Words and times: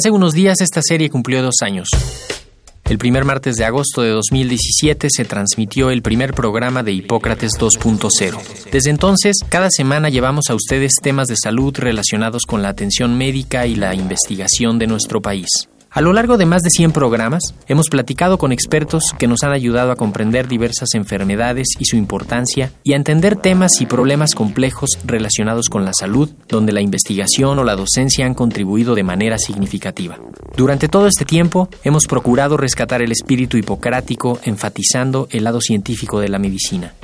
Hace 0.00 0.10
unos 0.10 0.32
días 0.32 0.62
esta 0.62 0.80
serie 0.80 1.10
cumplió 1.10 1.42
dos 1.42 1.56
años. 1.60 1.90
El 2.86 2.96
primer 2.96 3.26
martes 3.26 3.56
de 3.56 3.66
agosto 3.66 4.00
de 4.00 4.08
2017 4.08 5.08
se 5.10 5.26
transmitió 5.26 5.90
el 5.90 6.00
primer 6.00 6.32
programa 6.32 6.82
de 6.82 6.92
Hipócrates 6.92 7.52
2.0. 7.58 8.70
Desde 8.72 8.88
entonces, 8.88 9.40
cada 9.46 9.68
semana 9.68 10.08
llevamos 10.08 10.48
a 10.48 10.54
ustedes 10.54 10.92
temas 11.02 11.28
de 11.28 11.36
salud 11.36 11.76
relacionados 11.76 12.44
con 12.46 12.62
la 12.62 12.70
atención 12.70 13.18
médica 13.18 13.66
y 13.66 13.74
la 13.74 13.94
investigación 13.94 14.78
de 14.78 14.86
nuestro 14.86 15.20
país. 15.20 15.68
A 15.92 16.02
lo 16.02 16.12
largo 16.12 16.36
de 16.36 16.46
más 16.46 16.62
de 16.62 16.70
100 16.70 16.92
programas, 16.92 17.42
hemos 17.66 17.88
platicado 17.88 18.38
con 18.38 18.52
expertos 18.52 19.12
que 19.18 19.26
nos 19.26 19.42
han 19.42 19.50
ayudado 19.50 19.90
a 19.90 19.96
comprender 19.96 20.46
diversas 20.46 20.94
enfermedades 20.94 21.66
y 21.80 21.84
su 21.86 21.96
importancia 21.96 22.70
y 22.84 22.92
a 22.92 22.96
entender 22.96 23.34
temas 23.34 23.72
y 23.80 23.86
problemas 23.86 24.36
complejos 24.36 24.90
relacionados 25.04 25.68
con 25.68 25.84
la 25.84 25.92
salud, 25.92 26.30
donde 26.48 26.72
la 26.72 26.80
investigación 26.80 27.58
o 27.58 27.64
la 27.64 27.74
docencia 27.74 28.24
han 28.24 28.34
contribuido 28.34 28.94
de 28.94 29.02
manera 29.02 29.36
significativa. 29.36 30.16
Durante 30.56 30.86
todo 30.86 31.08
este 31.08 31.24
tiempo, 31.24 31.68
hemos 31.82 32.06
procurado 32.06 32.56
rescatar 32.56 33.02
el 33.02 33.10
espíritu 33.10 33.56
hipocrático 33.56 34.38
enfatizando 34.44 35.26
el 35.32 35.42
lado 35.42 35.60
científico 35.60 36.20
de 36.20 36.28
la 36.28 36.38
medicina. 36.38 36.94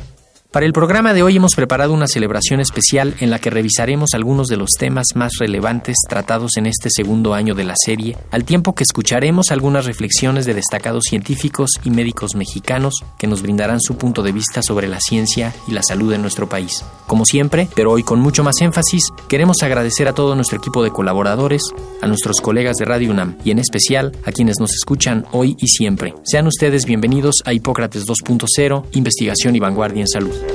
Para 0.56 0.64
el 0.64 0.72
programa 0.72 1.12
de 1.12 1.22
hoy 1.22 1.36
hemos 1.36 1.54
preparado 1.54 1.92
una 1.92 2.06
celebración 2.06 2.60
especial 2.60 3.14
en 3.20 3.28
la 3.28 3.38
que 3.38 3.50
revisaremos 3.50 4.14
algunos 4.14 4.48
de 4.48 4.56
los 4.56 4.70
temas 4.70 5.08
más 5.14 5.32
relevantes 5.38 5.98
tratados 6.08 6.52
en 6.56 6.64
este 6.64 6.88
segundo 6.88 7.34
año 7.34 7.54
de 7.54 7.64
la 7.64 7.74
serie, 7.76 8.16
al 8.30 8.46
tiempo 8.46 8.74
que 8.74 8.82
escucharemos 8.82 9.50
algunas 9.50 9.84
reflexiones 9.84 10.46
de 10.46 10.54
destacados 10.54 11.04
científicos 11.10 11.72
y 11.84 11.90
médicos 11.90 12.36
mexicanos 12.36 12.94
que 13.18 13.26
nos 13.26 13.42
brindarán 13.42 13.82
su 13.82 13.98
punto 13.98 14.22
de 14.22 14.32
vista 14.32 14.62
sobre 14.62 14.88
la 14.88 14.98
ciencia 14.98 15.52
y 15.68 15.72
la 15.72 15.82
salud 15.82 16.14
en 16.14 16.22
nuestro 16.22 16.48
país. 16.48 16.82
Como 17.06 17.26
siempre, 17.26 17.68
pero 17.74 17.92
hoy 17.92 18.02
con 18.02 18.20
mucho 18.20 18.42
más 18.42 18.58
énfasis, 18.62 19.10
queremos 19.28 19.62
agradecer 19.62 20.08
a 20.08 20.14
todo 20.14 20.34
nuestro 20.36 20.56
equipo 20.56 20.82
de 20.82 20.90
colaboradores, 20.90 21.60
a 22.00 22.06
nuestros 22.06 22.40
colegas 22.40 22.76
de 22.76 22.86
Radio 22.86 23.10
UNAM 23.10 23.36
y 23.44 23.50
en 23.50 23.58
especial 23.58 24.12
a 24.24 24.32
quienes 24.32 24.58
nos 24.58 24.72
escuchan 24.72 25.26
hoy 25.32 25.54
y 25.60 25.68
siempre. 25.68 26.14
Sean 26.24 26.46
ustedes 26.46 26.86
bienvenidos 26.86 27.42
a 27.44 27.52
Hipócrates 27.52 28.06
2.0, 28.06 28.86
Investigación 28.92 29.54
y 29.54 29.60
Vanguardia 29.60 30.00
en 30.00 30.08
Salud. 30.08 30.45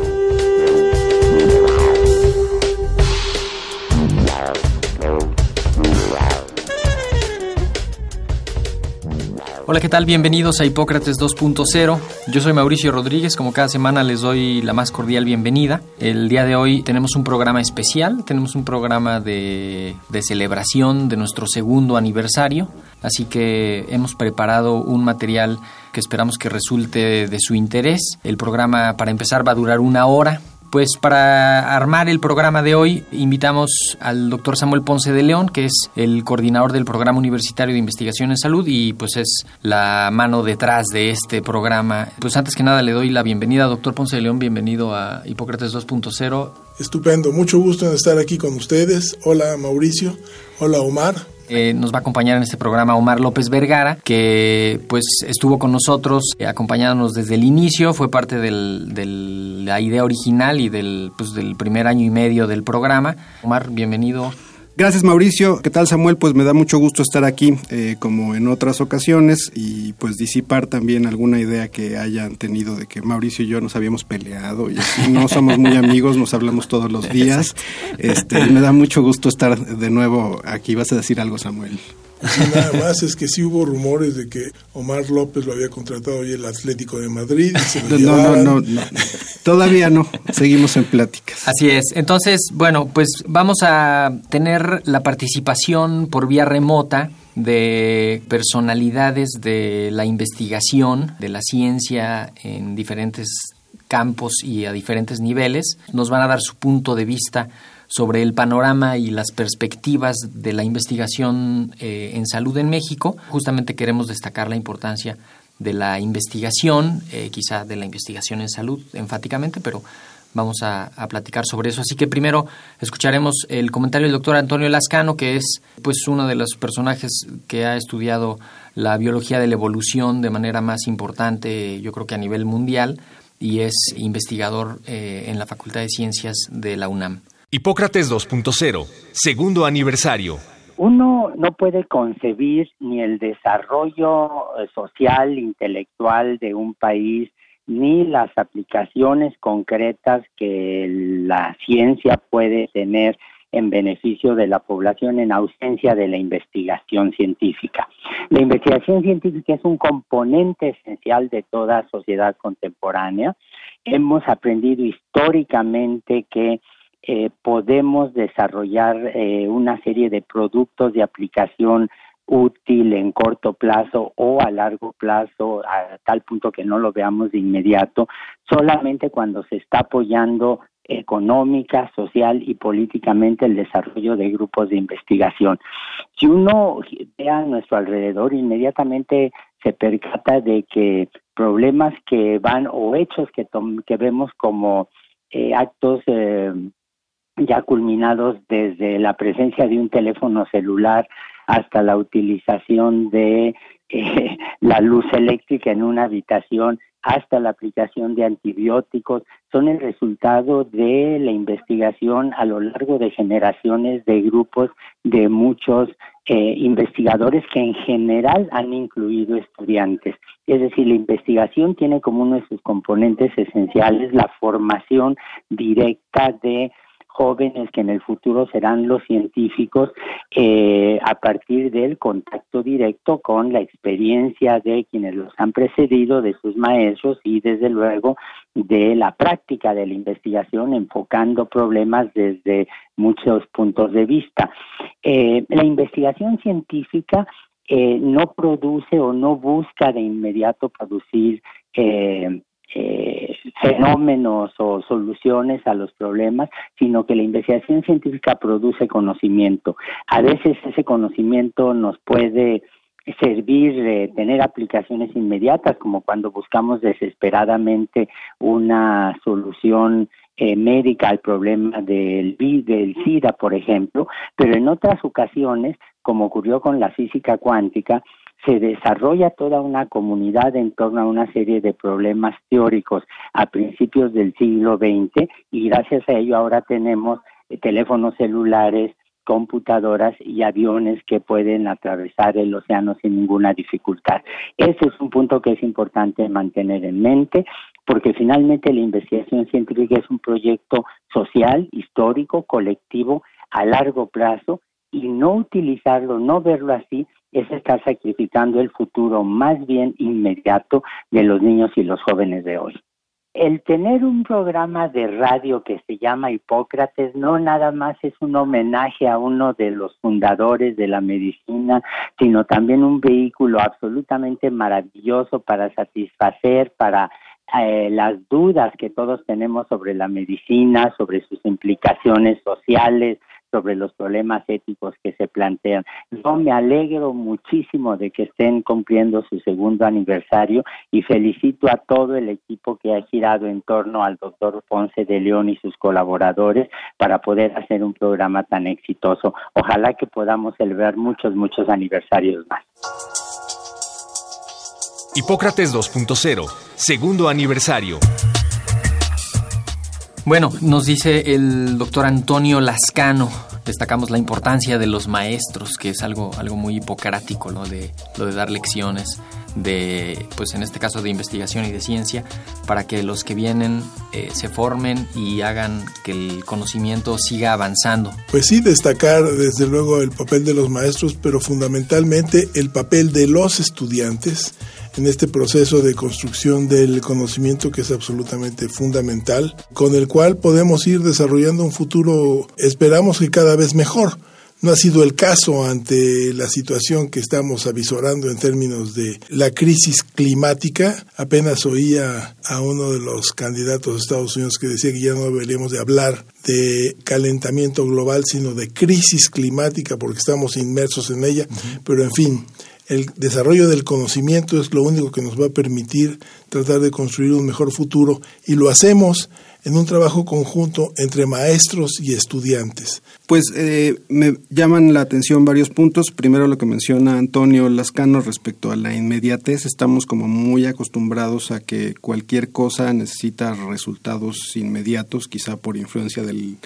Hola, 9.72 9.80
¿qué 9.80 9.88
tal? 9.88 10.04
Bienvenidos 10.04 10.60
a 10.60 10.66
Hipócrates 10.66 11.18
2.0. 11.18 11.98
Yo 12.28 12.42
soy 12.42 12.52
Mauricio 12.52 12.92
Rodríguez, 12.92 13.38
como 13.38 13.54
cada 13.54 13.70
semana 13.70 14.04
les 14.04 14.20
doy 14.20 14.62
la 14.62 14.74
más 14.74 14.92
cordial 14.92 15.24
bienvenida. 15.24 15.82
El 15.98 16.28
día 16.28 16.44
de 16.44 16.58
hoy 16.58 16.84
tenemos 16.84 17.16
un 17.16 17.24
programa 17.24 17.62
especial, 17.62 18.26
tenemos 18.26 18.56
un 18.56 18.66
programa 18.66 19.22
de, 19.22 19.96
de 20.10 20.24
celebración 20.24 21.08
de 21.08 21.16
nuestro 21.16 21.46
segundo 21.48 21.96
aniversario, 21.96 22.68
así 23.02 23.24
que 23.24 23.86
hemos 23.88 24.14
preparado 24.14 24.74
un 24.74 25.06
material 25.06 25.58
que 25.92 26.00
esperamos 26.00 26.38
que 26.38 26.50
resulte 26.50 27.28
de 27.28 27.38
su 27.40 27.56
interés. 27.56 28.18
El 28.24 28.38
programa, 28.38 28.98
para 28.98 29.12
empezar, 29.12 29.48
va 29.48 29.52
a 29.52 29.56
durar 29.56 29.80
una 29.80 30.06
hora. 30.06 30.42
Pues 30.72 30.92
para 31.02 31.76
armar 31.76 32.08
el 32.08 32.22
programa 32.22 32.64
de 32.64 32.76
hoy 32.76 33.04
invitamos 33.12 33.98
al 34.00 34.30
doctor 34.30 34.56
Samuel 34.58 34.84
Ponce 34.84 35.12
de 35.12 35.22
León, 35.22 35.50
que 35.50 35.66
es 35.66 35.74
el 35.98 36.24
coordinador 36.24 36.72
del 36.72 36.86
Programa 36.86 37.20
Universitario 37.20 37.74
de 37.74 37.80
Investigación 37.80 38.32
en 38.32 38.38
Salud 38.38 38.66
y 38.66 38.94
pues 38.94 39.18
es 39.18 39.46
la 39.64 40.10
mano 40.14 40.44
detrás 40.44 40.86
de 40.94 41.10
este 41.10 41.42
programa. 41.42 42.08
Pues 42.22 42.38
antes 42.38 42.56
que 42.56 42.64
nada 42.64 42.82
le 42.84 42.94
doy 42.94 43.10
la 43.10 43.22
bienvenida, 43.22 43.66
doctor 43.66 43.94
Ponce 43.94 44.16
de 44.16 44.22
León, 44.22 44.40
bienvenido 44.40 44.96
a 44.96 45.24
Hipócrates 45.26 45.74
2.0. 45.74 46.52
Estupendo, 46.80 47.34
mucho 47.34 47.60
gusto 47.60 47.86
en 47.86 47.94
estar 47.94 48.18
aquí 48.18 48.38
con 48.38 48.54
ustedes. 48.54 49.18
Hola 49.26 49.58
Mauricio, 49.58 50.16
hola 50.60 50.80
Omar. 50.80 51.16
Eh, 51.54 51.74
nos 51.74 51.92
va 51.92 51.98
a 51.98 52.00
acompañar 52.00 52.38
en 52.38 52.44
este 52.44 52.56
programa 52.56 52.96
Omar 52.96 53.20
López 53.20 53.50
Vergara, 53.50 53.98
que 54.06 54.80
pues 54.88 55.04
estuvo 55.28 55.60
con 55.60 55.74
nosotros 55.74 56.24
eh, 56.40 56.46
acompañándonos 56.46 57.12
desde 57.12 57.36
el 57.36 57.44
inicio, 57.44 57.94
fue 57.94 58.10
parte 58.10 58.38
de 58.38 58.52
la 58.52 59.82
idea 59.82 60.06
original 60.06 60.62
y 60.62 60.70
del, 60.70 61.12
pues, 61.18 61.34
del 61.34 61.58
primer 61.58 61.88
año 61.88 62.06
y 62.06 62.10
medio 62.10 62.48
del 62.48 62.64
programa. 62.64 63.18
Omar, 63.44 63.70
bienvenido. 63.70 64.32
Gracias 64.78 65.04
Mauricio. 65.04 65.62
¿Qué 65.62 65.70
tal 65.70 65.88
Samuel? 65.88 66.18
Pues 66.18 66.34
me 66.34 66.44
da 66.44 66.54
mucho 66.54 66.78
gusto 66.78 67.02
estar 67.02 67.26
aquí 67.26 67.56
eh, 67.70 67.98
como 68.00 68.36
en 68.36 68.48
otras 68.48 68.80
ocasiones 68.80 69.52
y 69.54 69.94
pues 69.94 70.18
disipar 70.18 70.66
también 70.68 71.06
alguna 71.06 71.40
idea 71.40 71.68
que 71.68 71.98
hayan 71.98 72.38
tenido 72.38 72.76
de 72.76 72.88
que 72.88 73.02
Mauricio 73.02 73.44
y 73.44 73.50
yo 73.50 73.60
nos 73.60 73.76
habíamos 73.76 74.06
peleado 74.06 74.72
y 74.72 74.78
así 74.78 75.12
no 75.12 75.28
somos 75.28 75.58
muy 75.58 75.76
amigos, 75.76 76.16
nos 76.16 76.34
hablamos 76.34 76.70
todos 76.70 76.92
los 76.92 77.10
días. 77.10 77.56
Este, 77.98 78.46
me 78.48 78.62
da 78.62 78.72
mucho 78.72 79.02
gusto 79.02 79.28
estar 79.28 79.60
de 79.60 79.90
nuevo 79.90 80.42
aquí. 80.46 80.74
¿Vas 80.74 80.92
a 80.94 80.96
decir 80.96 81.20
algo 81.20 81.38
Samuel? 81.38 81.78
Y 82.24 82.56
nada 82.56 82.72
más 82.74 83.04
es 83.04 83.16
que 83.16 83.28
sí 83.28 83.44
hubo 83.44 83.66
rumores 83.66 84.16
de 84.16 84.30
que 84.30 84.52
Omar 84.74 85.10
López 85.10 85.46
lo 85.46 85.54
había 85.54 85.70
contratado 85.70 86.20
hoy 86.20 86.34
el 86.34 86.46
Atlético 86.46 87.00
de 87.00 87.10
Madrid. 87.10 87.56
Y 87.56 87.60
se 87.60 87.90
lo 87.90 88.00
No, 88.00 88.18
no, 88.18 88.44
no, 88.44 88.62
no. 88.62 88.82
Todavía 89.44 89.90
no. 89.90 90.08
Seguimos 90.32 90.78
en 90.78 90.86
pláticas. 90.86 91.48
Así 91.48 91.70
es. 91.70 91.86
Entonces, 91.96 92.40
bueno, 92.54 92.88
pues 92.94 93.10
vamos 93.26 93.58
a 93.64 94.12
tener 94.30 94.84
la 94.86 95.02
participación 95.02 96.08
por 96.08 96.28
vía 96.28 96.46
remota 96.46 97.12
de 97.36 98.22
personalidades 98.28 99.30
de 99.40 99.90
la 99.92 100.06
investigación, 100.06 101.16
de 101.20 101.30
la 101.30 101.42
ciencia 101.42 102.34
en 102.44 102.76
diferentes 102.76 103.28
campos 103.88 104.44
y 104.44 104.66
a 104.66 104.72
diferentes 104.72 105.20
niveles. 105.20 105.78
Nos 105.92 106.10
van 106.10 106.22
a 106.22 106.28
dar 106.28 106.42
su 106.42 106.56
punto 106.56 106.96
de 106.96 107.06
vista 107.06 107.50
sobre 107.92 108.22
el 108.22 108.34
panorama 108.34 108.98
y 108.98 109.12
las 109.12 109.32
perspectivas 109.32 110.16
de 110.34 110.54
la 110.54 110.64
investigación 110.64 111.76
eh, 111.80 112.12
en 112.16 112.26
salud 112.26 112.58
en 112.58 112.70
México. 112.70 113.18
Justamente 113.30 113.76
queremos 113.76 114.08
destacar 114.08 114.50
la 114.50 114.56
importancia 114.56 115.18
de 115.60 115.74
la 115.74 116.00
investigación, 116.00 117.04
eh, 117.12 117.30
quizá 117.32 117.66
de 117.66 117.76
la 117.76 117.84
investigación 117.84 118.40
en 118.40 118.50
salud 118.50 118.82
enfáticamente, 118.94 119.60
pero 119.60 119.84
vamos 120.34 120.62
a, 120.62 120.86
a, 120.86 121.08
platicar 121.10 121.46
sobre 121.46 121.70
eso. 121.70 121.82
Así 121.82 121.96
que 121.96 122.08
primero 122.08 122.48
escucharemos 122.80 123.46
el 123.50 123.72
comentario 123.72 124.08
del 124.08 124.14
doctor 124.14 124.38
Antonio 124.38 124.70
Lascano, 124.70 125.18
que 125.18 125.36
es 125.36 125.62
pues 125.82 126.08
uno 126.08 126.28
de 126.28 126.36
los 126.36 126.52
personajes 126.58 127.28
que 127.48 127.66
ha 127.66 127.76
estudiado 127.76 128.40
la 128.74 128.96
biología 128.96 129.40
de 129.40 129.48
la 129.48 129.56
evolución 129.56 130.22
de 130.22 130.30
manera 130.30 130.62
más 130.62 130.88
importante, 130.88 131.82
yo 131.82 131.92
creo 131.92 132.08
que 132.08 132.16
a 132.16 132.18
nivel 132.18 132.46
mundial, 132.46 133.02
y 133.38 133.60
es 133.60 133.74
investigador 133.98 134.80
eh, 134.88 135.26
en 135.28 135.40
la 135.40 135.46
Facultad 135.46 135.82
de 135.82 135.90
Ciencias 135.90 136.38
de 136.50 136.78
la 136.78 136.88
UNAM. 136.88 137.22
Hipócrates 137.54 138.10
2.0, 138.10 138.86
segundo 139.12 139.66
aniversario. 139.66 140.38
Uno 140.78 141.34
no 141.36 141.52
puede 141.52 141.84
concebir 141.84 142.70
ni 142.80 143.02
el 143.02 143.20
desarrollo 143.20 144.58
eh, 144.58 144.70
social, 144.74 145.38
intelectual 145.38 146.38
de 146.38 146.56
un 146.56 146.76
país, 146.76 147.30
ni 147.68 148.06
las 148.06 148.30
aplicaciones 148.38 149.38
concretas 149.42 150.24
que 150.38 150.88
la 150.90 151.58
ciencia 151.66 152.16
puede 152.30 152.70
tener 152.70 153.20
en 153.52 153.70
beneficio 153.70 154.34
de 154.34 154.48
la 154.48 154.60
población 154.60 155.20
en 155.20 155.34
ausencia 155.34 155.94
de 155.94 156.08
la 156.08 156.16
investigación 156.16 157.12
científica. 157.12 157.90
La 158.30 158.40
investigación 158.40 159.02
científica 159.02 159.56
es 159.56 159.66
un 159.66 159.76
componente 159.76 160.70
esencial 160.70 161.28
de 161.28 161.44
toda 161.44 161.86
sociedad 161.90 162.34
contemporánea. 162.38 163.36
Hemos 163.84 164.24
aprendido 164.26 164.86
históricamente 164.86 166.26
que 166.32 166.62
eh, 167.04 167.30
podemos 167.42 168.14
desarrollar 168.14 169.12
eh, 169.16 169.48
una 169.48 169.82
serie 169.82 170.10
de 170.10 170.22
productos 170.22 170.94
de 170.94 171.04
aplicación 171.04 171.90
útil 172.26 172.94
en 172.94 173.12
corto 173.12 173.54
plazo 173.54 174.14
o 174.16 174.40
a 174.42 174.52
largo 174.52 174.94
plazo, 174.94 175.64
a 175.66 175.98
tal 176.06 176.22
punto 176.22 176.52
que 176.52 176.64
no 176.64 176.80
lo 176.80 176.92
veamos 176.92 177.32
de 177.32 177.40
inmediato, 177.40 178.08
solamente 178.48 179.10
cuando 179.10 179.44
se 179.44 179.58
está 179.58 179.80
apoyando 179.80 180.62
económica, 180.84 181.92
social 181.96 182.42
y 182.46 182.56
políticamente 182.56 183.46
el 183.46 183.56
desarrollo 183.56 184.16
de 184.16 184.30
grupos 184.30 184.70
de 184.70 184.78
investigación. 184.78 185.60
Si 186.18 186.28
uno 186.28 186.80
ve 187.18 187.30
a 187.30 187.42
nuestro 187.42 187.78
alrededor, 187.78 188.34
inmediatamente 188.34 189.32
se 189.64 189.74
percata 189.74 190.42
de 190.42 190.64
que 190.64 191.10
problemas 191.34 191.94
que 192.06 192.40
van 192.40 192.68
o 192.72 192.96
hechos 192.96 193.30
que, 193.32 193.48
que 193.86 193.98
vemos 193.98 194.32
como 194.38 194.90
eh, 195.30 195.54
actos 195.54 196.02
eh, 196.08 196.52
ya 197.38 197.62
culminados 197.62 198.38
desde 198.50 199.00
la 199.00 199.14
presencia 199.14 199.68
de 199.68 199.80
un 199.80 199.90
teléfono 199.90 200.46
celular 200.52 201.08
hasta 201.48 201.82
la 201.82 201.98
utilización 201.98 203.10
de 203.10 203.56
eh, 203.90 204.38
la 204.62 204.80
luz 204.80 205.06
eléctrica 205.12 205.72
en 205.72 205.84
una 205.84 206.06
habitación 206.06 206.80
hasta 207.04 207.40
la 207.40 207.50
aplicación 207.50 208.16
de 208.16 208.26
antibióticos, 208.26 209.24
son 209.52 209.68
el 209.68 209.80
resultado 209.80 210.64
de 210.64 211.18
la 211.20 211.32
investigación 211.32 212.34
a 212.38 212.46
lo 212.46 212.60
largo 212.60 213.00
de 213.00 213.12
generaciones 213.12 214.06
de 214.06 214.22
grupos 214.22 214.70
de 215.04 215.28
muchos 215.28 215.90
eh, 216.26 216.54
investigadores 216.58 217.44
que 217.54 217.60
en 217.60 217.74
general 217.74 218.48
han 218.52 218.74
incluido 218.74 219.36
estudiantes. 219.36 220.16
Es 220.46 220.62
decir, 220.62 220.88
la 220.88 220.94
investigación 220.94 221.76
tiene 221.76 222.02
como 222.02 222.22
uno 222.22 222.36
de 222.36 222.48
sus 222.48 222.62
componentes 222.62 223.32
esenciales 223.36 224.14
la 224.14 224.30
formación 224.40 225.16
directa 225.50 226.36
de 226.44 226.72
jóvenes 227.14 227.70
que 227.72 227.82
en 227.82 227.90
el 227.90 228.02
futuro 228.02 228.48
serán 228.52 228.88
los 228.88 229.04
científicos 229.04 229.92
eh, 230.36 231.00
a 231.04 231.16
partir 231.16 231.72
del 231.72 231.98
contacto 231.98 232.64
directo 232.64 233.20
con 233.20 233.52
la 233.52 233.60
experiencia 233.60 234.60
de 234.60 234.86
quienes 234.90 235.16
los 235.16 235.34
han 235.38 235.52
precedido, 235.52 236.22
de 236.22 236.34
sus 236.42 236.56
maestros 236.56 237.20
y 237.24 237.42
desde 237.42 237.70
luego 237.70 238.18
de 238.54 238.96
la 238.96 239.14
práctica 239.14 239.74
de 239.74 239.88
la 239.88 239.94
investigación 239.94 240.74
enfocando 240.74 241.46
problemas 241.46 242.14
desde 242.14 242.68
muchos 242.96 243.46
puntos 243.48 243.92
de 243.92 244.06
vista. 244.06 244.50
Eh, 245.04 245.46
la 245.50 245.64
investigación 245.64 246.40
científica 246.40 247.28
eh, 247.68 247.98
no 248.00 248.34
produce 248.34 249.00
o 249.00 249.14
no 249.14 249.36
busca 249.36 249.92
de 249.92 250.02
inmediato 250.02 250.70
producir 250.70 251.42
eh, 251.74 252.42
fenómenos 253.62 254.54
o 254.58 254.82
soluciones 254.82 255.66
a 255.68 255.74
los 255.74 255.92
problemas, 255.94 256.50
sino 256.78 257.06
que 257.06 257.16
la 257.16 257.24
investigación 257.24 257.84
científica 257.84 258.36
produce 258.36 258.88
conocimiento. 258.88 259.78
A 260.08 260.22
veces 260.22 260.58
ese 260.66 260.84
conocimiento 260.84 261.74
nos 261.74 261.98
puede 262.00 262.64
servir 263.20 263.82
de 263.82 264.12
tener 264.16 264.42
aplicaciones 264.42 265.16
inmediatas, 265.16 265.78
como 265.78 266.02
cuando 266.02 266.32
buscamos 266.32 266.82
desesperadamente 266.82 268.10
una 268.40 269.18
solución 269.24 270.10
eh, 270.38 270.56
médica 270.56 271.10
al 271.10 271.20
problema 271.20 271.82
del, 271.82 272.36
del 272.38 272.96
SIDA, 273.04 273.34
por 273.34 273.54
ejemplo, 273.54 274.08
pero 274.36 274.56
en 274.56 274.68
otras 274.68 275.04
ocasiones, 275.04 275.78
como 276.02 276.26
ocurrió 276.26 276.62
con 276.62 276.80
la 276.80 276.90
física 276.92 277.38
cuántica, 277.38 278.02
se 278.46 278.60
desarrolla 278.60 279.30
toda 279.32 279.62
una 279.62 279.86
comunidad 279.86 280.56
en 280.56 280.72
torno 280.72 281.02
a 281.02 281.06
una 281.06 281.32
serie 281.34 281.62
de 281.62 281.74
problemas 281.74 282.36
teóricos 282.50 283.04
a 283.34 283.46
principios 283.46 284.14
del 284.14 284.34
siglo 284.36 284.78
XX 284.78 285.30
y 285.52 285.70
gracias 285.70 286.04
a 286.08 286.14
ello 286.14 286.38
ahora 286.38 286.62
tenemos 286.62 287.20
eh, 287.50 287.58
teléfonos 287.58 288.16
celulares, 288.18 288.96
computadoras 289.24 290.16
y 290.20 290.42
aviones 290.42 291.04
que 291.06 291.20
pueden 291.20 291.68
atravesar 291.68 292.38
el 292.38 292.54
océano 292.56 292.96
sin 293.02 293.16
ninguna 293.16 293.54
dificultad. 293.54 294.22
Ese 294.58 294.80
es 294.88 295.00
un 295.00 295.10
punto 295.10 295.42
que 295.42 295.52
es 295.52 295.64
importante 295.64 296.28
mantener 296.28 296.84
en 296.86 297.02
mente 297.02 297.46
porque 297.86 298.14
finalmente 298.14 298.74
la 298.74 298.82
investigación 298.82 299.48
científica 299.48 300.00
es 300.00 300.10
un 300.10 300.20
proyecto 300.20 300.86
social, 301.14 301.68
histórico, 301.72 302.44
colectivo, 302.44 303.24
a 303.52 303.66
largo 303.66 304.08
plazo 304.08 304.62
y 304.92 305.08
no 305.08 305.34
utilizarlo, 305.34 306.20
no 306.20 306.42
verlo 306.42 306.74
así, 306.74 307.08
es 307.32 307.50
estar 307.52 307.84
sacrificando 307.84 308.60
el 308.60 308.70
futuro 308.72 309.24
más 309.24 309.66
bien 309.66 309.96
inmediato 309.98 310.84
de 311.10 311.24
los 311.24 311.42
niños 311.42 311.72
y 311.76 311.84
los 311.84 312.02
jóvenes 312.04 312.44
de 312.44 312.58
hoy. 312.58 312.74
El 313.34 313.62
tener 313.62 314.04
un 314.04 314.24
programa 314.24 314.90
de 314.90 315.08
radio 315.08 315.64
que 315.64 315.82
se 315.88 315.98
llama 315.98 316.32
Hipócrates 316.32 317.16
no 317.16 317.40
nada 317.40 317.72
más 317.72 317.96
es 318.02 318.14
un 318.20 318.36
homenaje 318.36 319.08
a 319.08 319.18
uno 319.18 319.54
de 319.54 319.72
los 319.72 319.98
fundadores 320.00 320.76
de 320.76 320.90
la 320.90 321.00
medicina, 321.00 321.82
sino 322.20 322.44
también 322.44 322.84
un 322.84 323.00
vehículo 323.00 323.62
absolutamente 323.62 324.52
maravilloso 324.52 325.40
para 325.40 325.74
satisfacer, 325.74 326.74
para 326.76 327.10
eh, 327.58 327.90
las 327.90 328.18
dudas 328.28 328.74
que 328.78 328.90
todos 328.90 329.26
tenemos 329.26 329.66
sobre 329.70 329.94
la 329.94 330.10
medicina, 330.10 330.94
sobre 330.98 331.22
sus 331.28 331.40
implicaciones 331.46 332.42
sociales, 332.44 333.18
sobre 333.52 333.76
los 333.76 333.94
problemas 333.94 334.44
éticos 334.48 334.96
que 335.04 335.14
se 335.14 335.28
plantean. 335.28 335.84
Yo 336.10 336.36
me 336.36 336.52
alegro 336.52 337.14
muchísimo 337.14 337.98
de 337.98 338.12
que 338.12 338.24
estén 338.24 338.62
cumpliendo 338.62 339.24
su 339.30 339.40
segundo 339.42 339.86
aniversario 339.86 340.64
y 340.92 341.02
felicito 341.04 341.68
a 341.68 341.78
todo 341.78 342.16
el 342.16 342.30
equipo 342.30 342.78
que 342.78 342.96
ha 342.96 343.02
girado 343.04 343.48
en 343.48 343.62
torno 343.62 344.04
al 344.04 344.16
doctor 344.16 344.64
Ponce 344.68 345.06
de 345.06 345.20
León 345.20 345.50
y 345.50 345.58
sus 345.58 345.76
colaboradores 345.78 346.70
para 346.98 347.20
poder 347.20 347.56
hacer 347.58 347.84
un 347.84 347.94
programa 347.94 348.44
tan 348.44 348.68
exitoso. 348.68 349.34
Ojalá 349.54 349.94
que 349.94 350.08
podamos 350.08 350.56
celebrar 350.58 350.98
muchos, 350.98 351.36
muchos 351.36 351.68
aniversarios 351.70 352.46
más. 352.50 352.64
Hipócrates 355.14 355.76
2.0, 355.76 356.48
segundo 356.76 357.28
aniversario. 357.28 358.00
Bueno, 360.24 360.54
nos 360.62 360.86
dice 360.86 361.34
el 361.34 361.80
doctor 361.80 362.06
Antonio 362.06 362.62
Lascano, 362.62 363.32
destacamos 363.66 364.12
la 364.12 364.20
importancia 364.20 364.78
de 364.78 364.86
los 364.86 365.08
maestros, 365.08 365.78
que 365.78 365.90
es 365.90 366.04
algo, 366.04 366.32
algo 366.38 366.56
muy 366.56 366.78
hipocrático, 366.78 367.52
¿no? 367.52 367.66
De, 367.66 367.92
lo 368.18 368.28
de 368.28 368.34
dar 368.34 368.52
lecciones, 368.52 369.18
de, 369.56 370.28
pues 370.38 370.54
en 370.54 370.62
este 370.62 370.80
caso 370.80 371.02
de 371.02 371.10
investigación 371.10 371.66
y 371.66 371.72
de 371.72 371.82
ciencia, 371.82 372.24
para 372.68 372.86
que 372.86 373.02
los 373.02 373.24
que 373.24 373.34
vienen 373.34 373.84
eh, 374.14 374.30
se 374.32 374.48
formen 374.48 375.08
y 375.16 375.42
hagan 375.42 375.86
que 376.04 376.12
el 376.12 376.46
conocimiento 376.46 377.18
siga 377.18 377.54
avanzando. 377.54 378.14
Pues 378.30 378.46
sí, 378.46 378.62
destacar 378.62 379.24
desde 379.24 379.66
luego 379.66 380.02
el 380.02 380.12
papel 380.12 380.46
de 380.46 380.54
los 380.54 380.70
maestros, 380.70 381.18
pero 381.20 381.40
fundamentalmente 381.40 382.48
el 382.54 382.70
papel 382.70 383.12
de 383.12 383.26
los 383.26 383.60
estudiantes 383.60 384.54
en 384.98 385.08
este 385.08 385.28
proceso 385.28 385.82
de 385.82 385.96
construcción 385.96 386.68
del 386.68 387.02
conocimiento 387.02 387.72
que 387.72 387.82
es 387.82 387.92
absolutamente 387.92 388.70
fundamental, 388.70 389.56
con 389.74 389.96
el 389.96 390.08
cual 390.08 390.38
podemos 390.38 390.86
ir 390.88 391.02
desarrollando 391.02 391.64
un 391.64 391.72
futuro, 391.72 392.48
esperamos 392.58 393.20
que 393.20 393.30
cada 393.30 393.56
vez 393.56 393.74
mejor. 393.74 394.18
No 394.62 394.72
ha 394.72 394.76
sido 394.76 395.02
el 395.02 395.16
caso 395.16 395.66
ante 395.66 396.36
la 396.36 396.48
situación 396.48 397.10
que 397.10 397.20
estamos 397.20 397.66
avisorando 397.66 398.30
en 398.30 398.38
términos 398.38 398.94
de 398.94 399.20
la 399.30 399.50
crisis 399.50 400.04
climática. 400.04 401.04
Apenas 401.18 401.66
oía 401.66 402.36
a 402.46 402.62
uno 402.62 402.92
de 402.92 403.00
los 403.00 403.32
candidatos 403.32 403.94
de 403.94 404.00
Estados 404.02 404.36
Unidos 404.36 404.60
que 404.60 404.68
decía 404.68 404.94
que 404.94 405.02
ya 405.02 405.16
no 405.16 405.24
deberíamos 405.24 405.72
de 405.72 405.80
hablar 405.80 406.26
de 406.46 406.96
calentamiento 407.04 407.88
global, 407.88 408.24
sino 408.24 408.54
de 408.54 408.72
crisis 408.72 409.32
climática 409.32 409.98
porque 409.98 410.20
estamos 410.20 410.56
inmersos 410.58 411.10
en 411.10 411.24
ella. 411.24 411.48
Pero 411.84 412.04
en 412.04 412.12
fin, 412.12 412.46
el 412.92 413.10
desarrollo 413.16 413.70
del 413.70 413.86
conocimiento 413.86 414.60
es 414.60 414.74
lo 414.74 414.84
único 414.84 415.12
que 415.12 415.22
nos 415.22 415.40
va 415.40 415.46
a 415.46 415.50
permitir 415.50 416.20
tratar 416.50 416.82
de 416.82 416.92
construir 416.92 417.32
un 417.32 417.46
mejor 417.46 417.72
futuro 417.72 418.20
y 418.46 418.56
lo 418.56 418.70
hacemos 418.70 419.30
en 419.64 419.78
un 419.78 419.86
trabajo 419.86 420.26
conjunto 420.26 420.92
entre 420.98 421.26
maestros 421.26 422.02
y 422.02 422.14
estudiantes. 422.14 423.02
Pues 423.28 423.46
eh, 423.56 423.96
me 424.10 424.36
llaman 424.50 424.94
la 424.94 425.02
atención 425.02 425.46
varios 425.46 425.70
puntos. 425.70 426.08
Primero 426.14 426.48
lo 426.48 426.58
que 426.58 426.66
menciona 426.66 427.18
Antonio 427.18 427.70
Lascano 427.70 428.20
respecto 428.20 428.72
a 428.72 428.76
la 428.76 428.94
inmediatez. 428.94 429.66
Estamos 429.66 430.06
como 430.06 430.28
muy 430.28 430.66
acostumbrados 430.66 431.52
a 431.52 431.62
que 431.62 431.94
cualquier 431.94 432.50
cosa 432.50 432.92
necesita 432.92 433.54
resultados 433.54 434.56
inmediatos, 434.56 435.30
quizá 435.30 435.56
por 435.56 435.78
influencia 435.78 436.24
del 436.24 436.58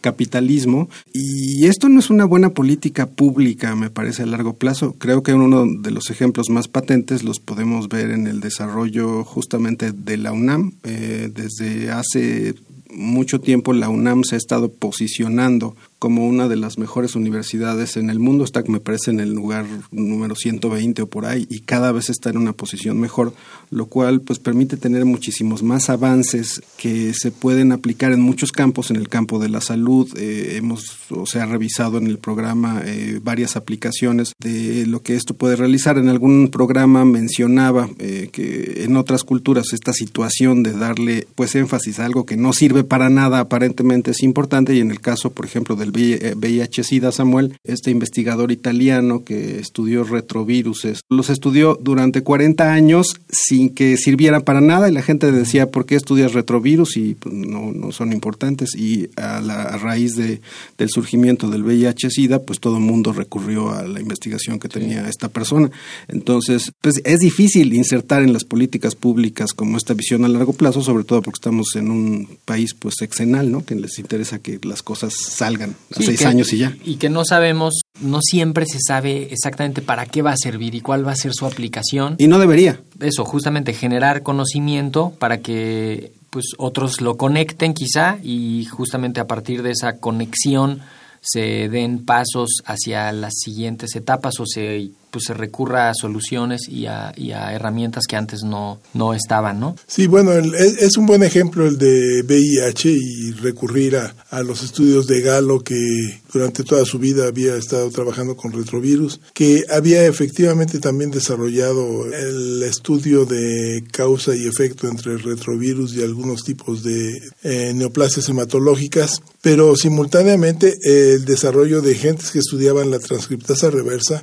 capitalismo. 0.00 0.88
Y 1.12 1.66
esto 1.66 1.88
no 1.88 2.00
es 2.00 2.10
una 2.10 2.24
buena 2.24 2.50
política 2.50 3.06
pública, 3.06 3.74
me 3.76 3.90
parece, 3.90 4.22
a 4.22 4.26
largo 4.26 4.54
plazo. 4.54 4.94
Creo 4.98 5.22
que 5.22 5.34
uno 5.34 5.66
de 5.66 5.90
los 5.90 6.10
ejemplos 6.10 6.50
más 6.50 6.68
patentes 6.68 7.22
los 7.22 7.40
podemos 7.40 7.88
ver 7.88 8.10
en 8.10 8.26
el 8.26 8.40
desarrollo 8.40 9.24
justamente 9.24 9.92
de 9.92 10.16
la 10.16 10.32
UNAM. 10.32 10.72
Eh, 10.84 11.30
desde 11.34 11.90
hace 11.90 12.54
mucho 12.92 13.40
tiempo 13.40 13.72
la 13.72 13.88
UNAM 13.88 14.24
se 14.24 14.34
ha 14.34 14.38
estado 14.38 14.70
posicionando 14.72 15.76
como 16.00 16.26
una 16.26 16.48
de 16.48 16.56
las 16.56 16.78
mejores 16.78 17.14
universidades 17.14 17.98
en 17.98 18.08
el 18.08 18.18
mundo, 18.18 18.42
está 18.42 18.64
me 18.66 18.80
parece 18.80 19.10
en 19.10 19.20
el 19.20 19.34
lugar 19.34 19.66
número 19.90 20.34
120 20.34 21.02
o 21.02 21.06
por 21.06 21.26
ahí 21.26 21.46
y 21.50 21.60
cada 21.60 21.92
vez 21.92 22.08
está 22.08 22.30
en 22.30 22.38
una 22.38 22.54
posición 22.54 22.98
mejor, 22.98 23.34
lo 23.70 23.86
cual 23.86 24.22
pues 24.22 24.38
permite 24.38 24.78
tener 24.78 25.04
muchísimos 25.04 25.62
más 25.62 25.90
avances 25.90 26.62
que 26.78 27.12
se 27.12 27.30
pueden 27.30 27.70
aplicar 27.70 28.12
en 28.12 28.22
muchos 28.22 28.50
campos, 28.50 28.90
en 28.90 28.96
el 28.96 29.10
campo 29.10 29.38
de 29.38 29.50
la 29.50 29.60
salud, 29.60 30.10
eh, 30.16 30.56
hemos 30.56 30.96
o 31.10 31.26
se 31.26 31.38
ha 31.38 31.46
revisado 31.46 31.98
en 31.98 32.06
el 32.06 32.18
programa 32.18 32.80
eh, 32.84 33.20
varias 33.22 33.56
aplicaciones 33.56 34.32
de 34.38 34.86
lo 34.86 35.02
que 35.02 35.16
esto 35.16 35.34
puede 35.34 35.56
realizar. 35.56 35.98
En 35.98 36.08
algún 36.08 36.48
programa 36.48 37.04
mencionaba 37.04 37.90
eh, 37.98 38.30
que 38.32 38.84
en 38.84 38.96
otras 38.96 39.22
culturas 39.22 39.74
esta 39.74 39.92
situación 39.92 40.62
de 40.62 40.72
darle 40.72 41.26
pues 41.34 41.54
énfasis 41.54 41.98
a 41.98 42.06
algo 42.06 42.24
que 42.24 42.38
no 42.38 42.54
sirve 42.54 42.84
para 42.84 43.10
nada 43.10 43.40
aparentemente 43.40 44.12
es 44.12 44.22
importante 44.22 44.74
y 44.74 44.80
en 44.80 44.90
el 44.90 45.00
caso 45.00 45.30
por 45.30 45.44
ejemplo 45.44 45.76
del 45.76 45.89
del 45.92 46.36
VIH-Sida, 46.36 47.12
Samuel, 47.12 47.56
este 47.64 47.90
investigador 47.90 48.52
italiano 48.52 49.24
que 49.24 49.58
estudió 49.58 50.04
retroviruses, 50.04 51.00
los 51.08 51.30
estudió 51.30 51.78
durante 51.80 52.22
40 52.22 52.72
años 52.72 53.20
sin 53.28 53.70
que 53.70 53.96
sirvieran 53.96 54.42
para 54.42 54.60
nada 54.60 54.88
y 54.88 54.92
la 54.92 55.02
gente 55.02 55.30
decía, 55.32 55.70
¿por 55.70 55.86
qué 55.86 55.96
estudias 55.96 56.32
retrovirus? 56.32 56.96
Y 56.96 57.14
pues, 57.14 57.34
no, 57.34 57.72
no 57.72 57.92
son 57.92 58.12
importantes. 58.12 58.74
Y 58.74 59.10
a, 59.16 59.40
la, 59.40 59.62
a 59.62 59.78
raíz 59.78 60.16
de, 60.16 60.40
del 60.78 60.90
surgimiento 60.90 61.48
del 61.48 61.64
VIH-Sida, 61.64 62.40
pues 62.40 62.60
todo 62.60 62.76
el 62.76 62.82
mundo 62.82 63.12
recurrió 63.12 63.70
a 63.70 63.82
la 63.82 64.00
investigación 64.00 64.58
que 64.58 64.68
tenía 64.68 65.08
esta 65.08 65.28
persona. 65.28 65.70
Entonces, 66.08 66.72
pues 66.80 67.00
es 67.04 67.18
difícil 67.18 67.74
insertar 67.74 68.22
en 68.22 68.32
las 68.32 68.44
políticas 68.44 68.94
públicas 68.94 69.52
como 69.52 69.76
esta 69.76 69.94
visión 69.94 70.24
a 70.24 70.28
largo 70.28 70.52
plazo, 70.52 70.82
sobre 70.82 71.04
todo 71.04 71.22
porque 71.22 71.38
estamos 71.38 71.74
en 71.74 71.90
un 71.90 72.28
país 72.44 72.74
pues 72.74 72.94
exenal, 73.00 73.50
¿no? 73.50 73.64
Que 73.64 73.74
les 73.74 73.98
interesa 73.98 74.38
que 74.38 74.58
las 74.62 74.82
cosas 74.82 75.14
salgan 75.14 75.74
seis 75.90 76.24
años 76.24 76.52
y 76.52 76.58
ya. 76.58 76.76
Y 76.84 76.96
que 76.96 77.08
no 77.08 77.24
sabemos, 77.24 77.80
no 78.00 78.20
siempre 78.22 78.64
se 78.66 78.78
sabe 78.80 79.28
exactamente 79.32 79.82
para 79.82 80.06
qué 80.06 80.22
va 80.22 80.32
a 80.32 80.36
servir 80.36 80.74
y 80.74 80.80
cuál 80.80 81.06
va 81.06 81.12
a 81.12 81.16
ser 81.16 81.32
su 81.34 81.46
aplicación. 81.46 82.16
Y 82.18 82.26
no 82.26 82.38
debería. 82.38 82.80
Eso, 83.00 83.24
justamente 83.24 83.72
generar 83.72 84.22
conocimiento 84.22 85.12
para 85.18 85.38
que 85.38 86.12
pues 86.30 86.46
otros 86.58 87.00
lo 87.00 87.16
conecten 87.16 87.74
quizá 87.74 88.18
y 88.22 88.64
justamente 88.66 89.20
a 89.20 89.26
partir 89.26 89.62
de 89.62 89.72
esa 89.72 89.98
conexión 89.98 90.80
se 91.20 91.68
den 91.68 92.04
pasos 92.04 92.62
hacia 92.64 93.12
las 93.12 93.34
siguientes 93.42 93.94
etapas 93.96 94.38
o 94.38 94.46
se 94.46 94.90
pues 95.10 95.24
se 95.26 95.34
recurra 95.34 95.90
a 95.90 95.94
soluciones 95.94 96.68
y 96.68 96.86
a, 96.86 97.12
y 97.16 97.32
a 97.32 97.52
herramientas 97.52 98.04
que 98.08 98.16
antes 98.16 98.42
no, 98.42 98.80
no 98.94 99.14
estaban, 99.14 99.60
¿no? 99.60 99.76
Sí, 99.86 100.06
bueno, 100.06 100.32
es, 100.32 100.96
un 100.96 101.06
buen 101.06 101.22
ejemplo 101.22 101.66
el 101.66 101.78
de 101.78 102.22
VIH 102.22 102.90
y 102.90 103.32
recurrir 103.32 103.96
a, 103.96 104.14
a, 104.30 104.42
los 104.42 104.62
estudios 104.62 105.06
de 105.06 105.20
Galo 105.20 105.60
que 105.60 106.20
durante 106.32 106.64
toda 106.64 106.84
su 106.84 106.98
vida 106.98 107.26
había 107.26 107.56
estado 107.56 107.90
trabajando 107.90 108.36
con 108.36 108.52
retrovirus, 108.52 109.20
que 109.34 109.64
había 109.70 110.06
efectivamente 110.06 110.78
también 110.78 111.10
desarrollado 111.10 112.06
el 112.06 112.62
estudio 112.62 113.24
de 113.24 113.84
causa 113.90 114.34
y 114.34 114.46
efecto 114.46 114.88
entre 114.88 115.12
el 115.12 115.22
retrovirus 115.22 115.94
y 115.94 116.02
algunos 116.02 116.42
tipos 116.42 116.82
de 116.82 117.20
eh, 117.42 117.72
neoplasias 117.74 118.28
hematológicas, 118.28 119.22
pero 119.42 119.74
simultáneamente 119.76 120.78
el 120.84 121.24
desarrollo 121.24 121.80
de 121.80 121.94
gentes 121.94 122.30
que 122.30 122.38
estudiaban 122.38 122.90
la 122.90 122.98
transcriptasa 122.98 123.70
reversa 123.70 124.22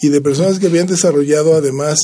y 0.00 0.08
de 0.08 0.20
personas 0.20 0.58
que 0.58 0.66
habían 0.66 0.86
desarrollado 0.86 1.54
además 1.54 1.98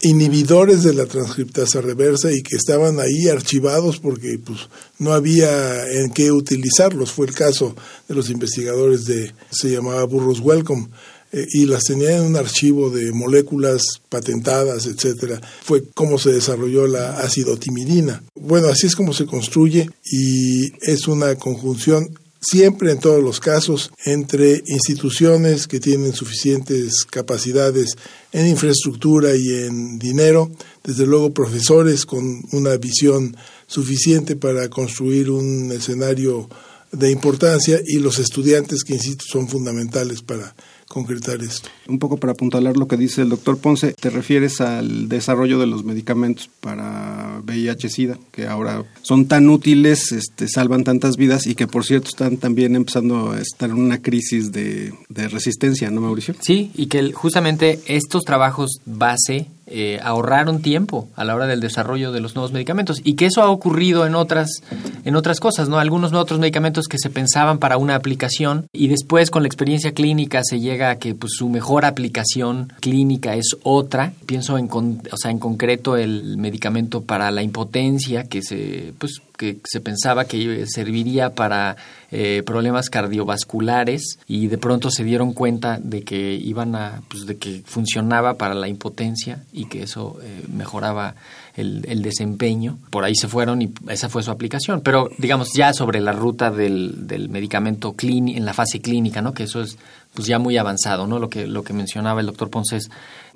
inhibidores 0.00 0.82
de 0.82 0.94
la 0.94 1.06
transcriptasa 1.06 1.80
reversa 1.80 2.32
y 2.32 2.42
que 2.42 2.56
estaban 2.56 3.00
ahí 3.00 3.28
archivados 3.28 3.98
porque 3.98 4.38
pues 4.38 4.68
no 4.98 5.12
había 5.12 5.90
en 5.90 6.10
qué 6.10 6.30
utilizarlos. 6.32 7.12
Fue 7.12 7.26
el 7.26 7.34
caso 7.34 7.74
de 8.08 8.14
los 8.14 8.30
investigadores 8.30 9.06
de, 9.06 9.32
se 9.50 9.70
llamaba 9.70 10.04
Burros 10.04 10.40
Welcome, 10.40 10.88
eh, 11.32 11.46
y 11.50 11.66
las 11.66 11.84
tenían 11.84 12.12
en 12.12 12.22
un 12.22 12.36
archivo 12.36 12.88
de 12.90 13.12
moléculas 13.12 13.82
patentadas, 14.08 14.86
etcétera. 14.86 15.40
Fue 15.62 15.84
cómo 15.94 16.18
se 16.18 16.32
desarrolló 16.32 16.86
la 16.86 17.18
acidotimidina. 17.18 18.22
Bueno, 18.34 18.68
así 18.68 18.86
es 18.86 18.94
como 18.94 19.12
se 19.12 19.26
construye 19.26 19.90
y 20.04 20.72
es 20.88 21.08
una 21.08 21.34
conjunción 21.34 22.16
siempre 22.48 22.92
en 22.92 23.00
todos 23.00 23.22
los 23.22 23.40
casos 23.40 23.90
entre 24.04 24.62
instituciones 24.66 25.66
que 25.66 25.80
tienen 25.80 26.12
suficientes 26.12 27.04
capacidades 27.04 27.96
en 28.32 28.46
infraestructura 28.46 29.34
y 29.34 29.64
en 29.64 29.98
dinero, 29.98 30.50
desde 30.84 31.06
luego 31.06 31.34
profesores 31.34 32.06
con 32.06 32.42
una 32.52 32.76
visión 32.76 33.36
suficiente 33.66 34.36
para 34.36 34.68
construir 34.70 35.30
un 35.30 35.72
escenario 35.72 36.48
de 36.92 37.10
importancia 37.10 37.80
y 37.84 37.98
los 37.98 38.20
estudiantes 38.20 38.84
que, 38.84 38.94
insisto, 38.94 39.24
son 39.28 39.48
fundamentales 39.48 40.22
para 40.22 40.54
concretar 40.96 41.42
esto. 41.42 41.68
Un 41.88 41.98
poco 41.98 42.16
para 42.16 42.32
apuntalar 42.32 42.78
lo 42.78 42.88
que 42.88 42.96
dice 42.96 43.20
el 43.20 43.28
doctor 43.28 43.58
Ponce, 43.58 43.92
te 43.92 44.08
refieres 44.08 44.62
al 44.62 45.10
desarrollo 45.10 45.58
de 45.58 45.66
los 45.66 45.84
medicamentos 45.84 46.48
para 46.60 47.42
VIH-Sida, 47.44 48.18
que 48.32 48.46
ahora 48.46 48.82
son 49.02 49.28
tan 49.28 49.50
útiles, 49.50 50.12
este, 50.12 50.48
salvan 50.48 50.84
tantas 50.84 51.18
vidas 51.18 51.46
y 51.46 51.54
que 51.54 51.66
por 51.66 51.84
cierto 51.84 52.08
están 52.08 52.38
también 52.38 52.76
empezando 52.76 53.32
a 53.32 53.40
estar 53.42 53.68
en 53.68 53.76
una 53.76 54.00
crisis 54.00 54.52
de, 54.52 54.94
de 55.10 55.28
resistencia, 55.28 55.90
¿no, 55.90 56.00
Mauricio? 56.00 56.34
Sí, 56.40 56.70
y 56.74 56.86
que 56.86 57.12
justamente 57.12 57.78
estos 57.86 58.24
trabajos 58.24 58.80
base 58.86 59.48
eh, 59.66 59.98
ahorraron 60.02 60.62
tiempo 60.62 61.08
a 61.16 61.24
la 61.24 61.34
hora 61.34 61.46
del 61.46 61.60
desarrollo 61.60 62.12
de 62.12 62.20
los 62.20 62.34
nuevos 62.34 62.52
medicamentos 62.52 63.00
y 63.02 63.14
que 63.14 63.26
eso 63.26 63.42
ha 63.42 63.50
ocurrido 63.50 64.06
en 64.06 64.14
otras 64.14 64.62
en 65.04 65.16
otras 65.16 65.40
cosas, 65.40 65.68
¿no? 65.68 65.78
Algunos 65.78 66.12
otros 66.12 66.40
medicamentos 66.40 66.88
que 66.88 66.98
se 66.98 67.10
pensaban 67.10 67.58
para 67.58 67.76
una 67.76 67.94
aplicación 67.94 68.66
y 68.72 68.88
después 68.88 69.30
con 69.30 69.42
la 69.42 69.48
experiencia 69.48 69.92
clínica 69.92 70.42
se 70.44 70.60
llega 70.60 70.90
a 70.90 70.98
que 70.98 71.14
pues 71.14 71.32
su 71.36 71.48
mejor 71.48 71.84
aplicación 71.84 72.72
clínica 72.80 73.34
es 73.34 73.56
otra. 73.62 74.12
Pienso 74.26 74.58
en 74.58 74.68
o 74.72 75.16
sea, 75.16 75.30
en 75.30 75.38
concreto 75.38 75.96
el 75.96 76.36
medicamento 76.36 77.02
para 77.02 77.30
la 77.30 77.42
impotencia 77.42 78.24
que 78.24 78.42
se 78.42 78.92
pues 78.98 79.20
que 79.36 79.58
se 79.64 79.80
pensaba 79.80 80.24
que 80.24 80.66
serviría 80.66 81.34
para 81.34 81.76
eh, 82.10 82.42
problemas 82.44 82.88
cardiovasculares 82.88 84.18
y 84.26 84.46
de 84.46 84.58
pronto 84.58 84.90
se 84.90 85.04
dieron 85.04 85.32
cuenta 85.32 85.78
de 85.80 86.02
que 86.02 86.34
iban 86.34 86.74
a 86.74 87.02
pues 87.08 87.26
de 87.26 87.36
que 87.36 87.62
funcionaba 87.64 88.34
para 88.34 88.54
la 88.54 88.68
impotencia 88.68 89.42
y 89.52 89.66
que 89.66 89.82
eso 89.82 90.18
eh, 90.22 90.44
mejoraba 90.48 91.14
el, 91.56 92.02
desempeño. 92.02 92.78
Por 92.90 93.04
ahí 93.04 93.14
se 93.14 93.28
fueron 93.28 93.62
y 93.62 93.72
esa 93.88 94.08
fue 94.08 94.22
su 94.22 94.30
aplicación. 94.30 94.82
Pero 94.82 95.08
digamos 95.18 95.52
ya 95.54 95.72
sobre 95.72 96.00
la 96.00 96.12
ruta 96.12 96.50
del, 96.50 97.06
del 97.06 97.28
medicamento 97.28 97.94
en 98.02 98.44
la 98.44 98.52
fase 98.52 98.80
clínica 98.80 99.22
no 99.22 99.32
que 99.32 99.44
eso 99.44 99.62
es 99.62 99.78
pues 100.14 100.28
ya 100.28 100.38
muy 100.38 100.56
avanzado 100.56 101.06
no 101.06 101.18
lo 101.18 101.28
que 101.28 101.46
lo 101.46 101.62
que 101.62 101.72
mencionaba 101.72 102.20
el 102.20 102.26
doctor 102.26 102.48
Ponce 102.50 102.78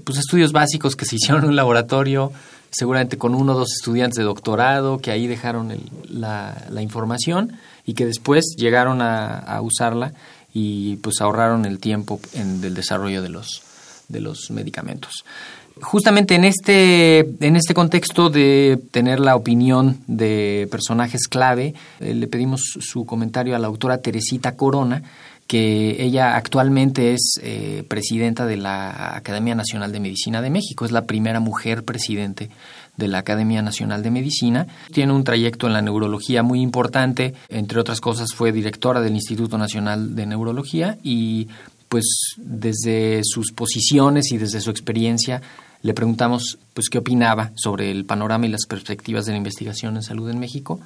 pues 0.05 0.19
estudios 0.19 0.53
básicos 0.53 0.97
que 0.97 1.05
se 1.05 1.17
hicieron 1.17 1.45
en 1.45 1.51
un 1.51 1.57
laboratorio 1.57 2.33
seguramente 2.71 3.19
con 3.19 3.35
uno 3.35 3.53
o 3.53 3.59
dos 3.59 3.73
estudiantes 3.73 4.17
de 4.17 4.25
doctorado 4.25 4.99
que 4.99 5.11
ahí 5.11 5.27
dejaron 5.27 5.73
la, 6.09 6.67
la, 6.71 6.83
información 6.83 7.53
y 7.85 7.95
que 7.95 8.07
después 8.07 8.55
llegaron 8.57 9.03
a, 9.03 9.61
usarla 9.63 10.13
y 10.53 10.97
pues 10.97 11.21
ahorraron 11.21 11.65
el 11.65 11.79
tiempo 11.79 12.21
en, 12.33 12.61
del 12.61 12.75
desarrollo 12.75 13.23
de 13.23 13.29
los, 13.29 13.63
de 14.09 14.21
los 14.21 14.51
medicamentos. 14.51 15.25
Justamente 15.83 16.35
en 16.35 16.45
este, 16.45 17.21
en 17.21 17.57
este 17.57 17.75
contexto 17.75 18.29
de 18.29 18.79
tener 18.91 19.19
la 19.19 19.35
opinión 19.35 19.99
de 20.07 20.69
personajes 20.71 21.27
clave, 21.29 21.75
eh, 22.01 22.15
le 22.15 22.27
pedimos 22.27 22.61
su 22.81 23.07
comentario 23.07 23.57
a 23.57 23.59
la 23.59 23.69
autora 23.69 23.99
Teresita 23.99 24.57
Corona, 24.57 25.03
que 25.51 26.01
ella 26.05 26.37
actualmente 26.37 27.13
es 27.13 27.41
eh, 27.43 27.83
presidenta 27.89 28.47
de 28.47 28.57
la 28.57 29.17
Academia 29.17 29.57
Nacional 29.57 29.91
de 29.91 29.99
Medicina 29.99 30.41
de 30.41 30.49
México, 30.49 30.85
es 30.85 30.93
la 30.93 31.07
primera 31.07 31.41
mujer 31.41 31.83
presidente 31.83 32.51
de 32.97 33.09
la 33.09 33.19
Academia 33.19 33.61
Nacional 33.61 34.05
de 34.05 34.13
Medicina. 34.13 34.69
Tiene 34.93 35.13
un 35.13 35.25
trayecto 35.25 35.67
en 35.67 35.73
la 35.73 35.83
neurología 35.83 36.45
muy 36.45 36.61
importante, 36.61 37.35
entre 37.49 37.81
otras 37.81 38.01
cosas 38.01 38.33
fue 38.33 38.53
directora 38.53 39.01
del 39.01 39.17
Instituto 39.17 39.59
Nacional 39.59 40.15
de 40.15 40.27
Neurología 40.27 40.99
y 41.03 41.49
pues 41.89 42.05
desde 42.37 43.23
sus 43.25 43.51
posiciones 43.51 44.31
y 44.31 44.39
desde 44.39 44.61
su 44.61 44.71
experiencia 44.71 45.43
le 45.83 45.95
preguntamos 45.95 46.61
pues 46.75 46.89
qué 46.89 46.99
opinaba 46.99 47.51
sobre 47.57 47.91
el 47.91 48.05
panorama 48.05 48.47
y 48.47 48.51
las 48.51 48.67
perspectivas 48.67 49.27
de 49.27 49.33
la 49.33 49.39
investigación 49.39 49.97
en 49.97 50.05
salud 50.05 50.31
en 50.31 50.39
México 50.39 50.79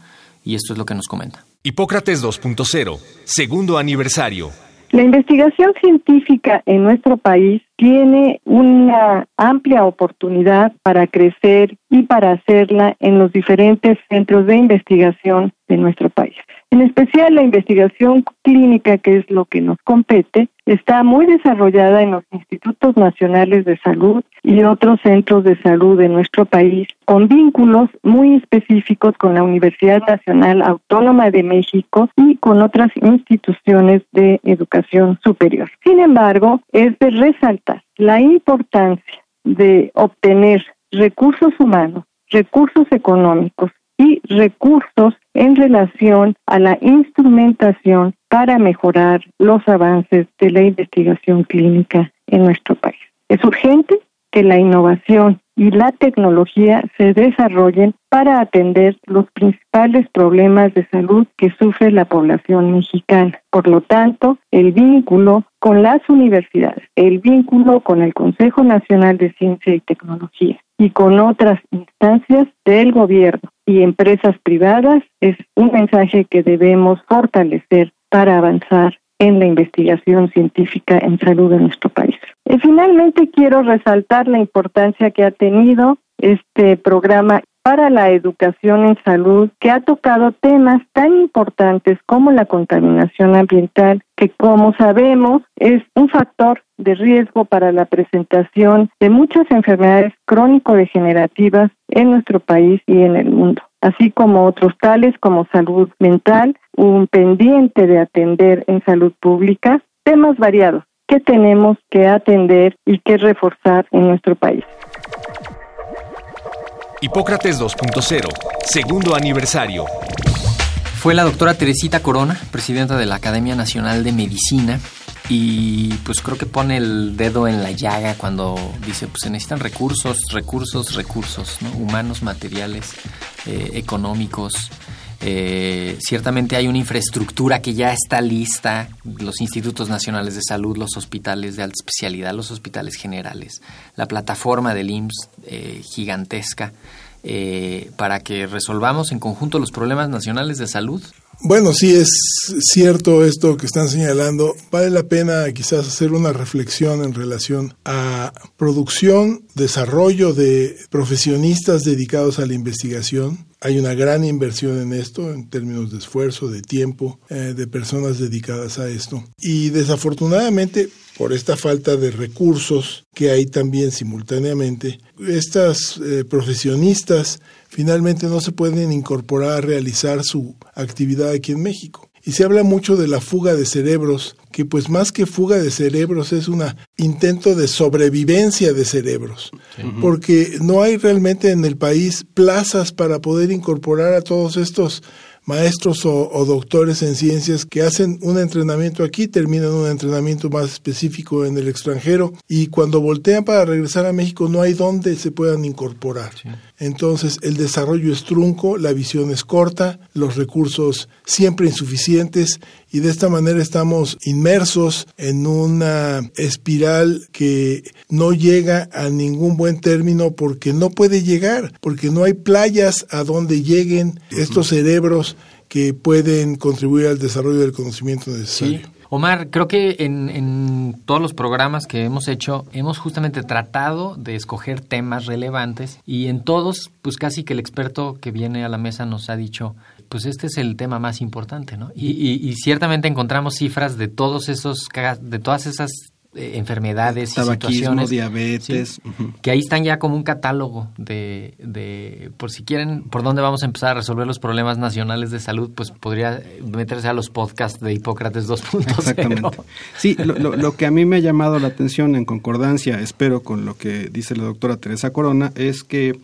y 0.45 0.55
esto 0.55 0.73
es 0.75 0.79
lo 0.79 0.85
que 0.85 0.95
nos 0.95 1.09
comenta. 1.09 1.45
Hipócrates 1.63 2.23
2.0, 2.23 2.99
segundo 3.25 3.79
aniversario. 3.79 4.51
La 4.91 5.03
investigación 5.03 5.73
científica 5.81 6.63
en 6.67 6.85
nuestro 6.85 7.17
país 7.17 7.63
tiene 7.77 8.41
una 8.45 9.27
amplia 9.37 9.85
oportunidad 9.85 10.73
para 10.83 11.07
crecer 11.07 11.77
y 11.91 12.03
para 12.03 12.33
hacerla 12.33 12.97
en 13.01 13.19
los 13.19 13.33
diferentes 13.33 13.99
centros 14.09 14.47
de 14.47 14.57
investigación 14.57 15.53
de 15.69 15.77
nuestro 15.77 16.11
país. 16.11 16.35
En 16.71 16.83
especial 16.83 17.35
la 17.35 17.43
investigación 17.43 18.25
clínica, 18.43 18.99
que 18.99 19.19
es 19.19 19.31
lo 19.31 19.45
que 19.45 19.61
nos 19.61 19.79
compete, 19.85 20.49
está 20.67 21.03
muy 21.03 21.27
desarrollada 21.27 22.03
en 22.03 22.13
los 22.13 22.25
institutos 22.33 22.97
nacionales 22.97 23.65
de 23.65 23.79
salud 23.79 24.23
y 24.43 24.63
otros 24.65 25.01
centros 25.03 25.45
de 25.45 25.61
salud 25.63 25.99
de 25.99 26.09
nuestro 26.09 26.47
país, 26.47 26.89
con 27.05 27.29
vínculos 27.29 27.91
muy 28.03 28.35
específicos 28.37 29.17
con 29.19 29.35
la 29.35 29.43
Universidad 29.43 30.03
Nacional 30.07 30.63
Autónoma 30.63 31.31
de 31.31 31.43
México 31.43 32.09
y 32.17 32.37
con 32.37 32.61
otras 32.61 32.91
instituciones 32.97 34.03
de 34.13 34.41
educación 34.45 35.19
superior. 35.23 35.71
Sin 35.85 36.01
embargo, 36.01 36.61
es 36.73 36.99
de 36.99 37.11
resaltar 37.11 37.64
la 37.97 38.21
importancia 38.21 39.25
de 39.45 39.91
obtener 39.95 40.65
recursos 40.91 41.53
humanos, 41.59 42.05
recursos 42.31 42.87
económicos 42.91 43.71
y 43.99 44.21
recursos 44.25 45.15
en 45.35 45.57
relación 45.57 46.35
a 46.47 46.59
la 46.59 46.79
instrumentación 46.81 48.15
para 48.29 48.59
mejorar 48.59 49.21
los 49.39 49.67
avances 49.69 50.27
de 50.41 50.51
la 50.51 50.63
investigación 50.63 51.45
clínica 51.45 52.13
en 52.27 52.45
nuestro 52.45 52.75
país. 52.75 52.99
Es 53.29 53.43
urgente 53.45 54.01
que 54.33 54.43
la 54.43 54.59
innovación 54.59 55.41
y 55.57 55.71
la 55.71 55.93
tecnología 55.93 56.83
se 56.97 57.13
desarrollen 57.13 57.95
para 58.09 58.41
atender 58.41 58.97
los 59.07 59.27
principales 59.33 60.09
problemas 60.11 60.75
de 60.75 60.87
salud 60.89 61.27
que 61.37 61.51
sufre 61.59 61.91
la 61.91 62.05
población 62.05 62.73
mexicana. 62.73 63.41
Por 63.51 63.69
lo 63.69 63.81
tanto, 63.81 64.39
el 64.51 64.73
vínculo 64.73 65.45
con 65.61 65.83
las 65.83 66.01
universidades, 66.09 66.85
el 66.97 67.19
vínculo 67.21 67.81
con 67.81 68.03
el 68.03 68.15
Consejo 68.15 68.65
Nacional 68.65 69.19
de 69.19 69.33
Ciencia 69.35 69.75
y 69.75 69.81
Tecnología 69.81 70.59
y 70.79 70.91
con 70.91 71.19
otras 71.21 71.61
instancias 71.71 72.49
del 72.65 72.93
gobierno 72.93 73.49
y 73.65 73.83
empresas 73.83 74.37
privadas 74.43 75.03
es 75.21 75.37
un 75.55 75.71
mensaje 75.73 76.25
que 76.25 76.43
debemos 76.43 77.01
fortalecer 77.09 77.93
para 78.11 78.39
avanzar 78.39 78.99
en 79.19 79.39
la 79.39 79.47
investigación 79.47 80.31
científica 80.31 80.99
en 80.99 81.19
salud 81.19 81.53
en 81.53 81.63
nuestro 81.63 81.91
país. 81.91 82.14
Y 82.55 82.59
finalmente 82.61 83.31
quiero 83.31 83.65
resaltar 83.65 84.29
la 84.29 84.39
importancia 84.39 85.11
que 85.11 85.25
ha 85.25 85.33
tenido 85.33 85.99
este 86.19 86.77
programa 86.77 87.43
para 87.65 87.91
la 87.91 88.11
educación 88.11 88.87
en 88.87 88.97
salud 89.05 89.51
que 89.59 89.73
ha 89.73 89.81
tocado 89.81 90.31
temas 90.31 90.81
tan 90.93 91.17
importantes 91.17 91.99
como 92.07 92.31
la 92.31 92.45
contaminación 92.45 93.35
ambiental, 93.35 94.05
que 94.17 94.29
como 94.29 94.73
sabemos 94.75 95.43
es 95.57 95.83
un 95.97 96.09
factor 96.09 96.63
de 96.77 96.95
riesgo 96.95 97.45
para 97.45 97.73
la 97.73 97.87
presentación 97.87 98.89
de 99.01 99.11
muchas 99.11 99.51
enfermedades 99.51 100.13
crónico-degenerativas 100.25 101.73
en 101.89 102.13
nuestro 102.13 102.39
país 102.39 102.81
y 102.87 103.03
en 103.03 103.17
el 103.17 103.31
mundo, 103.31 103.63
así 103.81 104.13
como 104.13 104.45
otros 104.45 104.75
tales 104.81 105.19
como 105.19 105.49
salud 105.51 105.91
mental, 105.99 106.57
un 106.77 107.09
pendiente 107.09 107.89
de 107.89 107.99
atender 107.99 108.63
en 108.69 108.81
salud 108.85 109.13
pública, 109.19 109.83
temas 110.05 110.37
variados 110.37 110.85
que 111.15 111.21
tenemos 111.21 111.79
que 111.91 112.09
atender 112.09 112.77
y 112.85 112.99
que 112.99 113.17
reforzar 113.17 113.87
en 113.93 114.09
nuestro 114.09 114.35
país. 114.35 114.65
Hipócrates 117.01 117.61
2.0, 117.61 118.29
segundo 118.65 119.15
aniversario. 119.15 119.85
Fue 120.97 121.15
la 121.15 121.23
doctora 121.23 121.55
Teresita 121.55 122.01
Corona, 122.01 122.37
presidenta 122.51 122.97
de 122.97 123.07
la 123.07 123.17
Academia 123.17 123.55
Nacional 123.55 124.03
de 124.03 124.11
Medicina, 124.11 124.81
y 125.29 125.95
pues 126.05 126.21
creo 126.21 126.37
que 126.37 126.47
pone 126.47 126.79
el 126.79 127.17
dedo 127.17 127.47
en 127.47 127.63
la 127.63 127.71
llaga 127.71 128.15
cuando 128.15 128.57
dice, 128.85 129.07
pues 129.07 129.21
se 129.23 129.31
necesitan 129.31 129.61
recursos, 129.61 130.19
recursos, 130.33 130.95
recursos, 130.95 131.59
¿no? 131.63 131.71
humanos, 131.77 132.23
materiales, 132.23 132.95
eh, 133.47 133.71
económicos, 133.75 134.71
eh, 135.27 135.97
ciertamente 136.01 136.55
hay 136.55 136.69
una 136.69 136.77
infraestructura 136.77 137.63
que 137.63 137.73
ya 137.73 137.95
está 137.95 138.21
lista, 138.21 138.91
los 139.05 139.41
institutos 139.41 139.89
nacionales 139.89 140.35
de 140.35 140.43
salud, 140.47 140.77
los 140.77 140.99
hospitales 140.99 141.57
de 141.57 141.63
alta 141.63 141.77
especialidad, 141.79 142.35
los 142.35 142.51
hospitales 142.51 142.97
generales, 142.97 143.63
la 143.97 144.07
plataforma 144.07 144.75
del 144.75 144.91
IMSS 144.91 145.31
eh, 145.47 145.81
gigantesca, 145.83 146.75
eh, 147.23 147.91
para 147.97 148.21
que 148.21 148.47
resolvamos 148.47 149.13
en 149.13 149.19
conjunto 149.19 149.59
los 149.59 149.71
problemas 149.71 150.11
nacionales 150.11 150.59
de 150.59 150.67
salud. 150.67 151.03
Bueno, 151.41 151.73
sí 151.73 151.95
es 151.95 152.11
cierto 152.61 153.25
esto 153.25 153.57
que 153.57 153.65
están 153.65 153.89
señalando. 153.89 154.55
Vale 154.71 154.91
la 154.91 155.05
pena 155.05 155.51
quizás 155.55 155.89
hacer 155.89 156.13
una 156.13 156.35
reflexión 156.35 157.03
en 157.03 157.15
relación 157.15 157.75
a 157.87 158.35
producción, 158.59 159.47
desarrollo 159.55 160.35
de 160.35 160.77
profesionistas 160.91 161.85
dedicados 161.85 162.39
a 162.41 162.47
la 162.47 162.53
investigación. 162.53 163.47
Hay 163.65 163.79
una 163.79 163.95
gran 163.95 164.27
inversión 164.27 164.79
en 164.79 164.93
esto 164.93 165.33
en 165.33 165.49
términos 165.49 165.91
de 165.91 165.97
esfuerzo, 165.97 166.49
de 166.49 166.61
tiempo, 166.61 167.19
eh, 167.31 167.55
de 167.57 167.67
personas 167.67 168.19
dedicadas 168.19 168.79
a 168.79 168.91
esto. 168.91 169.25
Y 169.39 169.71
desafortunadamente, 169.71 170.91
por 171.17 171.33
esta 171.33 171.57
falta 171.57 171.97
de 171.97 172.11
recursos 172.11 173.07
que 173.15 173.31
hay 173.31 173.47
también 173.47 173.91
simultáneamente, 173.91 174.99
estas 175.27 175.97
eh, 175.97 176.27
profesionistas 176.27 177.41
finalmente 177.71 178.27
no 178.27 178.43
se 178.43 178.53
pueden 178.53 178.93
incorporar 178.93 179.53
a 179.53 179.61
realizar 179.63 180.23
su 180.25 180.57
actividad 180.75 181.31
aquí 181.31 181.53
en 181.53 181.63
México. 181.63 182.11
Y 182.25 182.33
se 182.33 182.45
habla 182.45 182.63
mucho 182.63 182.97
de 182.97 183.07
la 183.07 183.21
fuga 183.21 183.55
de 183.55 183.67
cerebros, 183.67 184.37
que 184.51 184.65
pues 184.65 184.89
más 184.89 185.13
que 185.13 185.27
fuga 185.27 185.59
de 185.59 185.71
cerebros 185.71 186.33
es 186.33 186.49
un 186.49 186.63
intento 186.97 187.55
de 187.55 187.69
sobrevivencia 187.69 188.73
de 188.73 188.85
cerebros, 188.87 189.51
porque 190.01 190.57
no 190.63 190.83
hay 190.83 190.97
realmente 190.97 191.51
en 191.51 191.65
el 191.65 191.77
país 191.77 192.25
plazas 192.33 192.93
para 192.93 193.21
poder 193.21 193.51
incorporar 193.51 194.15
a 194.15 194.23
todos 194.23 194.57
estos 194.57 195.03
maestros 195.47 196.07
o, 196.07 196.45
doctores 196.47 197.03
en 197.03 197.15
ciencias 197.15 197.65
que 197.65 197.83
hacen 197.83 198.19
un 198.23 198.39
entrenamiento 198.39 199.05
aquí, 199.05 199.29
terminan 199.29 199.73
un 199.73 199.89
entrenamiento 199.89 200.49
más 200.49 200.73
específico 200.73 201.45
en 201.45 201.57
el 201.59 201.69
extranjero. 201.69 202.33
Y 202.49 202.69
cuando 202.69 203.01
voltean 203.01 203.45
para 203.45 203.65
regresar 203.65 204.07
a 204.07 204.13
México 204.13 204.49
no 204.49 204.63
hay 204.63 204.73
donde 204.73 205.17
se 205.17 205.31
puedan 205.31 205.65
incorporar. 205.65 206.33
Entonces 206.79 207.39
el 207.43 207.57
desarrollo 207.57 208.13
es 208.13 208.25
trunco, 208.25 208.77
la 208.79 208.93
visión 208.93 209.31
es 209.31 209.45
corta, 209.45 210.01
los 210.13 210.35
recursos 210.35 211.09
siempre 211.25 211.69
insuficientes 211.69 212.59
y 212.91 212.99
de 213.01 213.11
esta 213.11 213.29
manera 213.29 213.63
estamos 213.63 214.19
inmersos 214.25 215.07
en 215.17 215.47
una 215.47 216.31
espiral 216.37 217.29
que 217.31 217.85
no 218.09 218.33
llega 218.33 218.89
a 218.93 219.09
ningún 219.09 219.57
buen 219.57 219.81
término 219.81 220.33
porque 220.33 220.73
no 220.73 220.91
puede 220.91 221.23
llegar, 221.23 221.73
porque 221.81 222.11
no 222.11 222.25
hay 222.25 222.33
playas 222.35 223.07
a 223.11 223.23
donde 223.23 223.63
lleguen 223.63 224.19
estos 224.31 224.69
cerebros 224.69 225.37
que 225.69 225.95
pueden 225.95 226.57
contribuir 226.57 227.07
al 227.07 227.19
desarrollo 227.19 227.61
del 227.61 227.73
conocimiento 227.73 228.31
necesario. 228.31 228.94
Omar, 229.11 229.51
creo 229.51 229.69
que 229.69 229.97
en, 230.01 231.03
todos 231.05 231.21
los 231.21 231.35
programas 231.35 231.87
que 231.87 232.05
hemos 232.05 232.29
hecho 232.29 232.67
hemos 232.73 232.99
justamente 232.99 233.43
tratado 233.43 234.15
de 234.17 234.35
escoger 234.35 234.81
temas 234.81 235.27
relevantes 235.27 236.01
y 236.07 236.29
en 236.29 236.43
todos, 236.43 236.91
pues 237.03 237.17
casi 237.17 237.45
que 237.45 237.53
el 237.53 237.59
experto 237.59 238.19
que 238.21 238.31
viene 238.31 238.65
a 238.65 238.69
la 238.69 238.79
mesa 238.79 239.07
nos 239.07 239.31
ha 239.31 239.37
dicho, 239.37 239.77
pues 240.09 240.27
este 240.27 240.47
es 240.47 240.57
el 240.59 240.77
tema 240.77 240.99
más 240.99 241.21
importante, 241.21 241.77
¿no? 241.77 241.91
Y, 241.95 242.09
y 242.11 242.55
ciertamente 242.55 243.09
encontramos 243.09 243.57
cifras 243.57 243.97
de 243.97 244.09
todos 244.09 244.49
esos, 244.49 244.89
de 245.21 245.39
todas 245.39 245.67
esas 245.67 245.91
eh, 246.35 246.53
enfermedades 246.57 247.37
y 247.37 247.43
situaciones. 247.43 248.11
diabetes. 248.11 249.01
Que 249.43 249.51
ahí 249.51 249.61
están 249.61 249.85
ya 249.85 249.99
como 249.99 250.17
un 250.17 250.23
catálogo 250.23 250.89
de, 250.97 251.55
de, 251.59 252.31
por 252.37 252.51
si 252.51 252.65
quieren, 252.65 253.05
por 253.05 253.23
dónde 253.23 253.43
vamos 253.43 253.63
a 253.63 253.67
empezar 253.67 253.91
a 253.91 253.95
resolver 253.95 254.27
los 254.27 254.39
problemas 254.39 254.79
nacionales 254.79 255.31
de 255.31 255.41
salud, 255.41 255.71
pues 255.75 255.91
podría 255.91 256.43
meterse 256.65 257.09
a 257.09 257.13
los 257.13 257.31
podcasts 257.31 257.81
de 257.81 257.93
Hipócrates 257.93 258.49
2.0. 258.49 258.99
Exactamente. 258.99 259.59
Sí, 259.97 260.17
lo, 260.17 260.57
lo, 260.57 260.77
que 260.77 260.87
a 260.87 260.91
mí 260.91 261.05
me 261.05 261.17
ha 261.17 261.21
llamado 261.21 261.59
la 261.59 261.69
atención 261.69 262.17
en 262.17 262.25
concordancia, 262.25 263.01
espero, 263.01 263.43
con 263.43 263.65
lo 263.65 263.77
que 263.77 264.09
dice 264.09 264.37
la 264.37 264.45
doctora 264.45 264.77
Teresa 264.77 265.11
Corona, 265.11 265.53
es 265.55 265.85
que... 265.85 266.19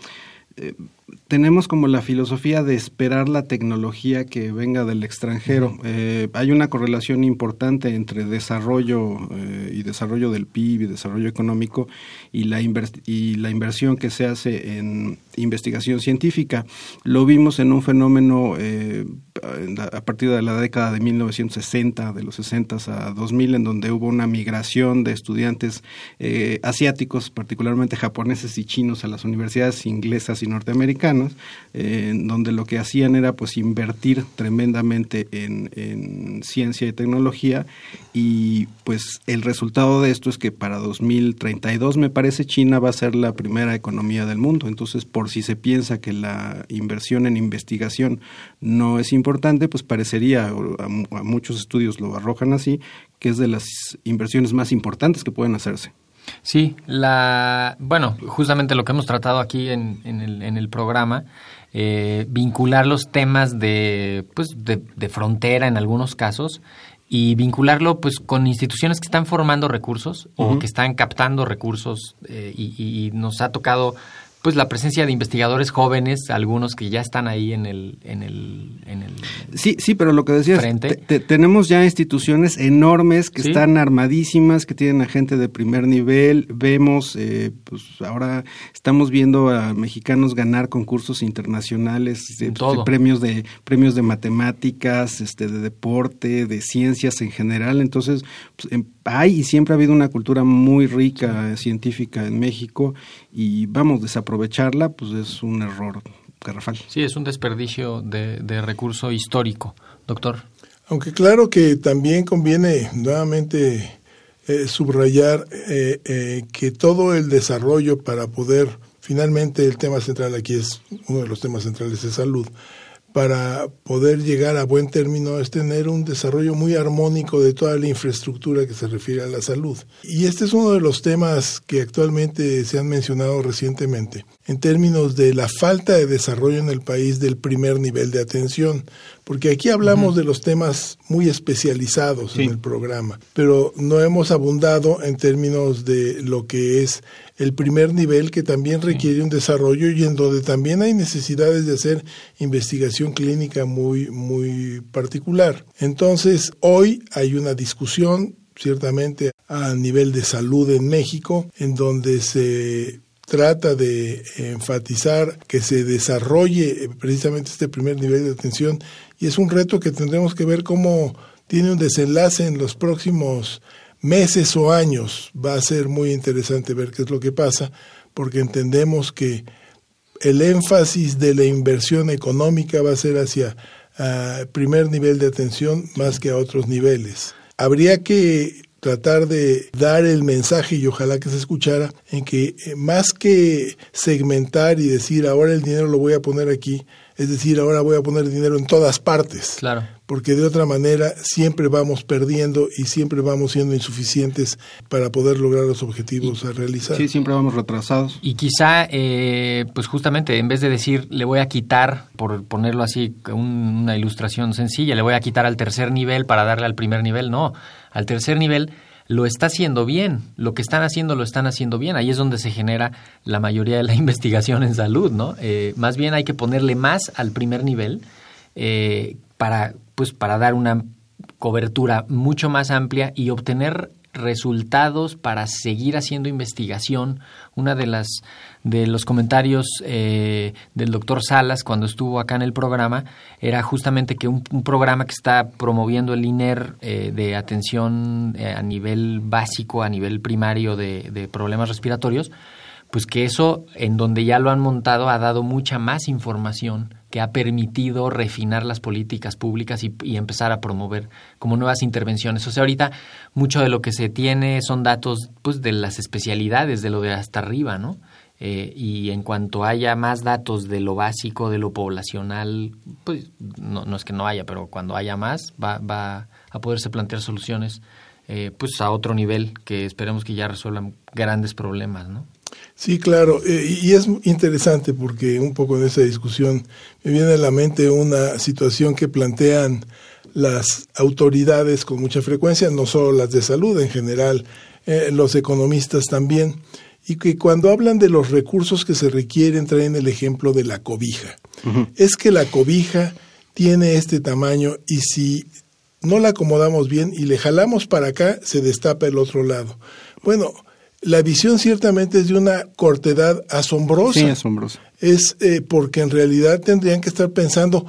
Tenemos 1.29 1.67
como 1.67 1.89
la 1.89 2.03
filosofía 2.03 2.63
de 2.63 2.75
esperar 2.75 3.29
la 3.29 3.45
tecnología 3.45 4.27
que 4.27 4.53
venga 4.53 4.85
del 4.85 5.03
extranjero. 5.03 5.77
Eh, 5.85 6.29
hay 6.35 6.53
una 6.53 6.69
correlación 6.69 7.25
importante 7.25 7.95
entre 7.95 8.25
desarrollo 8.25 9.17
eh, 9.31 9.73
y 9.73 9.83
desarrollo 9.83 10.31
del 10.31 10.47
PIB 10.47 10.83
y 10.83 10.87
desarrollo 10.87 11.29
económico 11.29 11.89
y 12.33 12.45
la, 12.45 12.61
y 12.61 13.35
la 13.37 13.51
inversión 13.51 13.97
que 13.97 14.11
se 14.11 14.27
hace 14.27 14.79
en 14.79 15.19
investigación 15.37 16.01
científica. 16.01 16.67
Lo 17.03 17.25
vimos 17.27 17.59
en 17.59 17.73
un 17.73 17.83
fenómeno 17.83 18.55
eh, 18.59 19.07
a 19.93 20.01
partir 20.03 20.31
de 20.31 20.43
la 20.43 20.61
década 20.61 20.93
de 20.93 21.01
1960, 21.01 22.13
de 22.13 22.23
los 22.23 22.35
60 22.37 22.77
a 22.89 23.11
2000, 23.13 23.55
en 23.55 23.65
donde 23.65 23.91
hubo 23.91 24.07
una 24.07 24.27
migración 24.27 25.03
de 25.03 25.13
estudiantes 25.13 25.83
asiáticos, 26.63 27.31
particularmente 27.31 27.97
japoneses 27.97 28.59
y 28.59 28.65
chinos, 28.65 29.05
a 29.05 29.09
las 29.09 29.25
universidades 29.25 29.87
inglesas 29.87 30.43
y 30.43 30.47
norteamericanas 30.47 31.00
en 31.73 32.27
donde 32.27 32.53
lo 32.53 32.65
que 32.65 32.79
hacían 32.79 33.15
era 33.17 33.35
pues 33.35 33.57
invertir 33.57 34.25
tremendamente 34.35 35.29
en, 35.33 35.71
en, 35.75 36.43
ciencia 36.43 36.87
y 36.89 36.93
tecnología 36.93 37.67
y 38.13 38.67
pues 38.85 39.21
el 39.27 39.43
resultado 39.43 40.03
de 40.03 40.11
esto 40.11 40.31
es 40.31 40.39
que 40.39 40.53
para 40.53 40.79
2032 40.79 41.97
me 41.97 42.11
parece 42.11 42.45
China 42.45 42.79
va 42.79 42.91
a 42.91 42.95
ser 42.95 43.15
la 43.15 43.35
primera 43.35 43.75
economía 43.75 44.27
del 44.27 44.39
mundo. 44.39 44.69
Entonces 44.69 45.05
por 45.05 45.29
si 45.31 45.43
se 45.43 45.57
piensa 45.57 46.01
que 46.01 46.13
la 46.13 46.65
inversión 46.69 47.27
en 47.27 47.37
investigación 47.37 48.21
no 48.61 48.99
es 48.99 49.13
importante, 49.13 49.69
pues 49.69 49.83
parecería, 49.83 50.49
a 50.49 50.89
muchos 51.23 51.59
estudios 51.59 52.01
lo 52.01 52.17
arrojan 52.17 52.53
así, 52.53 52.81
que 53.19 53.29
es 53.29 53.37
de 53.37 53.49
las 53.49 53.65
inversiones 54.05 54.53
más 54.53 54.73
importantes 54.73 55.25
que 55.25 55.31
pueden 55.31 55.55
hacerse. 55.55 55.93
Sí, 56.43 56.77
la, 56.87 57.77
bueno, 57.79 58.17
justamente 58.27 58.75
lo 58.75 58.85
que 58.85 58.93
hemos 58.93 59.07
tratado 59.07 59.39
aquí 59.39 59.69
en, 59.69 60.01
en, 60.05 60.21
el, 60.21 60.43
en 60.43 60.57
el 60.57 60.69
programa, 60.69 61.25
eh, 61.73 62.27
vincular 62.29 62.87
los 62.87 63.11
temas 63.11 63.59
de, 63.59 64.27
pues, 64.35 64.49
de, 64.57 65.09
frontera 65.09 65.69
en 65.69 65.77
algunos 65.77 66.17
casos 66.17 66.61
y 67.09 67.35
vincularlo 67.35 68.01
pues 68.01 68.19
con 68.19 68.47
instituciones 68.47 69.01
que 69.01 69.07
están 69.07 69.27
formando 69.27 69.69
recursos 69.69 70.29
o 70.37 70.59
que 70.59 70.67
están 70.67 70.95
captando 70.95 71.45
recursos 71.45 72.17
eh, 72.29 72.53
y, 72.57 72.75
y, 72.77 73.11
nos 73.13 73.41
ha 73.41 73.51
tocado 73.51 73.95
pues 74.43 74.57
la 74.57 74.69
presencia 74.69 75.05
de 75.07 75.13
investigadores 75.13 75.71
jóvenes, 75.71 76.31
algunos 76.31 76.75
que 76.75 76.89
ya 76.89 77.01
están 77.01 77.29
ahí 77.29 77.53
en 77.53 77.67
el, 77.67 77.99
en 78.03 78.23
el, 78.23 78.81
en 78.87 79.03
el 79.03 79.13
Sí, 79.55 79.77
sí, 79.79 79.95
pero 79.95 80.13
lo 80.13 80.25
que 80.25 80.33
decías, 80.33 80.61
frente. 80.61 80.89
te- 80.89 80.97
te- 80.97 81.21
tenemos 81.21 81.69
ya 81.69 81.85
instituciones 81.85 82.57
enormes 82.57 83.29
que 83.31 83.43
Sí. 83.43 83.49
están 83.51 83.77
armadísimas, 83.77 84.65
que 84.65 84.75
tienen 84.75 85.03
a 85.03 85.07
gente 85.07 85.37
de 85.37 85.49
primer 85.49 85.87
nivel. 85.87 86.47
Vemos, 86.55 87.17
eh, 87.17 87.51
pues 87.65 87.83
ahora 88.01 88.45
estamos 88.73 89.11
viendo 89.11 89.51
a 89.51 89.75
mexicanos 89.75 90.35
ganar 90.35 90.69
concursos 90.71 91.23
internacionales, 91.23 92.37
de, 92.39 92.53
premios 92.85 93.21
de 93.21 93.45
premios 93.65 93.95
de 93.95 94.03
matemáticas, 94.03 95.21
este, 95.21 95.49
de 95.49 95.59
deporte, 95.61 96.47
de 96.47 96.61
ciencias 96.61 97.21
en 97.21 97.31
general. 97.31 97.81
Entonces, 97.81 98.25
pues, 98.57 98.73
em- 98.73 98.85
hay 99.05 99.41
y 99.41 99.45
siempre 99.45 99.73
ha 99.73 99.77
habido 99.77 99.93
una 99.93 100.09
cultura 100.09 100.45
muy 100.45 100.87
rica 100.87 101.57
científica 101.57 102.27
en 102.27 102.39
México 102.39 102.95
y 103.33 103.67
vamos 103.67 104.03
desaprovecharla, 104.03 104.91
pues 104.91 105.13
es 105.13 105.43
un 105.43 105.63
error 105.63 106.03
garrafal. 106.45 106.79
Sí, 106.89 107.03
es 107.03 107.17
un 107.17 107.25
desperdicio 107.25 108.03
de, 108.03 108.39
de 108.39 108.63
recurso 108.63 109.13
histórico, 109.13 109.75
doctor. 110.07 110.43
Aunque 110.89 111.13
claro 111.13 111.51
que 111.51 111.77
también 111.77 112.25
conviene 112.25 112.91
nuevamente 112.95 114.01
eh, 114.49 114.67
subrayar 114.67 115.47
eh, 115.69 116.01
eh, 116.05 116.45
que 116.53 116.73
todo 116.73 117.15
el 117.15 117.29
desarrollo 117.29 118.03
para 118.03 118.27
poder, 118.27 118.69
finalmente 119.01 119.65
el 119.65 119.79
tema 119.79 120.01
central 120.01 120.35
aquí 120.35 120.55
es 120.55 120.83
uno 121.07 121.21
de 121.21 121.29
los 121.29 121.39
temas 121.39 121.63
centrales 121.63 122.03
de 122.03 122.11
salud, 122.11 122.49
para 123.13 123.69
poder 123.85 124.23
llegar 124.23 124.57
a 124.57 124.65
buen 124.65 124.91
término 124.91 125.39
es 125.41 125.51
tener 125.51 125.89
un 125.89 126.05
desarrollo 126.05 126.55
muy 126.55 126.75
armónico 126.75 127.41
de 127.41 127.55
toda 127.55 127.77
la 127.77 127.89
infraestructura 127.89 128.67
que 128.67 128.75
se 128.75 128.87
refiere 128.87 129.23
a 129.23 129.27
la 129.27 129.43
salud. 129.43 129.79
Y 130.03 130.27
este 130.27 130.45
es 130.45 130.53
uno 130.53 130.73
de 130.73 130.81
los 130.81 131.03
temas 131.03 131.61
que 131.61 131.83
actualmente 131.83 132.65
se 132.65 132.79
han 132.79 132.89
mencionado 132.89 133.43
recientemente, 133.43 134.25
en 134.51 134.59
términos 134.59 135.15
de 135.15 135.33
la 135.33 135.47
falta 135.47 135.97
de 135.97 136.07
desarrollo 136.07 136.59
en 136.59 136.71
el 136.71 136.81
país 136.81 137.21
del 137.21 137.37
primer 137.37 137.79
nivel 137.79 138.11
de 138.11 138.21
atención, 138.21 138.85
porque 139.23 139.49
aquí 139.49 139.69
hablamos 139.69 140.17
de 140.17 140.25
los 140.25 140.41
temas 140.41 140.99
muy 141.09 141.29
especializados 141.29 142.37
en 142.37 142.51
el 142.51 142.59
programa, 142.59 143.21
pero 143.33 143.73
no 143.77 144.01
hemos 144.01 144.33
abundado 144.33 145.05
en 145.05 145.17
términos 145.17 145.85
de 145.85 146.21
lo 146.23 146.49
que 146.49 146.83
es 146.83 147.05
el 147.37 147.55
primer 147.55 147.95
nivel 147.95 148.33
que 148.33 148.43
también 148.43 148.83
requiere 148.83 149.23
un 149.23 149.29
desarrollo 149.29 149.89
y 149.89 150.03
en 150.03 150.17
donde 150.17 150.41
también 150.41 150.83
hay 150.83 150.95
necesidades 150.95 151.65
de 151.65 151.75
hacer 151.75 152.05
investigación 152.41 153.13
clínica 153.13 153.67
muy 153.67 154.11
muy 154.11 154.81
particular. 154.91 155.65
Entonces, 155.79 156.51
hoy 156.59 157.05
hay 157.13 157.37
una 157.37 157.55
discusión 157.55 158.35
ciertamente 158.57 159.31
a 159.47 159.77
nivel 159.77 160.11
de 160.11 160.25
salud 160.25 160.69
en 160.71 160.89
México 160.89 161.47
en 161.57 161.77
donde 161.77 162.21
se 162.21 163.01
trata 163.31 163.77
de 163.77 164.25
enfatizar 164.39 165.39
que 165.47 165.61
se 165.61 165.85
desarrolle 165.85 166.85
eh, 166.85 166.89
precisamente 166.99 167.49
este 167.51 167.69
primer 167.69 168.01
nivel 168.01 168.25
de 168.25 168.33
atención 168.33 168.81
y 169.21 169.29
es 169.29 169.39
un 169.39 169.49
reto 169.49 169.79
que 169.79 169.93
tendremos 169.93 170.35
que 170.35 170.45
ver 170.45 170.65
cómo 170.65 171.17
tiene 171.47 171.71
un 171.71 171.79
desenlace 171.79 172.49
en 172.49 172.59
los 172.59 172.75
próximos 172.75 173.63
meses 174.01 174.57
o 174.57 174.73
años. 174.73 175.31
Va 175.33 175.55
a 175.55 175.63
ser 175.63 175.89
muy 175.89 176.11
interesante 176.11 176.75
ver 176.75 176.91
qué 176.91 177.03
es 177.03 177.11
lo 177.11 177.21
que 177.21 177.31
pasa 177.31 177.71
porque 178.15 178.41
entendemos 178.41 179.13
que 179.13 179.45
el 180.21 180.43
énfasis 180.43 181.21
de 181.21 181.37
la 181.37 181.45
inversión 181.45 182.11
económica 182.11 182.83
va 182.83 182.91
a 182.91 182.97
ser 182.97 183.17
hacia 183.17 183.57
ah, 183.97 184.41
primer 184.51 184.91
nivel 184.91 185.21
de 185.21 185.29
atención 185.29 185.89
más 185.95 186.19
que 186.19 186.31
a 186.31 186.37
otros 186.37 186.67
niveles. 186.67 187.33
Habría 187.57 188.03
que 188.03 188.63
tratar 188.81 189.27
de 189.29 189.69
dar 189.79 190.05
el 190.05 190.23
mensaje 190.25 190.77
y 190.77 190.87
ojalá 190.87 191.19
que 191.21 191.29
se 191.29 191.37
escuchara 191.37 191.93
en 192.11 192.25
que 192.25 192.55
eh, 192.67 192.75
más 192.77 193.13
que 193.13 193.77
segmentar 193.93 194.81
y 194.81 194.87
decir 194.89 195.27
ahora 195.27 195.53
el 195.53 195.63
dinero 195.63 195.87
lo 195.87 195.99
voy 195.99 196.15
a 196.15 196.21
poner 196.21 196.49
aquí, 196.49 196.85
es 197.17 197.29
decir, 197.29 197.61
ahora 197.61 197.83
voy 197.83 197.97
a 197.99 198.03
poner 198.03 198.29
dinero 198.31 198.57
en 198.57 198.67
todas 198.67 198.99
partes 198.99 199.57
Claro. 199.61 199.83
porque 200.07 200.35
de 200.35 200.45
otra 200.47 200.65
manera 200.65 201.13
siempre 201.23 201.69
vamos 201.69 202.03
perdiendo 202.03 202.69
y 202.79 202.85
siempre 202.85 203.21
vamos 203.21 203.53
siendo 203.53 203.75
insuficientes 203.75 204.59
para 204.89 205.13
poder 205.13 205.39
lograr 205.39 205.65
los 205.65 205.83
objetivos 205.83 206.45
a 206.47 206.53
realizar. 206.53 206.97
Sí, 206.97 207.09
siempre 207.09 207.35
vamos 207.35 207.53
retrasados. 207.55 208.19
Y 208.23 208.35
quizá, 208.35 208.89
eh, 208.91 209.67
pues 209.75 209.87
justamente, 209.87 210.39
en 210.39 210.49
vez 210.49 210.63
de 210.63 210.71
decir, 210.71 211.07
le 211.11 211.27
voy 211.27 211.41
a 211.41 211.47
quitar, 211.49 212.07
por 212.17 212.45
ponerlo 212.45 212.83
así, 212.83 213.15
un- 213.31 213.81
una 213.83 213.97
ilustración 213.99 214.55
sencilla, 214.55 214.95
le 214.95 215.03
voy 215.03 215.13
a 215.15 215.21
quitar 215.21 215.45
al 215.45 215.57
tercer 215.59 215.93
nivel 215.93 216.25
para 216.25 216.45
darle 216.45 216.65
al 216.65 216.75
primer 216.75 217.03
nivel, 217.03 217.31
no, 217.31 217.53
al 217.91 218.07
tercer 218.07 218.39
nivel 218.39 218.71
lo 219.11 219.27
está 219.27 219.47
haciendo 219.47 219.87
bien, 219.87 220.21
lo 220.37 220.55
que 220.55 220.63
están 220.63 220.85
haciendo 220.85 221.17
lo 221.17 221.25
están 221.25 221.49
haciendo 221.49 221.79
bien, 221.79 221.97
ahí 221.97 222.11
es 222.11 222.17
donde 222.17 222.39
se 222.39 222.53
genera 222.53 222.93
la 223.25 223.41
mayoría 223.41 223.77
de 223.77 223.83
la 223.83 223.95
investigación 224.05 224.63
en 224.63 224.75
salud, 224.75 225.11
¿no? 225.11 225.35
Eh, 225.41 225.75
más 225.77 225.97
bien 225.97 226.15
hay 226.15 226.23
que 226.23 226.33
ponerle 226.33 226.77
más 226.77 227.11
al 227.17 227.33
primer 227.33 227.65
nivel 227.65 228.03
eh, 228.55 229.17
para, 229.37 229.75
pues, 229.97 230.13
para 230.13 230.39
dar 230.39 230.55
una 230.55 230.85
cobertura 231.39 232.05
mucho 232.09 232.49
más 232.51 232.71
amplia 232.71 233.13
y 233.17 233.31
obtener 233.31 233.91
resultados 234.13 235.17
para 235.17 235.47
seguir 235.47 235.97
haciendo 235.97 236.29
investigación. 236.29 237.21
Una 237.55 237.75
de 237.75 237.87
las 237.87 238.23
de 238.63 238.87
los 238.87 239.05
comentarios 239.05 239.67
eh, 239.85 240.53
del 240.75 240.91
doctor 240.91 241.23
Salas 241.23 241.65
cuando 241.65 241.87
estuvo 241.87 242.21
acá 242.21 242.35
en 242.35 242.43
el 242.43 242.53
programa 242.53 243.05
era 243.41 243.63
justamente 243.63 244.17
que 244.17 244.29
un, 244.29 244.43
programa 244.65 245.07
que 245.07 245.13
está 245.13 245.49
promoviendo 245.51 246.13
el 246.13 246.25
INER 246.25 246.75
eh, 246.81 247.13
de 247.15 247.37
atención 247.37 248.35
eh, 248.39 248.53
a 248.53 248.63
nivel 248.63 249.21
básico, 249.21 249.83
a 249.83 249.89
nivel 249.89 250.21
primario 250.21 250.77
de 250.77 251.29
problemas 251.33 251.69
respiratorios, 251.69 252.31
pues 252.91 253.07
que 253.07 253.25
eso 253.25 253.65
en 253.75 253.97
donde 253.97 254.25
ya 254.25 254.39
lo 254.39 254.51
han 254.51 254.61
montado 254.61 255.09
ha 255.09 255.19
dado 255.19 255.43
mucha 255.43 255.79
más 255.79 256.09
información 256.09 257.00
que 257.11 257.21
ha 257.21 257.33
permitido 257.33 258.09
refinar 258.09 258.65
las 258.65 258.81
políticas 258.81 259.37
públicas 259.37 259.83
y, 259.85 260.17
empezar 260.17 260.53
a 260.53 260.61
promover 260.61 261.09
como 261.39 261.57
nuevas 261.57 261.83
intervenciones. 261.83 262.47
O 262.47 262.53
sea, 262.53 262.63
ahorita 262.63 262.93
mucho 263.35 263.61
de 263.61 263.69
lo 263.69 263.83
que 263.83 263.93
se 263.93 264.09
tiene 264.09 264.61
son 264.63 264.83
datos 264.83 265.31
pues 265.43 265.61
de 265.61 265.73
las 265.73 265.99
especialidades, 265.99 266.83
de 266.83 266.91
lo 266.91 267.01
de 267.01 267.13
hasta 267.13 267.41
arriba, 267.41 267.79
¿no? 267.79 267.99
Eh, 268.43 268.73
y 268.75 269.11
en 269.11 269.23
cuanto 269.23 269.65
haya 269.65 269.95
más 269.97 270.23
datos 270.23 270.67
de 270.69 270.81
lo 270.81 270.95
básico, 270.95 271.51
de 271.51 271.59
lo 271.59 271.73
poblacional, 271.73 272.73
pues 273.05 273.31
no, 273.59 273.85
no 273.85 273.97
es 273.97 274.05
que 274.05 274.15
no 274.15 274.27
haya, 274.27 274.47
pero 274.47 274.69
cuando 274.69 274.97
haya 274.97 275.17
más 275.19 275.53
va, 275.63 275.79
va 275.79 276.29
a 276.51 276.59
poderse 276.61 276.89
plantear 276.89 277.21
soluciones 277.21 277.83
eh, 278.29 278.53
pues 278.57 278.81
a 278.81 278.93
otro 278.93 279.13
nivel 279.13 279.55
que 279.65 279.85
esperemos 279.85 280.25
que 280.25 280.35
ya 280.35 280.47
resuelvan 280.47 280.95
grandes 281.13 281.53
problemas, 281.53 282.09
¿no? 282.09 282.27
Sí, 282.75 282.99
claro, 282.99 283.43
eh, 283.45 283.79
y 283.83 283.93
es 283.93 284.07
interesante 284.25 284.95
porque 284.95 285.39
un 285.39 285.53
poco 285.53 285.77
en 285.77 285.85
esa 285.85 286.01
discusión 286.01 286.67
me 287.05 287.13
viene 287.13 287.35
a 287.35 287.37
la 287.37 287.51
mente 287.51 287.91
una 287.91 288.39
situación 288.39 288.95
que 288.95 289.09
plantean 289.09 289.85
las 290.33 290.89
autoridades 290.95 291.85
con 291.85 292.01
mucha 292.01 292.23
frecuencia, 292.23 292.71
no 292.71 292.87
solo 292.87 293.13
las 293.13 293.31
de 293.31 293.43
salud 293.43 293.81
en 293.81 293.91
general, 293.91 294.45
eh, 294.87 295.11
los 295.13 295.35
economistas 295.35 296.05
también, 296.07 296.57
y 297.07 297.17
que 297.17 297.37
cuando 297.37 297.71
hablan 297.71 297.99
de 297.99 298.09
los 298.09 298.31
recursos 298.31 298.85
que 298.85 298.95
se 298.95 299.11
requieren 299.11 299.67
traen 299.67 299.97
el 299.97 300.09
ejemplo 300.09 300.53
de 300.53 300.65
la 300.65 300.83
cobija. 300.83 301.37
Uh 301.65 301.69
-huh. 301.69 301.89
Es 301.97 302.17
que 302.17 302.31
la 302.31 302.45
cobija 302.45 303.15
tiene 303.55 303.97
este 303.97 304.21
tamaño 304.21 304.77
y 304.87 305.01
si 305.01 305.45
no 306.03 306.19
la 306.19 306.31
acomodamos 306.31 306.89
bien 306.89 307.13
y 307.15 307.25
le 307.25 307.37
jalamos 307.37 307.87
para 307.87 308.09
acá, 308.09 308.39
se 308.43 308.61
destapa 308.61 309.07
el 309.07 309.19
otro 309.19 309.43
lado. 309.43 309.79
Bueno, 310.23 310.53
la 311.03 311.23
visión 311.23 311.59
ciertamente 311.59 312.19
es 312.19 312.29
de 312.29 312.37
una 312.37 312.65
cortedad 312.77 313.43
asombrosa. 313.49 314.21
Sí, 314.21 314.27
asombrosa. 314.27 314.81
Es 314.99 315.37
eh, 315.41 315.63
porque 315.63 316.01
en 316.01 316.11
realidad 316.11 316.61
tendrían 316.61 317.01
que 317.01 317.09
estar 317.09 317.31
pensando 317.31 317.87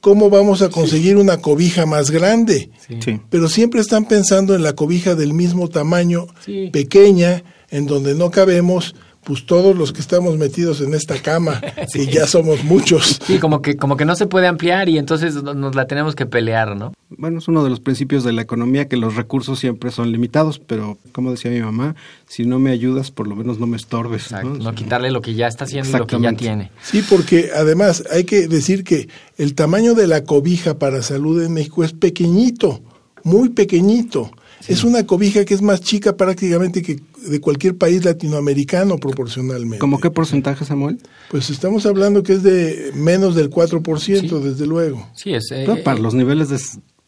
cómo 0.00 0.30
vamos 0.30 0.62
a 0.62 0.68
conseguir 0.68 1.14
sí. 1.14 1.20
una 1.20 1.38
cobija 1.38 1.86
más 1.86 2.10
grande. 2.10 2.70
Sí. 3.00 3.20
Pero 3.30 3.48
siempre 3.48 3.80
están 3.80 4.06
pensando 4.06 4.54
en 4.54 4.62
la 4.62 4.74
cobija 4.74 5.14
del 5.14 5.32
mismo 5.32 5.68
tamaño, 5.68 6.26
sí. 6.44 6.70
pequeña, 6.72 7.42
en 7.70 7.86
donde 7.86 8.14
no 8.14 8.30
cabemos 8.30 8.94
pues 9.24 9.46
todos 9.46 9.76
los 9.76 9.92
que 9.92 10.00
estamos 10.00 10.36
metidos 10.36 10.80
en 10.80 10.94
esta 10.94 11.16
cama, 11.20 11.60
sí. 11.88 12.06
que 12.06 12.12
ya 12.12 12.26
somos 12.26 12.64
muchos. 12.64 13.20
Sí, 13.24 13.38
como 13.38 13.62
que, 13.62 13.76
como 13.76 13.96
que 13.96 14.04
no 14.04 14.16
se 14.16 14.26
puede 14.26 14.46
ampliar 14.46 14.88
y 14.88 14.98
entonces 14.98 15.42
nos 15.42 15.74
la 15.74 15.86
tenemos 15.86 16.14
que 16.14 16.26
pelear, 16.26 16.76
¿no? 16.76 16.92
Bueno, 17.10 17.38
es 17.38 17.48
uno 17.48 17.62
de 17.62 17.70
los 17.70 17.80
principios 17.80 18.24
de 18.24 18.32
la 18.32 18.42
economía 18.42 18.88
que 18.88 18.96
los 18.96 19.14
recursos 19.14 19.58
siempre 19.58 19.90
son 19.90 20.10
limitados, 20.10 20.58
pero 20.58 20.98
como 21.12 21.30
decía 21.30 21.50
mi 21.50 21.60
mamá, 21.60 21.94
si 22.26 22.46
no 22.46 22.58
me 22.58 22.70
ayudas, 22.70 23.10
por 23.10 23.28
lo 23.28 23.36
menos 23.36 23.58
no 23.58 23.66
me 23.66 23.76
estorbes. 23.76 24.22
Exacto, 24.22 24.48
no, 24.48 24.64
no 24.64 24.74
quitarle 24.74 25.10
lo 25.10 25.20
que 25.20 25.34
ya 25.34 25.46
está 25.46 25.64
haciendo 25.64 25.90
y 25.90 26.00
lo 26.00 26.06
que 26.06 26.20
ya 26.20 26.32
tiene. 26.32 26.70
Sí, 26.82 27.04
porque 27.08 27.50
además 27.54 28.04
hay 28.10 28.24
que 28.24 28.48
decir 28.48 28.82
que 28.82 29.08
el 29.36 29.54
tamaño 29.54 29.94
de 29.94 30.06
la 30.06 30.24
cobija 30.24 30.78
para 30.78 31.02
salud 31.02 31.42
en 31.42 31.52
México 31.52 31.84
es 31.84 31.92
pequeñito, 31.92 32.82
muy 33.24 33.50
pequeñito. 33.50 34.30
Sí. 34.60 34.74
Es 34.74 34.84
una 34.84 35.04
cobija 35.04 35.44
que 35.44 35.54
es 35.54 35.62
más 35.62 35.80
chica 35.80 36.16
prácticamente 36.16 36.82
que 36.82 37.00
de 37.26 37.40
cualquier 37.40 37.76
país 37.76 38.04
latinoamericano 38.04 38.98
proporcionalmente. 38.98 39.78
¿Cómo 39.78 40.00
qué 40.00 40.10
porcentaje, 40.10 40.64
Samuel? 40.64 40.98
Pues 41.30 41.50
estamos 41.50 41.84
hablando 41.86 42.22
que 42.22 42.34
es 42.34 42.42
de 42.42 42.92
menos 42.94 43.34
del 43.34 43.50
4%, 43.50 43.98
sí. 43.98 44.28
desde 44.42 44.66
luego. 44.66 45.08
Sí, 45.14 45.34
es... 45.34 45.50
Eh, 45.50 45.66
para 45.84 45.98
los 45.98 46.14
niveles 46.14 46.48
de 46.48 46.58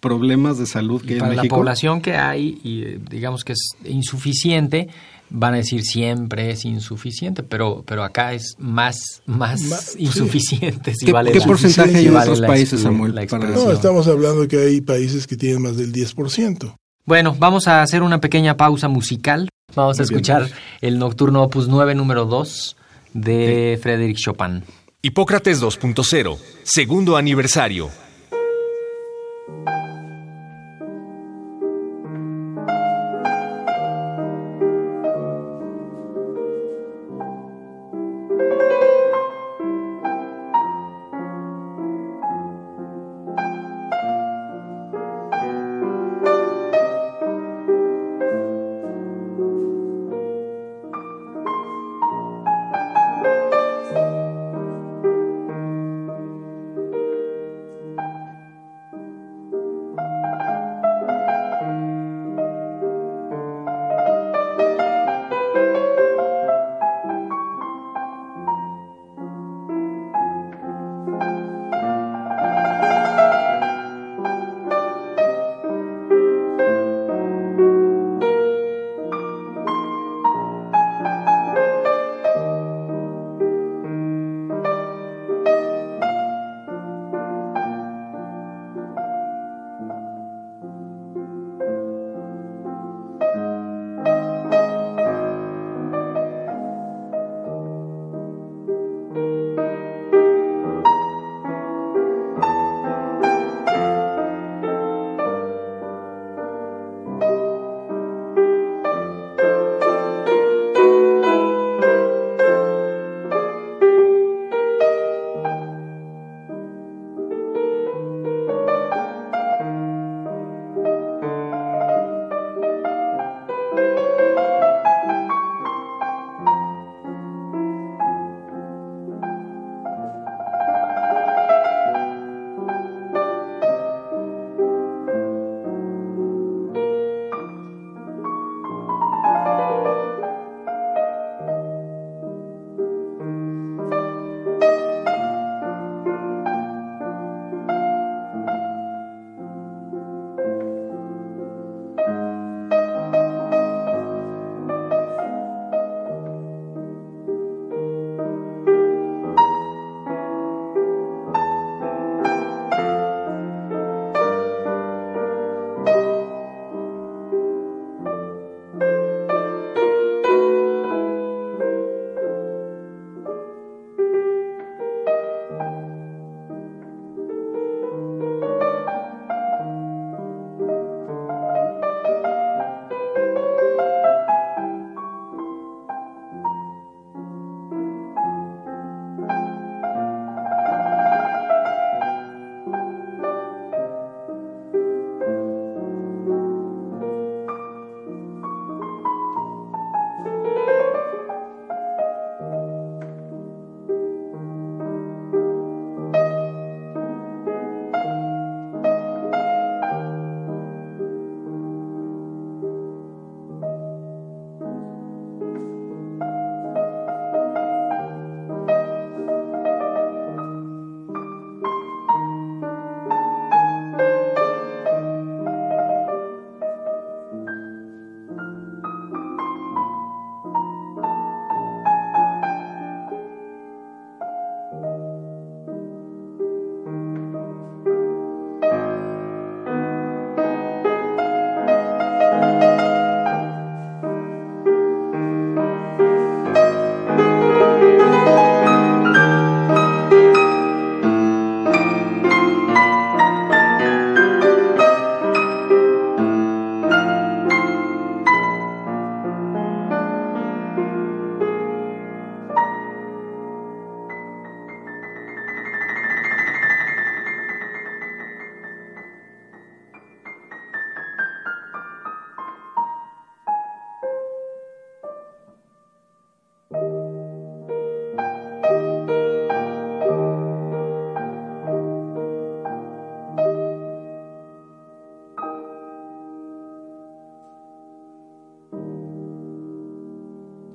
problemas 0.00 0.58
de 0.58 0.66
salud 0.66 1.00
que 1.00 1.14
hay 1.14 1.20
para 1.20 1.30
en 1.30 1.36
la 1.36 1.42
México. 1.42 1.56
población 1.56 2.02
que 2.02 2.14
hay 2.14 2.60
y 2.62 2.98
digamos 3.10 3.42
que 3.42 3.54
es 3.54 3.70
insuficiente 3.84 4.88
van 5.30 5.54
a 5.54 5.56
decir 5.58 5.82
siempre 5.82 6.50
es 6.50 6.64
insuficiente, 6.64 7.42
pero, 7.42 7.82
pero 7.86 8.04
acá 8.04 8.32
es 8.34 8.54
más, 8.58 9.22
más 9.26 9.60
Ma- 9.62 9.78
insuficiente. 9.98 10.94
si 10.94 11.06
¿Qué, 11.06 11.12
vale 11.12 11.32
qué 11.32 11.40
la- 11.40 11.46
porcentaje 11.46 11.96
hay 11.96 12.06
en 12.06 12.14
vale 12.14 12.26
esos 12.26 12.40
la 12.40 12.46
países, 12.46 12.80
Samuel? 12.82 13.14
No, 13.14 13.70
estamos 13.72 14.06
hablando 14.06 14.46
que 14.48 14.58
hay 14.58 14.80
países 14.80 15.26
que 15.26 15.36
tienen 15.36 15.62
más 15.62 15.76
del 15.76 15.92
10%. 15.92 16.74
Bueno, 17.06 17.36
vamos 17.38 17.68
a 17.68 17.82
hacer 17.82 18.02
una 18.02 18.20
pequeña 18.20 18.56
pausa 18.56 18.88
musical. 18.88 19.48
Vamos 19.74 19.98
a 19.98 20.02
bien, 20.02 20.12
escuchar 20.12 20.42
pues. 20.42 20.54
el 20.80 20.98
Nocturno 20.98 21.42
Opus 21.42 21.68
9, 21.68 21.94
número 21.94 22.24
2 22.26 22.76
de 23.12 23.78
Frédéric 23.82 24.16
Chopin. 24.16 24.62
Hipócrates 25.02 25.60
2.0, 25.60 26.38
segundo 26.62 27.16
aniversario. 27.16 27.90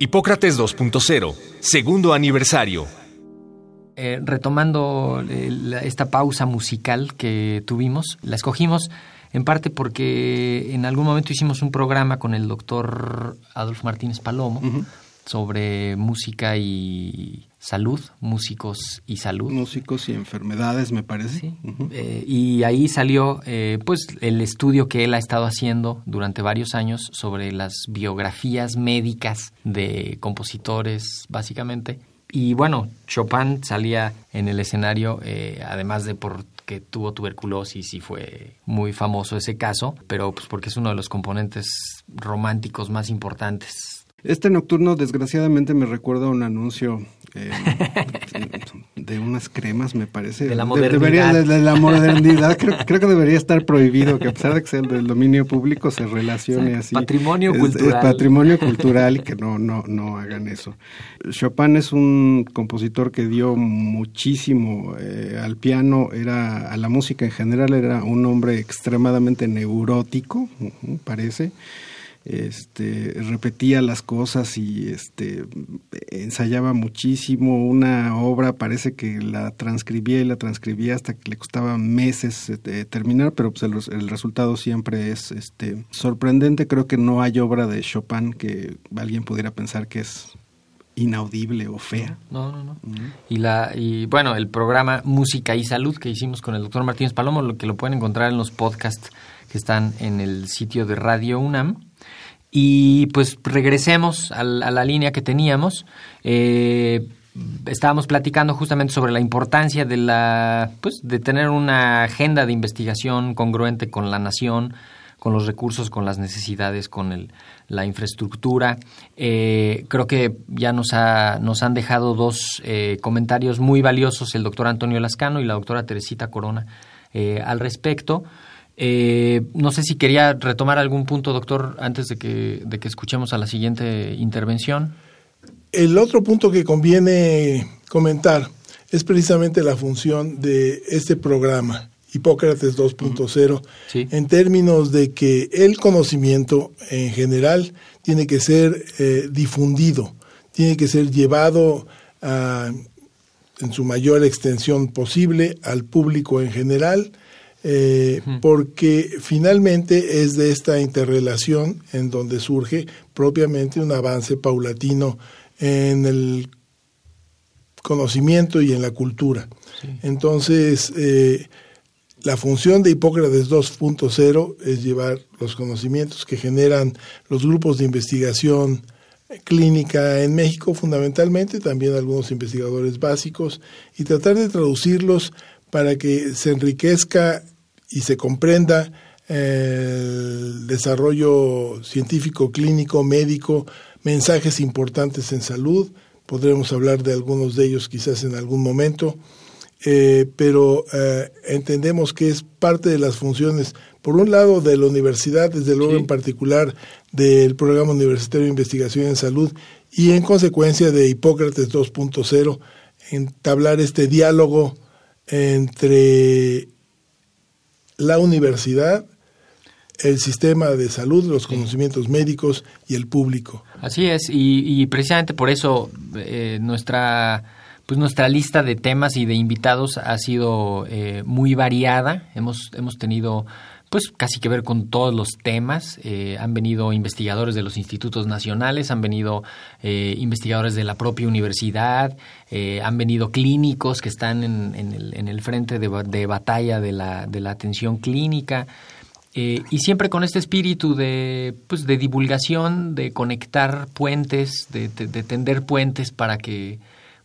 Hipócrates 0.09 0.57
2.0, 0.57 1.35
segundo 1.59 2.15
aniversario. 2.15 2.87
Eh, 3.95 4.19
retomando 4.23 5.23
eh, 5.29 5.81
esta 5.83 6.09
pausa 6.09 6.47
musical 6.47 7.13
que 7.13 7.61
tuvimos, 7.67 8.17
la 8.23 8.35
escogimos 8.35 8.89
en 9.33 9.43
parte 9.43 9.69
porque 9.69 10.73
en 10.73 10.85
algún 10.85 11.05
momento 11.05 11.31
hicimos 11.31 11.61
un 11.61 11.69
programa 11.69 12.17
con 12.17 12.33
el 12.33 12.47
doctor 12.47 13.37
Adolfo 13.53 13.83
Martínez 13.83 14.19
Palomo 14.19 14.63
sobre 15.27 15.95
música 15.95 16.57
y 16.57 17.47
salud, 17.59 17.99
músicos 18.21 19.03
y 19.05 19.17
salud. 19.17 19.51
Músicos 19.51 20.09
y 20.09 20.13
enfermedades, 20.13 20.91
me 20.91 21.03
parece. 21.03 21.53
Eh, 21.91 22.23
y 22.25 22.63
ahí 22.63 22.87
salió 22.87 23.41
eh, 23.45 23.79
pues 23.85 24.07
el 24.21 24.41
estudio 24.41 24.87
que 24.87 25.03
él 25.03 25.13
ha 25.13 25.17
estado 25.17 25.45
haciendo 25.45 26.01
durante 26.05 26.41
varios 26.41 26.73
años 26.73 27.09
sobre 27.11 27.51
las 27.51 27.73
biografías 27.89 28.77
médicas 28.77 29.53
de 29.63 30.17
compositores, 30.19 31.25
básicamente. 31.29 31.99
Y 32.31 32.53
bueno, 32.53 32.87
Chopin 33.07 33.63
salía 33.63 34.13
en 34.31 34.47
el 34.47 34.59
escenario, 34.59 35.19
eh, 35.23 35.63
además 35.67 36.05
de 36.05 36.15
porque 36.15 36.79
tuvo 36.79 37.11
tuberculosis 37.11 37.93
y 37.93 37.99
fue 37.99 38.55
muy 38.65 38.93
famoso 38.93 39.35
ese 39.35 39.57
caso, 39.57 39.95
pero 40.07 40.31
pues 40.31 40.47
porque 40.47 40.69
es 40.69 40.77
uno 40.77 40.89
de 40.89 40.95
los 40.95 41.09
componentes 41.09 42.03
románticos 42.07 42.89
más 42.89 43.09
importantes 43.09 43.99
este 44.23 44.49
nocturno, 44.49 44.95
desgraciadamente, 44.95 45.73
me 45.73 45.85
recuerda 45.85 46.27
un 46.27 46.43
anuncio 46.43 47.05
eh, 47.35 47.51
de 48.95 49.19
unas 49.19 49.49
cremas, 49.49 49.95
me 49.95 50.07
parece. 50.07 50.47
De 50.47 50.55
la 50.55 50.65
modernidad. 50.65 51.33
de, 51.33 51.59
la 51.59 51.75
modernidad. 51.75 52.57
creo, 52.57 52.99
que 52.99 53.05
debería 53.05 53.37
estar 53.37 53.65
prohibido 53.65 54.19
que, 54.19 54.27
a 54.27 54.33
pesar 54.33 54.53
de 54.53 54.61
que 54.61 54.67
sea 54.67 54.81
del 54.81 55.07
dominio 55.07 55.45
público, 55.45 55.91
se 55.91 56.05
relacione 56.05 56.75
así. 56.75 56.95
Patrimonio 56.95 57.53
cultural. 57.53 58.01
patrimonio 58.01 58.59
cultural 58.59 59.17
y 59.17 59.19
que 59.19 59.35
no, 59.35 59.59
no, 59.59 59.83
no 59.87 60.17
hagan 60.17 60.47
eso. 60.47 60.75
Chopin 61.29 61.75
es 61.75 61.91
un 61.91 62.45
compositor 62.51 63.11
que 63.11 63.27
dio 63.27 63.55
muchísimo 63.55 64.95
eh, 64.99 65.39
al 65.41 65.57
piano, 65.57 66.09
era 66.13 66.71
a 66.71 66.77
la 66.77 66.89
música 66.89 67.25
en 67.25 67.31
general, 67.31 67.73
era 67.73 68.03
un 68.03 68.25
hombre 68.25 68.59
extremadamente 68.59 69.47
neurótico, 69.47 70.49
parece 71.03 71.51
este, 72.25 73.13
repetía 73.15 73.81
las 73.81 74.01
cosas 74.01 74.57
y 74.57 74.89
este, 74.89 75.45
ensayaba 76.09 76.73
muchísimo. 76.73 77.65
Una 77.65 78.17
obra 78.17 78.53
parece 78.53 78.93
que 78.93 79.19
la 79.19 79.51
transcribía 79.51 80.21
y 80.21 80.25
la 80.25 80.35
transcribía 80.35 80.95
hasta 80.95 81.13
que 81.13 81.31
le 81.31 81.37
costaba 81.37 81.77
meses 81.77 82.49
este, 82.49 82.85
terminar, 82.85 83.33
pero 83.33 83.51
pues 83.51 83.63
el, 83.63 84.09
resultado 84.09 84.57
siempre 84.57 85.11
es 85.11 85.31
este, 85.31 85.85
sorprendente. 85.91 86.67
Creo 86.67 86.87
que 86.87 86.97
no 86.97 87.21
hay 87.21 87.39
obra 87.39 87.67
de 87.67 87.81
Chopin 87.81 88.33
que 88.33 88.77
alguien 88.95 89.23
pudiera 89.23 89.51
pensar 89.51 89.87
que 89.87 90.01
es 90.01 90.33
inaudible 90.95 91.67
o 91.67 91.77
fea. 91.77 92.17
No, 92.29 92.51
no, 92.51 92.63
no. 92.63 92.77
Y 93.29 93.37
la 93.37 93.71
y 93.73 94.05
bueno, 94.07 94.35
el 94.35 94.49
programa 94.49 95.01
Música 95.05 95.55
y 95.55 95.63
Salud 95.63 95.95
que 95.95 96.09
hicimos 96.09 96.41
con 96.41 96.55
el 96.55 96.61
doctor 96.61 96.83
Martínez 96.83 97.13
Palomo, 97.13 97.41
lo 97.41 97.57
que 97.57 97.65
lo 97.65 97.75
pueden 97.75 97.97
encontrar 97.97 98.29
en 98.31 98.37
los 98.37 98.51
podcasts 98.51 99.09
que 99.49 99.57
están 99.57 99.93
en 99.99 100.19
el 100.19 100.47
sitio 100.47 100.85
de 100.85 100.95
Radio 100.95 101.39
UNAM 101.39 101.88
y 102.51 103.07
pues 103.07 103.37
regresemos 103.43 104.31
a, 104.31 104.43
la 104.43 104.85
línea 104.85 105.11
que 105.11 105.21
teníamos. 105.21 105.85
Eh, 106.23 107.07
estábamos 107.67 108.07
platicando 108.07 108.55
justamente 108.55 108.93
sobre 108.93 109.11
la 109.11 109.19
importancia 109.19 109.85
de 109.85 109.97
la 109.97 110.71
pues 110.81 111.01
de 111.03 111.19
tener 111.19 111.49
una 111.49 112.03
agenda 112.03 112.45
de 112.45 112.51
investigación 112.51 113.35
congruente 113.35 113.89
con 113.89 114.09
la 114.09 114.19
nación 114.19 114.73
con 115.19 115.31
los 115.33 115.45
recursos 115.45 115.89
con 115.89 116.05
las 116.05 116.17
necesidades 116.17 116.89
con 116.89 117.13
el, 117.13 117.31
la 117.67 117.85
infraestructura 117.85 118.77
eh, 119.15 119.85
creo 119.87 120.07
que 120.07 120.37
ya 120.47 120.73
nos 120.73 120.91
ha, 120.91 121.37
nos 121.39 121.61
han 121.61 121.75
dejado 121.75 122.15
dos 122.15 122.61
eh, 122.65 122.97
comentarios 122.99 123.59
muy 123.59 123.81
valiosos 123.81 124.33
el 124.33 124.43
doctor 124.43 124.67
Antonio 124.67 124.99
Lascano 124.99 125.39
y 125.39 125.45
la 125.45 125.53
doctora 125.53 125.85
Teresita 125.85 126.31
Corona 126.31 126.65
al 127.45 127.59
respecto 127.59 128.23
eh, 128.81 129.41
no 129.53 129.71
sé 129.71 129.83
si 129.83 129.95
quería 129.95 130.31
retomar 130.31 130.77
algún 130.77 131.05
punto, 131.05 131.33
doctor, 131.33 131.75
antes 131.79 132.07
de 132.07 132.15
que, 132.15 132.63
de 132.65 132.79
que 132.79 132.87
escuchemos 132.87 133.33
a 133.33 133.37
la 133.37 133.45
siguiente 133.45 134.15
intervención. 134.17 134.95
El 135.73 135.97
otro 135.97 136.23
punto 136.23 136.49
que 136.49 136.63
conviene 136.63 137.67
comentar 137.89 138.49
es 138.89 139.03
precisamente 139.03 139.63
la 139.63 139.75
función 139.75 140.39
de 140.39 140.81
este 140.87 141.17
programa, 141.17 141.89
Hipócrates 142.13 142.77
2.0, 142.77 143.61
en 143.93 144.27
términos 144.27 144.93
de 144.93 145.11
que 145.11 145.49
el 145.51 145.77
conocimiento 145.77 146.71
en 146.89 147.11
general 147.11 147.73
tiene 148.01 148.27
que 148.27 148.39
ser 148.39 148.81
eh, 148.97 149.27
difundido, 149.29 150.15
tiene 150.53 150.77
que 150.77 150.87
ser 150.87 151.11
llevado 151.11 151.85
en 152.21 153.73
su 153.73 153.83
mayor 153.83 154.23
extensión 154.23 154.87
posible 154.87 155.57
al 155.63 155.83
público 155.83 156.41
en 156.41 156.51
general, 156.51 157.11
eh, 157.63 158.21
porque 158.41 159.17
finalmente 159.19 160.21
es 160.21 160.37
de 160.37 160.51
esta 160.51 160.79
interrelación 160.79 161.83
en 161.91 162.09
donde 162.09 162.39
surge 162.39 162.87
propiamente 163.13 163.81
un 163.81 163.91
avance 163.91 164.37
paulatino 164.37 165.17
en 165.59 166.05
el 166.05 166.49
conocimiento 167.81 168.61
y 168.61 168.71
en 168.71 168.81
la 168.81 168.91
cultura. 168.91 169.49
Entonces, 170.03 170.93
eh, 170.97 171.47
la 172.23 172.37
función 172.37 172.83
de 172.83 172.91
Hipócrates 172.91 173.49
2.0 173.49 174.55
es 174.65 174.83
llevar 174.83 175.19
los 175.39 175.55
conocimientos 175.55 176.25
que 176.25 176.37
generan 176.37 176.93
los 177.29 177.45
grupos 177.45 177.77
de 177.77 177.85
investigación 177.85 178.83
clínica 179.43 180.23
en 180.23 180.33
México 180.33 180.73
fundamentalmente, 180.73 181.59
también 181.59 181.95
algunos 181.95 182.31
investigadores 182.31 182.99
básicos, 182.99 183.61
y 183.97 184.03
tratar 184.03 184.35
de 184.35 184.49
traducirlos 184.49 185.33
para 185.69 185.97
que 185.97 186.35
se 186.35 186.51
enriquezca 186.51 187.43
y 187.89 188.01
se 188.01 188.17
comprenda 188.17 188.91
el 189.27 190.65
desarrollo 190.65 191.83
científico, 191.83 192.51
clínico, 192.51 193.03
médico, 193.03 193.65
mensajes 194.03 194.59
importantes 194.59 195.31
en 195.31 195.41
salud. 195.41 195.91
Podremos 196.25 196.73
hablar 196.73 197.03
de 197.03 197.13
algunos 197.13 197.55
de 197.55 197.65
ellos 197.65 197.89
quizás 197.89 198.23
en 198.23 198.35
algún 198.35 198.63
momento, 198.63 199.17
eh, 199.85 200.25
pero 200.35 200.83
eh, 200.93 201.31
entendemos 201.47 202.13
que 202.13 202.29
es 202.29 202.43
parte 202.43 202.89
de 202.89 202.99
las 202.99 203.17
funciones, 203.17 203.75
por 204.01 204.15
un 204.15 204.31
lado, 204.31 204.61
de 204.61 204.77
la 204.77 204.87
universidad, 204.87 205.51
desde 205.51 205.75
luego 205.75 205.95
en 205.95 206.07
particular 206.07 206.73
del 207.11 207.55
Programa 207.55 207.91
Universitario 207.91 208.45
de 208.45 208.51
Investigación 208.51 209.07
en 209.07 209.15
Salud, 209.15 209.51
y 209.91 210.11
en 210.11 210.23
consecuencia 210.23 210.91
de 210.91 211.07
Hipócrates 211.07 211.69
2.0, 211.69 212.59
entablar 213.11 213.79
este 213.79 214.07
diálogo 214.07 214.75
entre 215.29 216.67
la 217.97 218.19
universidad, 218.19 219.05
el 219.99 220.19
sistema 220.19 220.69
de 220.69 220.89
salud, 220.89 221.25
los 221.25 221.47
conocimientos 221.47 222.09
médicos 222.09 222.63
y 222.87 222.95
el 222.95 223.07
público. 223.07 223.63
Así 223.81 224.07
es, 224.07 224.29
y, 224.29 224.85
precisamente 224.87 225.33
por 225.33 225.49
eso 225.49 225.91
eh, 226.15 226.59
nuestra 226.61 227.43
pues 227.85 227.97
nuestra 227.97 228.29
lista 228.29 228.61
de 228.61 228.75
temas 228.75 229.17
y 229.17 229.25
de 229.25 229.33
invitados 229.33 229.97
ha 229.97 230.15
sido 230.19 230.85
eh, 230.91 231.23
muy 231.25 231.55
variada. 231.55 232.29
Hemos, 232.35 232.69
hemos 232.75 232.99
tenido 232.99 233.47
pues 233.89 234.11
casi 234.15 234.39
que 234.39 234.49
ver 234.49 234.63
con 234.63 234.89
todos 234.89 235.13
los 235.13 235.29
temas. 235.41 235.99
Eh, 236.03 236.37
han 236.39 236.53
venido 236.53 236.93
investigadores 236.93 237.55
de 237.55 237.63
los 237.63 237.77
institutos 237.77 238.27
nacionales, 238.27 238.91
han 238.91 239.01
venido 239.01 239.43
eh, 239.81 240.15
investigadores 240.17 240.75
de 240.75 240.83
la 240.83 240.95
propia 240.95 241.27
universidad, 241.27 242.15
eh, 242.51 242.81
han 242.83 242.97
venido 242.97 243.31
clínicos 243.31 244.01
que 244.01 244.09
están 244.09 244.43
en, 244.43 244.75
el, 244.75 245.13
en 245.15 245.27
el, 245.27 245.41
frente 245.41 245.79
de, 245.79 246.25
batalla 246.27 246.79
de 246.79 246.91
la, 246.91 247.25
de 247.25 247.39
la 247.39 247.51
atención 247.51 247.97
clínica. 247.97 248.67
y 249.33 249.77
siempre 249.79 250.09
con 250.09 250.23
este 250.23 250.37
espíritu 250.37 250.95
de, 250.95 251.55
pues, 251.67 251.85
de 251.85 251.97
divulgación, 251.97 252.93
de 252.93 253.11
conectar 253.11 253.87
puentes, 253.87 254.67
de, 254.71 254.89
de 254.89 255.23
tender 255.23 255.63
puentes 255.63 256.11
para 256.11 256.37
que, 256.37 256.79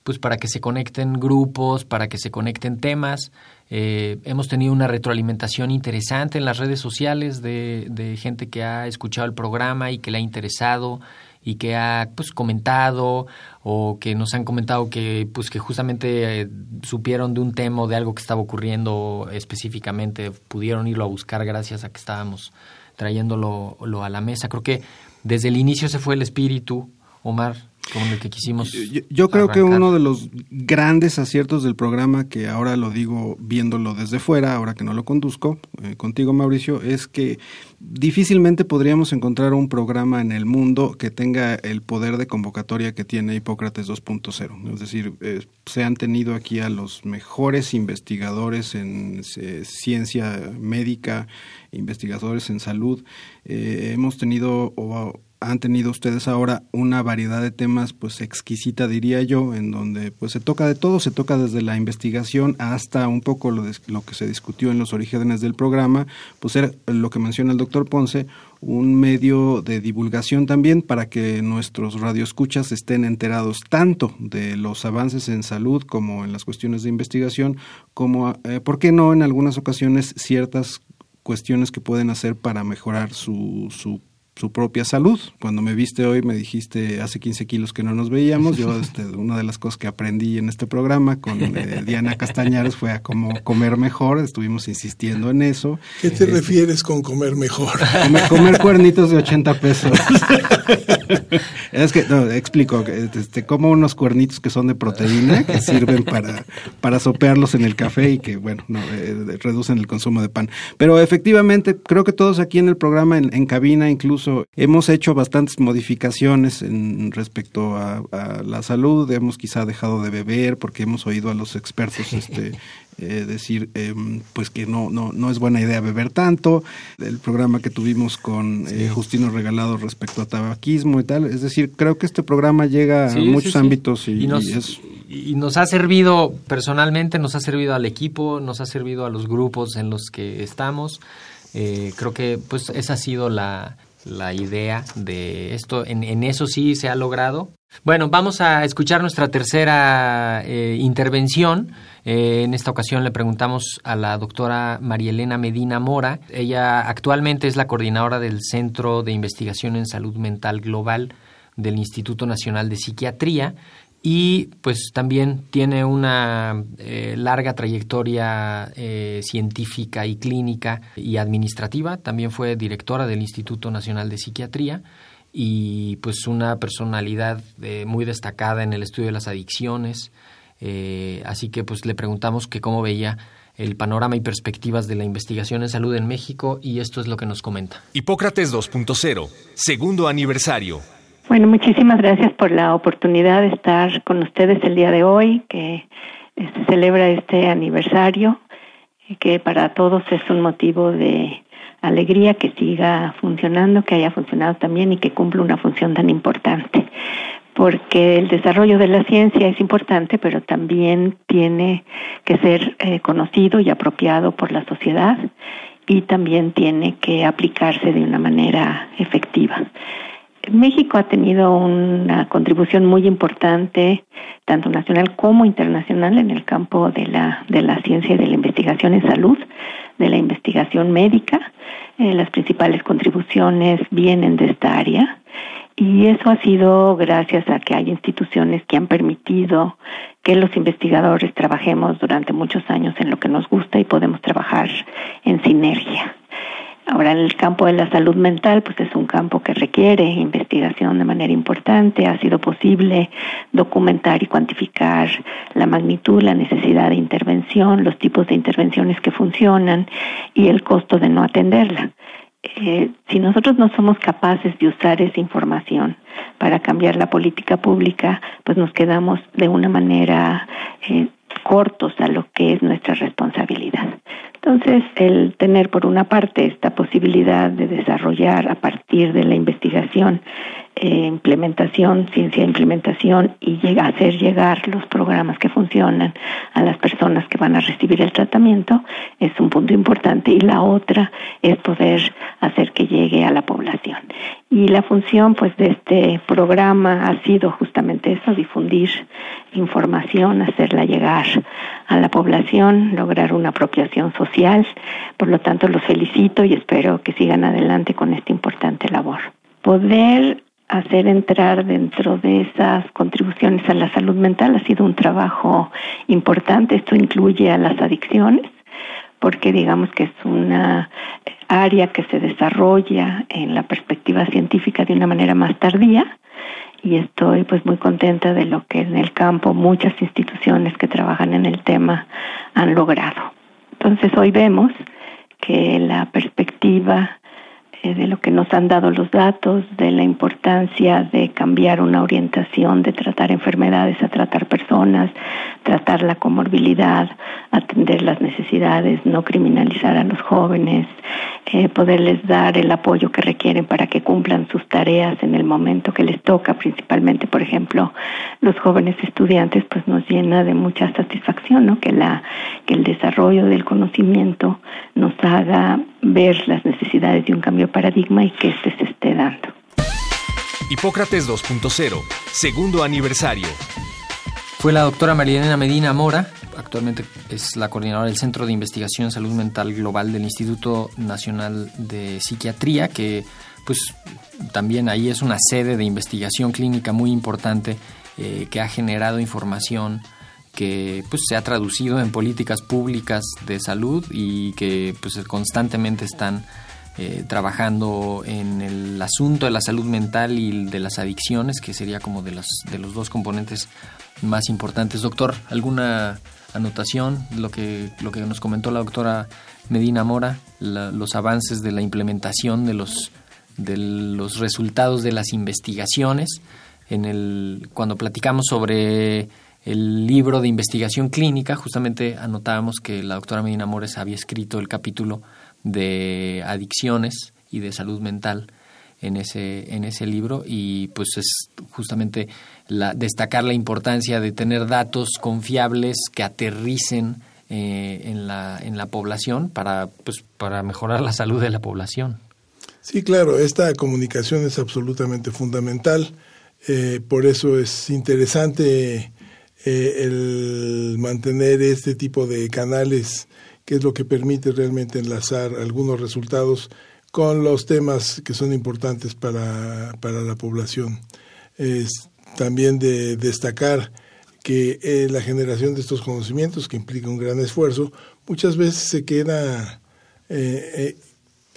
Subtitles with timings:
[0.04, 3.32] pues, para que se conecten grupos, para que se conecten temas.
[3.76, 9.26] Eh, hemos tenido una retroalimentación interesante en las redes sociales de, gente que ha escuchado
[9.26, 11.00] el programa y que le ha interesado
[11.42, 13.26] y que ha pues comentado
[13.64, 16.48] o que nos han comentado que pues que justamente eh,
[16.84, 21.44] supieron de un tema o de algo que estaba ocurriendo específicamente pudieron irlo a buscar
[21.44, 22.52] gracias a que estábamos
[22.94, 24.48] trayéndolo a la mesa.
[24.48, 24.82] Creo que
[25.24, 26.90] desde el inicio se fue el espíritu
[27.24, 27.56] Omar
[27.92, 28.72] con el que quisimos.
[29.10, 33.94] Yo, creo que uno de los grandes aciertos del programa, que ahora lo digo viéndolo
[33.94, 37.38] desde fuera, ahora que no lo conduzco, eh, contigo Mauricio, es que
[37.80, 43.04] difícilmente podríamos encontrar un programa en el mundo que tenga el poder de convocatoria que
[43.04, 44.72] tiene Hipócrates 2.0.
[44.72, 51.28] Es decir, eh, se han tenido aquí a los mejores investigadores en eh, ciencia médica,
[51.72, 53.04] investigadores en salud.
[53.44, 54.72] hemos tenido
[55.44, 60.32] han tenido ustedes ahora una variedad de temas pues exquisita diría yo en donde pues
[60.32, 64.14] se toca de todo se toca desde la investigación hasta un poco lo, lo que
[64.14, 66.06] se discutió en los orígenes del programa
[66.40, 68.26] pues era lo que menciona el doctor Ponce
[68.60, 75.28] un medio de divulgación también para que nuestros radioescuchas estén enterados tanto de los avances
[75.28, 77.58] en salud como en las cuestiones de investigación
[77.92, 80.80] como eh, por qué no en algunas ocasiones ciertas
[81.22, 84.00] cuestiones que pueden hacer para mejorar su, su
[84.36, 85.20] su propia salud.
[85.40, 88.56] Cuando me viste hoy me dijiste hace 15 kilos que no nos veíamos.
[88.56, 92.76] Yo este, una de las cosas que aprendí en este programa con eh, Diana Castañares
[92.76, 94.18] fue a cómo comer mejor.
[94.18, 95.78] Estuvimos insistiendo en eso.
[96.00, 97.78] ¿Qué te este, refieres con comer mejor?
[98.28, 99.92] Comer, cuernitos de 80 pesos.
[101.72, 106.44] es que, no, explico, este, como unos cuernitos que son de proteína, que sirven para,
[106.80, 110.50] para sopearlos en el café y que, bueno, no, eh, reducen el consumo de pan.
[110.76, 114.23] Pero efectivamente, creo que todos aquí en el programa, en cabina incluso,
[114.56, 118.02] hemos hecho bastantes modificaciones en respecto a,
[118.44, 122.52] la salud, hemos quizá dejado de beber porque hemos oído a los expertos este,
[122.98, 126.62] eh, decir em, pues que no, no, no es buena idea beber tanto,
[126.98, 131.72] el programa que tuvimos con eh, Justino Regalado respecto a tabaquismo y tal, es decir,
[131.74, 134.28] creo que este programa llega a muchos ámbitos y,
[135.08, 139.28] y nos ha servido personalmente, nos ha servido al equipo, nos ha servido a los
[139.28, 141.00] grupos en los que estamos.
[141.54, 145.84] Eh, creo que pues esa ha sido la, la idea de esto.
[145.86, 147.50] En, en, eso sí se ha logrado.
[147.82, 151.72] Bueno, vamos a escuchar nuestra tercera eh, intervención.
[152.04, 156.20] Eh, en esta ocasión le preguntamos a la doctora María Elena Medina Mora.
[156.30, 161.14] Ella actualmente es la coordinadora del Centro de Investigación en Salud Mental Global
[161.56, 163.54] del Instituto Nacional de Psiquiatría
[164.06, 171.96] y pues también tiene una eh, larga trayectoria eh, científica y clínica y administrativa.
[171.96, 174.82] También fue directora del Instituto Nacional de Psiquiatría
[175.32, 180.12] y pues una personalidad eh, muy destacada en el estudio de las adicciones.
[181.24, 183.16] así que pues le preguntamos que cómo veía
[183.56, 187.16] el panorama y perspectivas de la investigación en salud en México y esto es lo
[187.16, 187.82] que nos comenta.
[187.94, 190.82] Hipócrates 2.0, segundo aniversario.
[191.26, 195.88] Bueno, muchísimas gracias por la oportunidad de estar con ustedes el día de hoy, que
[196.36, 198.40] se celebra este aniversario,
[199.18, 201.42] que para todos es un motivo de
[201.80, 206.86] alegría que siga funcionando, que haya funcionado también y que cumpla una función tan importante.
[207.54, 211.84] Porque el desarrollo de la ciencia es importante, pero también tiene
[212.24, 215.16] que ser eh, conocido y apropiado por la sociedad
[215.86, 219.62] y también tiene que aplicarse de una manera efectiva.
[220.50, 224.04] México ha tenido una contribución muy importante,
[224.44, 228.34] tanto nacional como internacional, en el campo de la, de la ciencia y de la
[228.34, 229.38] investigación en salud,
[229.98, 231.52] de la investigación médica.
[231.98, 235.18] Eh, las principales contribuciones vienen de esta área
[235.76, 239.76] y eso ha sido gracias a que hay instituciones que han permitido
[240.22, 244.70] que los investigadores trabajemos durante muchos años en lo que nos gusta y podemos trabajar
[245.24, 246.14] en sinergia.
[246.86, 250.98] Ahora, en el campo de la salud mental, pues es un campo que requiere investigación
[250.98, 252.06] de manera importante.
[252.06, 253.10] Ha sido posible
[253.52, 255.08] documentar y cuantificar
[255.54, 259.86] la magnitud, la necesidad de intervención, los tipos de intervenciones que funcionan
[260.34, 261.90] y el costo de no atenderla.
[262.42, 265.96] Eh, si nosotros no somos capaces de usar esa información
[266.36, 270.46] para cambiar la política pública, pues nos quedamos de una manera
[270.86, 271.08] eh,
[271.42, 273.88] cortos a lo que es nuestra responsabilidad.
[274.44, 280.20] Entonces, el tener por una parte esta posibilidad de desarrollar a partir de la investigación,
[280.76, 286.14] eh, implementación, ciencia de implementación y hacer llegar los programas que funcionan
[286.52, 288.82] a las personas que van a recibir el tratamiento
[289.20, 291.12] es un punto importante y la otra
[291.42, 293.98] es poder hacer que llegue a la población.
[294.50, 298.90] Y la función pues de este programa ha sido justamente eso, difundir
[299.54, 301.26] información, hacerla llegar
[301.86, 304.66] a la población, lograr una apropiación social.
[305.16, 309.20] Por lo tanto, los felicito y espero que sigan adelante con esta importante labor.
[309.62, 310.43] Poder
[310.78, 315.70] hacer entrar dentro de esas contribuciones a la salud mental ha sido un trabajo
[316.08, 316.76] importante.
[316.76, 318.50] Esto incluye a las adicciones,
[319.20, 320.90] porque digamos que es una
[321.48, 326.18] área que se desarrolla en la perspectiva científica de una manera más tardía
[326.82, 331.32] y estoy pues muy contenta de lo que en el campo muchas instituciones que trabajan
[331.32, 332.06] en el tema
[332.54, 333.32] han logrado.
[333.72, 334.72] Entonces hoy vemos
[335.40, 337.18] que la perspectiva
[337.84, 342.02] eh, de lo que nos han dado los datos, de la importancia de cambiar una
[342.02, 345.10] orientación, de tratar enfermedades a tratar personas,
[345.62, 347.10] tratar la comorbilidad,
[347.50, 350.86] atender las necesidades, no criminalizar a los jóvenes,
[351.52, 355.92] eh, poderles dar el apoyo que requieren para que cumplan sus tareas en el momento
[355.92, 357.92] que les toca, principalmente, por ejemplo,
[358.40, 361.78] los jóvenes estudiantes, pues nos llena de mucha satisfacción, ¿no?
[361.80, 362.22] Que la
[362.64, 364.58] que el desarrollo del conocimiento
[364.94, 369.14] nos haga ver las necesidades de un cambio de paradigma y que éste se esté
[369.14, 369.48] dando.
[370.70, 372.00] Hipócrates 2.0,
[372.32, 373.48] segundo aniversario.
[374.58, 379.10] Fue la doctora Marilena Medina Mora, actualmente es la coordinadora del Centro de Investigación en
[379.10, 383.24] Salud Mental Global del Instituto Nacional de Psiquiatría, que
[383.66, 383.94] pues
[384.52, 387.76] también ahí es una sede de investigación clínica muy importante
[388.16, 390.00] eh, que ha generado información
[390.54, 396.44] que pues se ha traducido en políticas públicas de salud y que pues constantemente están
[396.96, 401.98] eh, trabajando en el asunto de la salud mental y de las adicciones, que sería
[401.98, 403.68] como de los, de los dos componentes
[404.22, 405.02] más importantes.
[405.02, 406.20] Doctor, ¿alguna
[406.52, 407.26] anotación?
[407.36, 409.28] Lo que, lo que nos comentó la doctora
[409.68, 413.10] Medina Mora, los avances de la implementación de los,
[413.56, 416.40] de los resultados de las investigaciones.
[416.90, 419.28] En el, cuando platicamos sobre
[419.64, 424.68] el libro de investigación clínica, justamente anotábamos que la doctora Medina Mores había escrito el
[424.68, 425.22] capítulo
[425.62, 428.52] de adicciones y de salud mental
[429.00, 432.28] en ese, en ese libro y pues es justamente
[432.94, 439.48] destacar la importancia de tener datos confiables que aterricen eh, en, la, en la población
[439.48, 442.18] para, pues, para mejorar la salud de la población.
[442.80, 446.10] Sí, claro, esta comunicación es absolutamente fundamental,
[446.68, 449.12] eh, por eso es interesante
[449.64, 453.28] eh, el mantener este tipo de canales,
[453.64, 456.70] que es lo que permite realmente enlazar algunos resultados
[457.10, 461.00] con los temas que son importantes para, para la población.
[461.56, 463.90] Es también de destacar
[464.42, 467.90] que eh, la generación de estos conocimientos, que implica un gran esfuerzo,
[468.26, 469.80] muchas veces se queda
[470.28, 470.96] eh,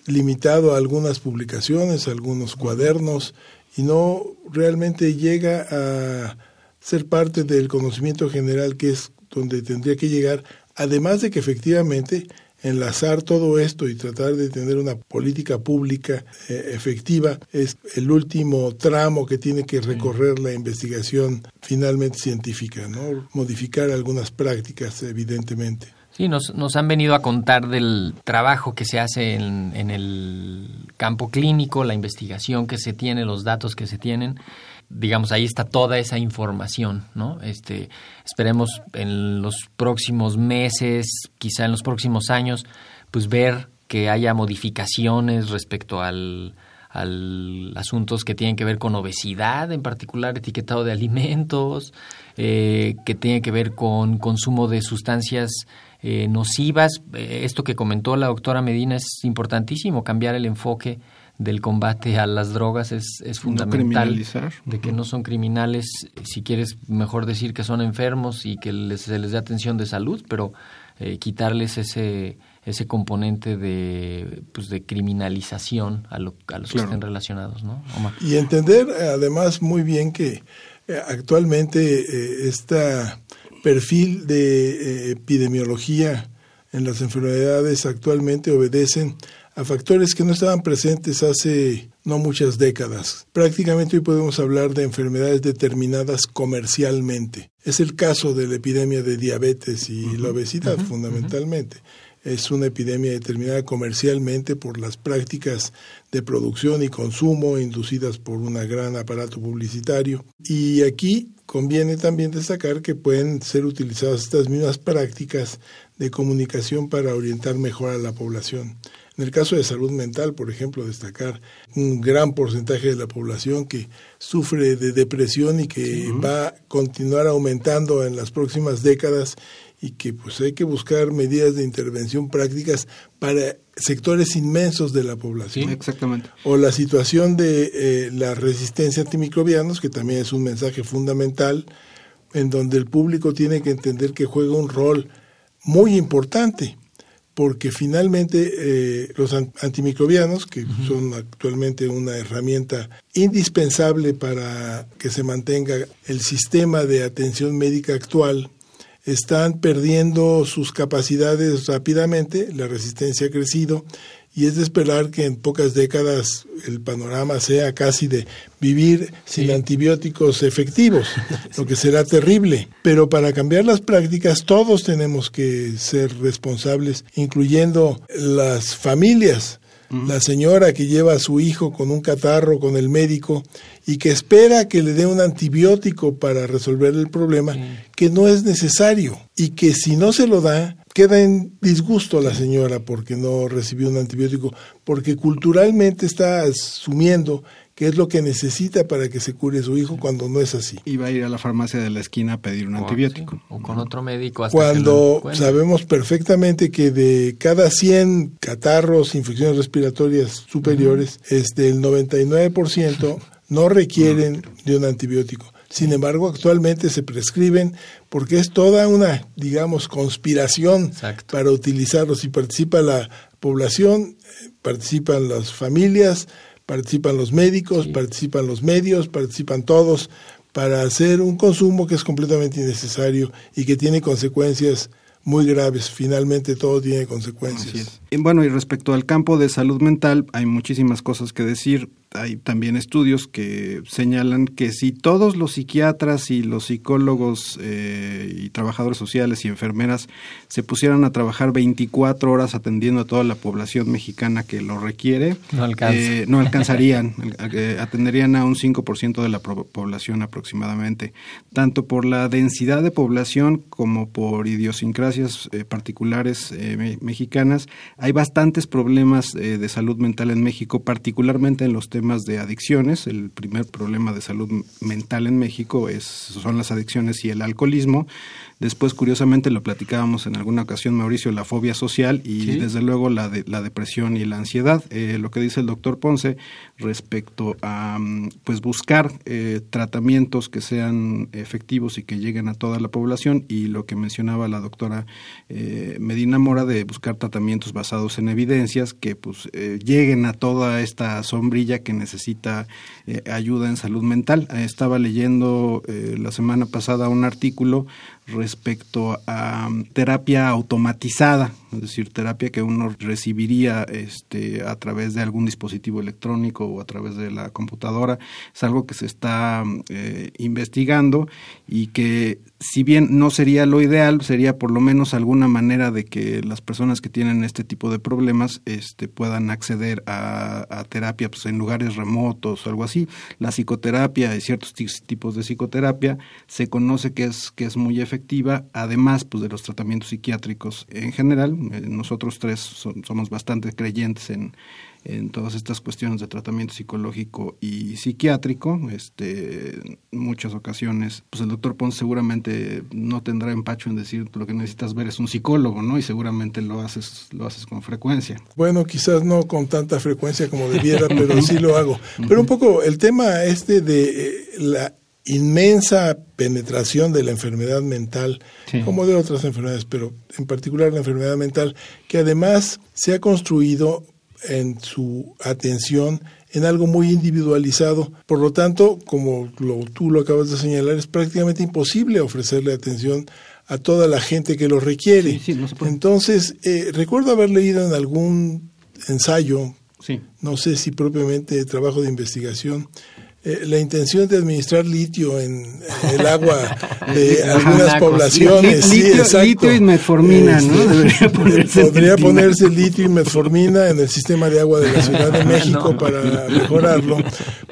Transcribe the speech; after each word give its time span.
limitado 0.05 0.73
a 0.73 0.77
algunas 0.77 1.19
publicaciones, 1.19 2.07
a 2.07 2.11
algunos 2.11 2.55
cuadernos, 2.55 3.35
y 3.75 3.83
no 3.83 4.23
realmente 4.51 5.15
llega 5.15 5.67
a 5.69 6.46
ser 6.87 7.05
parte 7.05 7.43
del 7.43 7.67
conocimiento 7.67 8.29
general 8.29 8.77
que 8.77 8.91
es 8.91 9.11
donde 9.29 9.61
tendría 9.61 9.97
que 9.97 10.07
llegar, 10.07 10.45
además 10.73 11.19
de 11.19 11.29
que 11.29 11.39
efectivamente 11.39 12.27
enlazar 12.63 13.23
todo 13.23 13.59
esto 13.59 13.89
y 13.89 13.95
tratar 13.95 14.35
de 14.35 14.49
tener 14.49 14.77
una 14.77 14.95
política 14.95 15.59
pública 15.59 16.23
eh, 16.47 16.71
efectiva 16.73 17.39
es 17.51 17.75
el 17.95 18.09
último 18.09 18.73
tramo 18.75 19.25
que 19.25 19.37
tiene 19.37 19.65
que 19.65 19.81
recorrer 19.81 20.39
la 20.39 20.53
investigación 20.53 21.43
finalmente 21.61 22.19
científica, 22.19 22.87
¿no? 22.87 23.27
Modificar 23.33 23.91
algunas 23.91 24.31
prácticas, 24.31 25.03
evidentemente. 25.03 25.87
Sí, 26.11 26.29
nos, 26.29 26.55
nos 26.55 26.77
han 26.77 26.87
venido 26.87 27.15
a 27.15 27.21
contar 27.21 27.67
del 27.67 28.13
trabajo 28.23 28.73
que 28.75 28.85
se 28.85 29.01
hace 29.01 29.33
en, 29.33 29.73
en 29.75 29.91
el 29.91 30.69
campo 30.95 31.29
clínico, 31.29 31.83
la 31.83 31.93
investigación 31.93 32.65
que 32.65 32.77
se 32.77 32.93
tiene, 32.93 33.25
los 33.25 33.43
datos 33.43 33.75
que 33.75 33.87
se 33.87 33.97
tienen 33.97 34.39
digamos, 34.89 35.31
ahí 35.31 35.43
está 35.43 35.65
toda 35.65 35.97
esa 35.97 36.17
información, 36.17 37.05
¿no? 37.13 37.39
Este, 37.41 37.89
esperemos 38.25 38.81
en 38.93 39.41
los 39.41 39.69
próximos 39.75 40.37
meses, 40.37 41.29
quizá 41.37 41.65
en 41.65 41.71
los 41.71 41.83
próximos 41.83 42.29
años, 42.29 42.65
pues 43.11 43.27
ver 43.27 43.69
que 43.87 44.09
haya 44.09 44.33
modificaciones 44.33 45.49
respecto 45.49 46.01
al, 46.01 46.53
asuntos 47.75 48.23
que 48.23 48.33
tienen 48.33 48.55
que 48.55 48.65
ver 48.65 48.79
con 48.79 48.95
obesidad, 48.95 49.71
en 49.71 49.81
particular 49.81 50.37
etiquetado 50.37 50.83
de 50.83 50.91
alimentos, 50.91 51.93
eh, 52.37 52.95
que 53.05 53.13
tiene 53.13 53.41
que 53.41 53.51
ver 53.51 53.75
con 53.75 54.17
consumo 54.17 54.67
de 54.67 54.81
sustancias 54.81 55.51
eh, 56.01 56.27
nocivas. 56.27 57.01
Eh, 57.13 57.41
esto 57.43 57.63
que 57.63 57.75
comentó 57.75 58.15
la 58.15 58.27
doctora 58.27 58.61
Medina 58.61 58.95
es 58.95 59.23
importantísimo, 59.23 60.03
cambiar 60.03 60.33
el 60.35 60.45
enfoque 60.45 60.99
del 61.37 61.61
combate 61.61 62.17
a 62.17 62.25
las 62.25 62.53
drogas 62.53 62.91
es, 62.91 63.21
es 63.23 63.39
fundamental. 63.39 64.23
de 64.65 64.79
que 64.79 64.91
no 64.91 65.03
son 65.03 65.23
criminales, 65.23 65.85
si 66.23 66.41
quieres 66.41 66.77
mejor 66.87 67.25
decir 67.25 67.53
que 67.53 67.63
son 67.63 67.81
enfermos 67.81 68.45
y 68.45 68.57
que 68.57 68.71
se 68.97 69.19
les 69.19 69.31
dé 69.31 69.37
atención 69.37 69.77
de 69.77 69.85
salud, 69.85 70.23
pero 70.27 70.53
eh, 70.99 71.17
quitarles 71.19 71.77
ese 71.77 72.37
ese 72.67 72.85
componente 72.85 73.55
de, 73.55 74.43
pues, 74.51 74.67
de 74.67 74.83
criminalización 74.83 76.05
a, 76.09 76.19
los 76.19 76.33
que 76.45 76.77
estén 76.77 76.99
relacionados, 76.99 77.63
¿no? 77.63 77.81
Y 78.19 78.35
entender 78.35 78.87
además 78.89 79.61
muy 79.61 79.83
bien 79.83 80.11
que 80.11 80.43
eh, 80.89 81.01
actualmente 81.07 81.79
eh, 81.79 82.49
este 82.49 82.75
perfil 83.63 84.27
de 84.27 85.11
epidemiología 85.11 86.29
en 86.73 86.83
las 86.83 86.99
enfermedades 86.99 87.85
actualmente 87.85 88.51
obedecen 88.51 89.15
a 89.57 89.65
factores 89.65 90.13
que 90.13 90.23
no 90.23 90.33
estaban 90.33 90.61
presentes 90.61 91.23
hace 91.23 91.89
no 92.03 92.19
muchas 92.19 92.59
décadas. 92.59 93.25
Prácticamente 93.33 93.97
hoy 93.97 94.03
podemos 94.03 94.39
hablar 94.39 94.75
de 94.75 94.83
enfermedades 94.83 95.41
determinadas 95.41 96.27
comercialmente. 96.27 97.49
Es 97.63 97.79
el 97.79 97.95
caso 97.95 98.35
de 98.35 98.47
la 98.47 98.57
epidemia 98.57 99.01
de 99.01 99.17
diabetes 99.17 99.89
y 99.89 100.15
la 100.17 100.29
obesidad 100.29 100.77
fundamentalmente. 100.77 101.77
Es 102.23 102.51
una 102.51 102.67
epidemia 102.67 103.11
determinada 103.13 103.65
comercialmente 103.65 104.55
por 104.55 104.79
las 104.79 104.95
prácticas 104.95 105.73
de 106.11 106.21
producción 106.21 106.83
y 106.83 106.89
consumo 106.89 107.57
inducidas 107.57 108.19
por 108.19 108.37
un 108.37 108.53
gran 108.53 108.95
aparato 108.95 109.41
publicitario. 109.41 110.23
Y 110.43 110.83
aquí 110.83 111.31
conviene 111.47 111.97
también 111.97 112.29
destacar 112.29 112.83
que 112.83 112.93
pueden 112.93 113.41
ser 113.41 113.65
utilizadas 113.65 114.21
estas 114.25 114.49
mismas 114.49 114.77
prácticas 114.77 115.59
de 115.97 116.11
comunicación 116.11 116.89
para 116.89 117.15
orientar 117.15 117.55
mejor 117.55 117.89
a 117.89 117.97
la 117.97 118.13
población. 118.13 118.77
En 119.17 119.23
el 119.23 119.31
caso 119.31 119.55
de 119.55 119.63
salud 119.63 119.89
mental, 119.89 120.35
por 120.35 120.51
ejemplo, 120.51 120.85
destacar 120.85 121.41
un 121.75 122.01
gran 122.01 122.33
porcentaje 122.33 122.89
de 122.89 122.95
la 122.95 123.07
población 123.07 123.65
que 123.65 123.89
sufre 124.19 124.75
de 124.75 124.91
depresión 124.91 125.59
y 125.59 125.67
que 125.67 126.11
va 126.23 126.49
a 126.49 126.55
continuar 126.67 127.25
aumentando 127.25 128.05
en 128.05 128.15
las 128.15 128.29
próximas 128.29 128.83
décadas 128.83 129.35
y 129.81 129.91
que 129.91 130.13
pues 130.13 130.39
hay 130.41 130.53
que 130.53 130.63
buscar 130.63 131.11
medidas 131.11 131.55
de 131.55 131.63
intervención 131.63 132.29
prácticas 132.29 132.87
para 133.17 133.57
sectores 133.75 134.35
inmensos 134.35 134.93
de 134.93 135.03
la 135.03 135.15
población. 135.15 135.71
exactamente. 135.71 136.29
O 136.43 136.55
la 136.55 136.71
situación 136.71 137.37
de 137.37 137.71
eh, 137.73 138.11
la 138.13 138.35
resistencia 138.35 139.01
antimicrobianos, 139.01 139.81
que 139.81 139.89
también 139.89 140.21
es 140.21 140.31
un 140.31 140.43
mensaje 140.43 140.83
fundamental, 140.83 141.65
en 142.33 142.51
donde 142.51 142.77
el 142.77 142.85
público 142.85 143.33
tiene 143.33 143.63
que 143.63 143.71
entender 143.71 144.13
que 144.13 144.25
juega 144.25 144.55
un 144.55 144.69
rol 144.69 145.09
muy 145.63 145.95
importante 145.95 146.77
porque 147.37 147.71
finalmente 147.71 148.51
eh, 148.57 149.13
los 149.15 149.31
antimicrobianos, 149.31 150.47
que 150.47 150.65
son 150.87 151.13
actualmente 151.13 151.87
una 151.87 152.17
herramienta 152.17 152.89
indispensable 153.13 154.15
para 154.15 154.87
que 154.97 155.11
se 155.11 155.21
mantenga 155.21 155.75
el 156.07 156.21
sistema 156.21 156.85
de 156.85 157.03
atención 157.03 157.55
médica 157.55 157.93
actual, 157.93 158.49
están 159.05 159.59
perdiendo 159.59 160.45
sus 160.45 160.71
capacidades 160.71 161.67
rápidamente, 161.67 162.49
la 162.55 162.65
resistencia 162.65 163.27
ha 163.27 163.29
crecido 163.29 163.85
y 164.37 164.45
es 164.45 164.55
de 164.55 164.61
esperar 164.61 165.09
que 165.09 165.25
en 165.25 165.35
pocas 165.35 165.73
décadas 165.73 166.45
el 166.67 166.79
panorama 166.79 167.39
sea 167.39 167.73
casi 167.73 168.07
de 168.07 168.27
vivir 168.61 169.11
sin 169.25 169.49
antibióticos 169.49 170.43
efectivos, 170.43 171.07
lo 171.57 171.65
que 171.65 171.75
será 171.75 172.03
terrible. 172.03 172.67
Pero 172.83 173.09
para 173.09 173.33
cambiar 173.33 173.65
las 173.65 173.81
prácticas 173.81 174.45
todos 174.45 174.83
tenemos 174.83 175.31
que 175.31 175.71
ser 175.79 176.15
responsables, 176.19 177.03
incluyendo 177.15 177.99
las 178.15 178.75
familias. 178.75 179.59
La 179.89 180.19
señora 180.19 180.73
que 180.73 180.85
lleva 180.85 181.13
a 181.13 181.19
su 181.19 181.39
hijo 181.39 181.71
con 181.71 181.91
un 181.91 182.01
catarro 182.01 182.59
con 182.59 182.75
el 182.75 182.89
médico 182.89 183.43
y 183.85 183.97
que 183.97 184.11
espera 184.11 184.67
que 184.67 184.83
le 184.83 184.93
dé 184.93 185.05
un 185.05 185.21
antibiótico 185.21 186.17
para 186.17 186.45
resolver 186.45 186.93
el 186.93 187.09
problema, 187.09 187.55
que 187.95 188.09
no 188.09 188.27
es 188.27 188.43
necesario 188.43 189.17
y 189.33 189.51
que 189.51 189.73
si 189.73 189.95
no 189.95 190.11
se 190.11 190.27
lo 190.27 190.41
da, 190.41 190.75
queda 190.97 191.21
en 191.21 191.55
disgusto 191.61 192.21
la 192.21 192.33
señora 192.33 192.79
porque 192.79 193.15
no 193.15 193.47
recibió 193.47 193.87
un 193.87 193.97
antibiótico, 193.97 194.51
porque 194.83 195.15
culturalmente 195.15 196.07
está 196.07 196.41
asumiendo 196.41 197.43
que 197.75 197.85
es 197.85 197.97
lo 197.97 198.07
que 198.07 198.23
necesita 198.23 198.87
para 198.87 199.07
que 199.07 199.19
se 199.19 199.35
cure 199.35 199.61
su 199.61 199.77
hijo 199.77 199.97
cuando 199.97 200.27
no 200.27 200.41
es 200.41 200.55
así. 200.55 200.79
Y 200.85 200.97
va 200.97 201.05
a 201.05 201.11
ir 201.11 201.23
a 201.23 201.29
la 201.29 201.37
farmacia 201.37 201.79
de 201.79 201.91
la 201.91 201.99
esquina 201.99 202.33
a 202.33 202.37
pedir 202.41 202.67
un 202.67 202.77
antibiótico. 202.77 203.39
o 203.47 203.61
con 203.61 203.77
otro 203.77 204.01
médico. 204.01 204.43
Hasta 204.43 204.57
cuando 204.57 205.21
sabemos 205.33 205.85
perfectamente 205.85 206.71
que 206.71 206.89
de 206.89 207.35
cada 207.37 207.69
100 207.69 208.37
catarros, 208.39 209.13
infecciones 209.13 209.55
respiratorias 209.55 210.45
superiores, 210.49 211.19
este, 211.29 211.69
el 211.69 211.79
99% 211.79 213.19
no 213.49 213.69
requieren 213.69 214.41
de 214.65 214.77
un 214.77 214.85
antibiótico. 214.85 215.53
Sin 215.69 215.91
embargo, 215.91 216.29
actualmente 216.29 216.89
se 216.89 217.03
prescriben 217.03 217.75
porque 218.09 218.39
es 218.39 218.51
toda 218.51 218.87
una, 218.87 219.27
digamos, 219.35 219.87
conspiración 219.87 220.91
para 221.29 221.51
utilizarlos 221.51 222.23
y 222.23 222.29
participa 222.29 222.81
la 222.81 223.09
población, 223.39 224.17
participan 224.61 225.27
las 225.27 225.51
familias, 225.53 226.27
participan 226.65 227.17
los 227.17 227.33
médicos, 227.33 227.87
participan 227.87 228.47
los 228.47 228.63
medios, 228.63 229.07
participan 229.07 229.63
todos 229.63 230.09
para 230.53 230.81
hacer 230.81 231.21
un 231.21 231.37
consumo 231.37 231.85
que 231.85 231.95
es 231.95 232.03
completamente 232.03 232.61
innecesario 232.61 233.31
y 233.55 233.65
que 233.65 233.75
tiene 233.75 234.01
consecuencias 234.01 234.89
muy 235.23 235.45
graves. 235.45 235.89
Finalmente 235.89 236.55
todo 236.55 236.81
tiene 236.81 237.05
consecuencias. 237.05 237.99
Y 238.09 238.17
bueno, 238.17 238.43
y 238.43 238.49
respecto 238.49 238.93
al 238.93 239.05
campo 239.05 239.37
de 239.37 239.49
salud 239.49 239.81
mental, 239.81 240.25
hay 240.33 240.45
muchísimas 240.45 241.01
cosas 241.01 241.33
que 241.33 241.43
decir 241.43 241.89
hay 242.13 242.37
también 242.37 242.75
estudios 242.75 243.27
que 243.27 243.81
señalan 243.87 244.45
que 244.45 244.71
si 244.71 244.91
todos 244.91 245.35
los 245.35 245.53
psiquiatras 245.53 246.31
y 246.31 246.41
los 246.41 246.65
psicólogos 246.65 247.59
eh, 247.61 248.33
y 248.35 248.49
trabajadores 248.49 248.97
sociales 248.97 249.43
y 249.45 249.49
enfermeras 249.49 250.07
se 250.47 250.63
pusieran 250.63 251.03
a 251.03 251.11
trabajar 251.11 251.51
24 251.51 252.31
horas 252.31 252.55
atendiendo 252.55 253.01
a 253.01 253.05
toda 253.05 253.23
la 253.23 253.35
población 253.35 253.91
mexicana 253.91 254.43
que 254.43 254.61
lo 254.61 254.79
requiere, 254.79 255.35
no, 255.51 255.67
eh, 255.89 256.25
no 256.27 256.39
alcanzarían, 256.39 257.13
eh, 257.53 257.77
atenderían 257.79 258.35
a 258.35 258.45
un 258.45 258.55
5% 258.55 259.21
de 259.21 259.29
la 259.29 259.39
población 259.39 260.21
aproximadamente, 260.21 261.13
tanto 261.53 261.85
por 261.85 262.05
la 262.05 262.29
densidad 262.29 262.83
de 262.83 262.91
población 262.91 263.63
como 263.69 264.09
por 264.09 264.47
idiosincrasias 264.47 265.49
particulares 265.67 266.53
mexicanas. 267.01 267.67
Hay 267.99 268.11
bastantes 268.11 268.67
problemas 268.67 269.33
de 269.33 269.69
salud 269.69 269.97
mental 269.97 270.29
en 270.29 270.43
México, 270.43 270.83
particularmente 270.83 271.65
en 271.65 271.73
los 271.73 271.89
temas 271.89 272.25
de 272.25 272.37
adicciones. 272.37 273.07
El 273.07 273.31
primer 273.31 273.65
problema 273.65 274.13
de 274.13 274.21
salud 274.21 274.63
mental 274.81 275.25
en 275.25 275.39
México 275.39 275.89
es, 275.89 276.03
son 276.03 276.57
las 276.57 276.69
adicciones 276.69 277.25
y 277.25 277.31
el 277.31 277.41
alcoholismo. 277.41 278.05
Después, 278.59 278.95
curiosamente, 278.95 279.51
lo 279.51 279.61
platicábamos 279.61 280.25
en 280.25 280.35
alguna 280.35 280.63
ocasión, 280.63 280.95
Mauricio, 280.95 281.31
la 281.31 281.45
fobia 281.45 281.75
social 281.75 282.21
y 282.23 282.57
desde 282.57 282.81
luego 282.81 283.11
la, 283.11 283.29
de, 283.29 283.43
la 283.45 283.61
depresión 283.61 284.17
y 284.17 284.25
la 284.25 284.37
ansiedad. 284.37 284.83
Eh, 284.89 285.19
lo 285.19 285.29
que 285.29 285.39
dice 285.39 285.59
el 285.59 285.67
doctor 285.67 285.99
Ponce 285.99 286.37
respecto 286.77 287.55
a 287.61 287.99
pues 288.43 288.61
buscar 288.61 289.11
eh, 289.25 289.61
tratamientos 289.69 290.49
que 290.49 290.61
sean 290.61 291.29
efectivos 291.33 291.99
y 291.99 292.03
que 292.03 292.17
lleguen 292.17 292.47
a 292.47 292.55
toda 292.55 292.79
la 292.79 292.87
población 292.87 293.45
y 293.47 293.67
lo 293.67 293.85
que 293.85 293.95
mencionaba 293.95 294.47
la 294.47 294.59
doctora 294.59 295.05
eh, 295.49 295.97
Medina 295.99 296.39
Mora 296.39 296.65
de 296.65 296.83
buscar 296.83 297.15
tratamientos 297.15 297.73
basados 297.73 298.17
en 298.17 298.27
evidencias 298.27 298.95
que 298.95 299.15
pues 299.15 299.49
lleguen 299.83 300.25
a 300.25 300.33
toda 300.33 300.81
esta 300.81 301.21
sombrilla 301.21 301.79
que 301.79 301.93
necesita 301.93 302.67
ayuda 303.31 303.69
en 303.69 303.77
salud 303.77 304.01
mental. 304.01 304.47
estaba 304.55 304.99
leyendo 304.99 305.83
la 305.87 306.31
semana 306.31 306.65
pasada 306.65 307.09
un 307.09 307.23
artículo 307.23 307.85
respecto 308.27 309.19
a 309.25 309.67
um, 309.67 309.85
terapia 309.85 310.49
automatizada, 310.49 311.51
es 311.71 311.81
decir, 311.81 312.09
terapia 312.09 312.49
que 312.49 312.61
uno 312.61 312.93
recibiría 312.99 313.83
este, 313.83 314.63
a 314.63 314.75
través 314.75 315.13
de 315.13 315.21
algún 315.21 315.45
dispositivo 315.45 316.01
electrónico 316.01 316.65
o 316.65 316.81
a 316.81 316.85
través 316.85 317.15
de 317.15 317.31
la 317.31 317.49
computadora. 317.49 318.19
Es 318.53 318.63
algo 318.63 318.85
que 318.85 318.93
se 318.93 319.05
está 319.05 319.63
eh, 319.89 320.31
investigando 320.37 321.27
y 321.67 321.87
que 321.87 322.39
si 322.59 322.83
bien 322.83 323.19
no 323.19 323.29
sería 323.29 323.65
lo 323.65 323.81
ideal, 323.81 324.21
sería 324.21 324.57
por 324.57 324.71
lo 324.71 324.81
menos 324.81 325.13
alguna 325.13 325.47
manera 325.47 325.91
de 325.91 326.05
que 326.05 326.41
las 326.41 326.59
personas 326.59 327.01
que 327.01 327.09
tienen 327.09 327.43
este 327.43 327.63
tipo 327.63 327.91
de 327.91 327.99
problemas 327.99 328.61
este, 328.65 329.07
puedan 329.07 329.51
acceder 329.51 330.03
a, 330.07 330.83
terapia 330.89 331.29
pues, 331.29 331.45
en 331.45 331.57
lugares 331.57 331.95
remotos 331.95 332.65
o 332.65 332.69
algo 332.69 332.83
así. 332.83 333.07
La 333.39 333.51
psicoterapia 333.51 334.35
y 334.35 334.41
ciertos 334.41 334.73
tipos 334.73 335.35
de 335.35 335.43
psicoterapia 335.43 336.17
se 336.47 336.67
conoce 336.67 337.13
que 337.13 337.25
es, 337.25 337.51
que 337.51 337.65
es 337.65 337.77
muy 337.77 338.01
efectiva, 338.01 338.16
además 338.73 339.25
pues, 339.25 339.41
de 339.41 339.49
los 339.49 339.63
tratamientos 339.63 340.09
psiquiátricos 340.09 340.85
en 340.89 341.11
general. 341.11 341.57
Eh, 341.71 341.81
nosotros 341.87 342.39
tres 342.39 342.59
somos 342.59 343.29
bastante 343.29 343.71
creyentes 343.73 344.29
en, 344.29 344.53
en 345.03 345.29
todas 345.29 345.55
estas 345.55 345.79
cuestiones 345.81 346.19
de 346.19 346.27
tratamiento 346.27 346.73
psicológico 346.73 347.57
y 347.61 347.95
psiquiátrico. 347.95 348.79
Este, 348.91 349.75
en 349.75 349.99
muchas 350.11 350.53
ocasiones, 350.53 351.23
pues 351.29 351.41
el 351.41 351.49
doctor 351.49 351.75
Pons 351.77 351.95
seguramente 351.95 352.83
no 352.91 353.23
tendrá 353.23 353.51
empacho 353.51 353.89
en 353.89 353.95
decir 353.95 354.29
lo 354.33 354.45
que 354.45 354.53
necesitas 354.53 354.93
ver 354.93 355.07
es 355.07 355.19
un 355.19 355.27
psicólogo, 355.27 355.81
¿no? 355.81 355.97
Y 355.97 356.01
seguramente 356.01 356.61
lo 356.61 356.81
haces, 356.81 357.29
lo 357.31 357.47
haces 357.47 357.65
con 357.65 357.81
frecuencia. 357.81 358.41
Bueno, 358.55 358.83
quizás 358.85 359.23
no 359.23 359.43
con 359.43 359.67
tanta 359.67 359.99
frecuencia 359.99 360.49
como 360.49 360.69
debiera, 360.69 361.07
pero 361.07 361.41
sí 361.41 361.59
lo 361.59 361.77
hago. 361.77 361.99
Pero 362.27 362.41
un 362.41 362.47
poco 362.47 362.83
el 362.83 362.97
tema 362.97 363.43
este 363.43 363.81
de 363.81 364.27
eh, 364.27 364.45
la 364.59 364.93
inmensa 365.27 366.17
penetración 366.35 367.13
de 367.13 367.23
la 367.23 367.31
enfermedad 367.31 367.81
mental, 367.81 368.39
como 368.85 369.05
de 369.05 369.15
otras 369.15 369.43
enfermedades, 369.43 369.85
pero 369.85 370.13
en 370.37 370.45
particular 370.45 370.91
la 370.91 370.99
enfermedad 370.99 371.37
mental, 371.37 371.75
que 372.07 372.19
además 372.19 372.79
se 372.93 373.13
ha 373.13 373.19
construido 373.19 374.03
en 374.49 374.79
su 374.79 375.35
atención 375.43 376.21
en 376.51 376.65
algo 376.65 376.87
muy 376.87 377.11
individualizado. 377.11 378.11
Por 378.25 378.39
lo 378.39 378.51
tanto, 378.51 378.99
como 379.05 379.51
lo, 379.59 379.79
tú 379.93 380.11
lo 380.11 380.21
acabas 380.21 380.49
de 380.49 380.57
señalar, 380.57 380.97
es 380.97 381.07
prácticamente 381.07 381.63
imposible 381.63 382.21
ofrecerle 382.21 382.73
atención 382.73 383.25
a 383.67 383.77
toda 383.77 384.07
la 384.07 384.21
gente 384.21 384.55
que 384.55 384.69
lo 384.69 384.79
requiere. 384.79 385.41
Entonces, 385.81 386.55
eh, 386.63 386.91
recuerdo 386.93 387.31
haber 387.31 387.49
leído 387.49 387.85
en 387.85 387.93
algún 387.93 388.71
ensayo, 389.07 389.75
no 390.41 390.57
sé 390.57 390.77
si 390.77 390.91
propiamente 390.91 391.63
trabajo 391.65 392.01
de 392.01 392.09
investigación, 392.09 392.87
eh, 393.47 393.61
la 393.65 393.79
intención 393.79 394.27
de 394.27 394.35
administrar 394.35 394.85
litio 394.85 395.39
en, 395.39 395.79
el 396.11 396.27
agua 396.27 396.57
de 397.13 397.43
algunas 397.45 397.95
poblaciones. 397.95 398.89
litio, 399.39 399.73
y 399.73 399.79
metformina, 399.79 400.59
¿no? 400.59 400.85
Debería 400.85 401.29
ponerse 401.31 401.81
podría 401.85 402.17
ponerse 402.17 402.69
litio 402.69 403.05
y 403.05 403.07
metformina 403.07 403.87
en 403.87 403.99
el 403.99 404.09
sistema 404.09 404.49
de 404.49 404.59
agua 404.59 404.81
de 404.81 404.91
la 404.91 405.01
Ciudad 405.07 405.31
de 405.31 405.45
México 405.45 405.95
para 405.97 406.21
mejorarlo, 406.49 407.19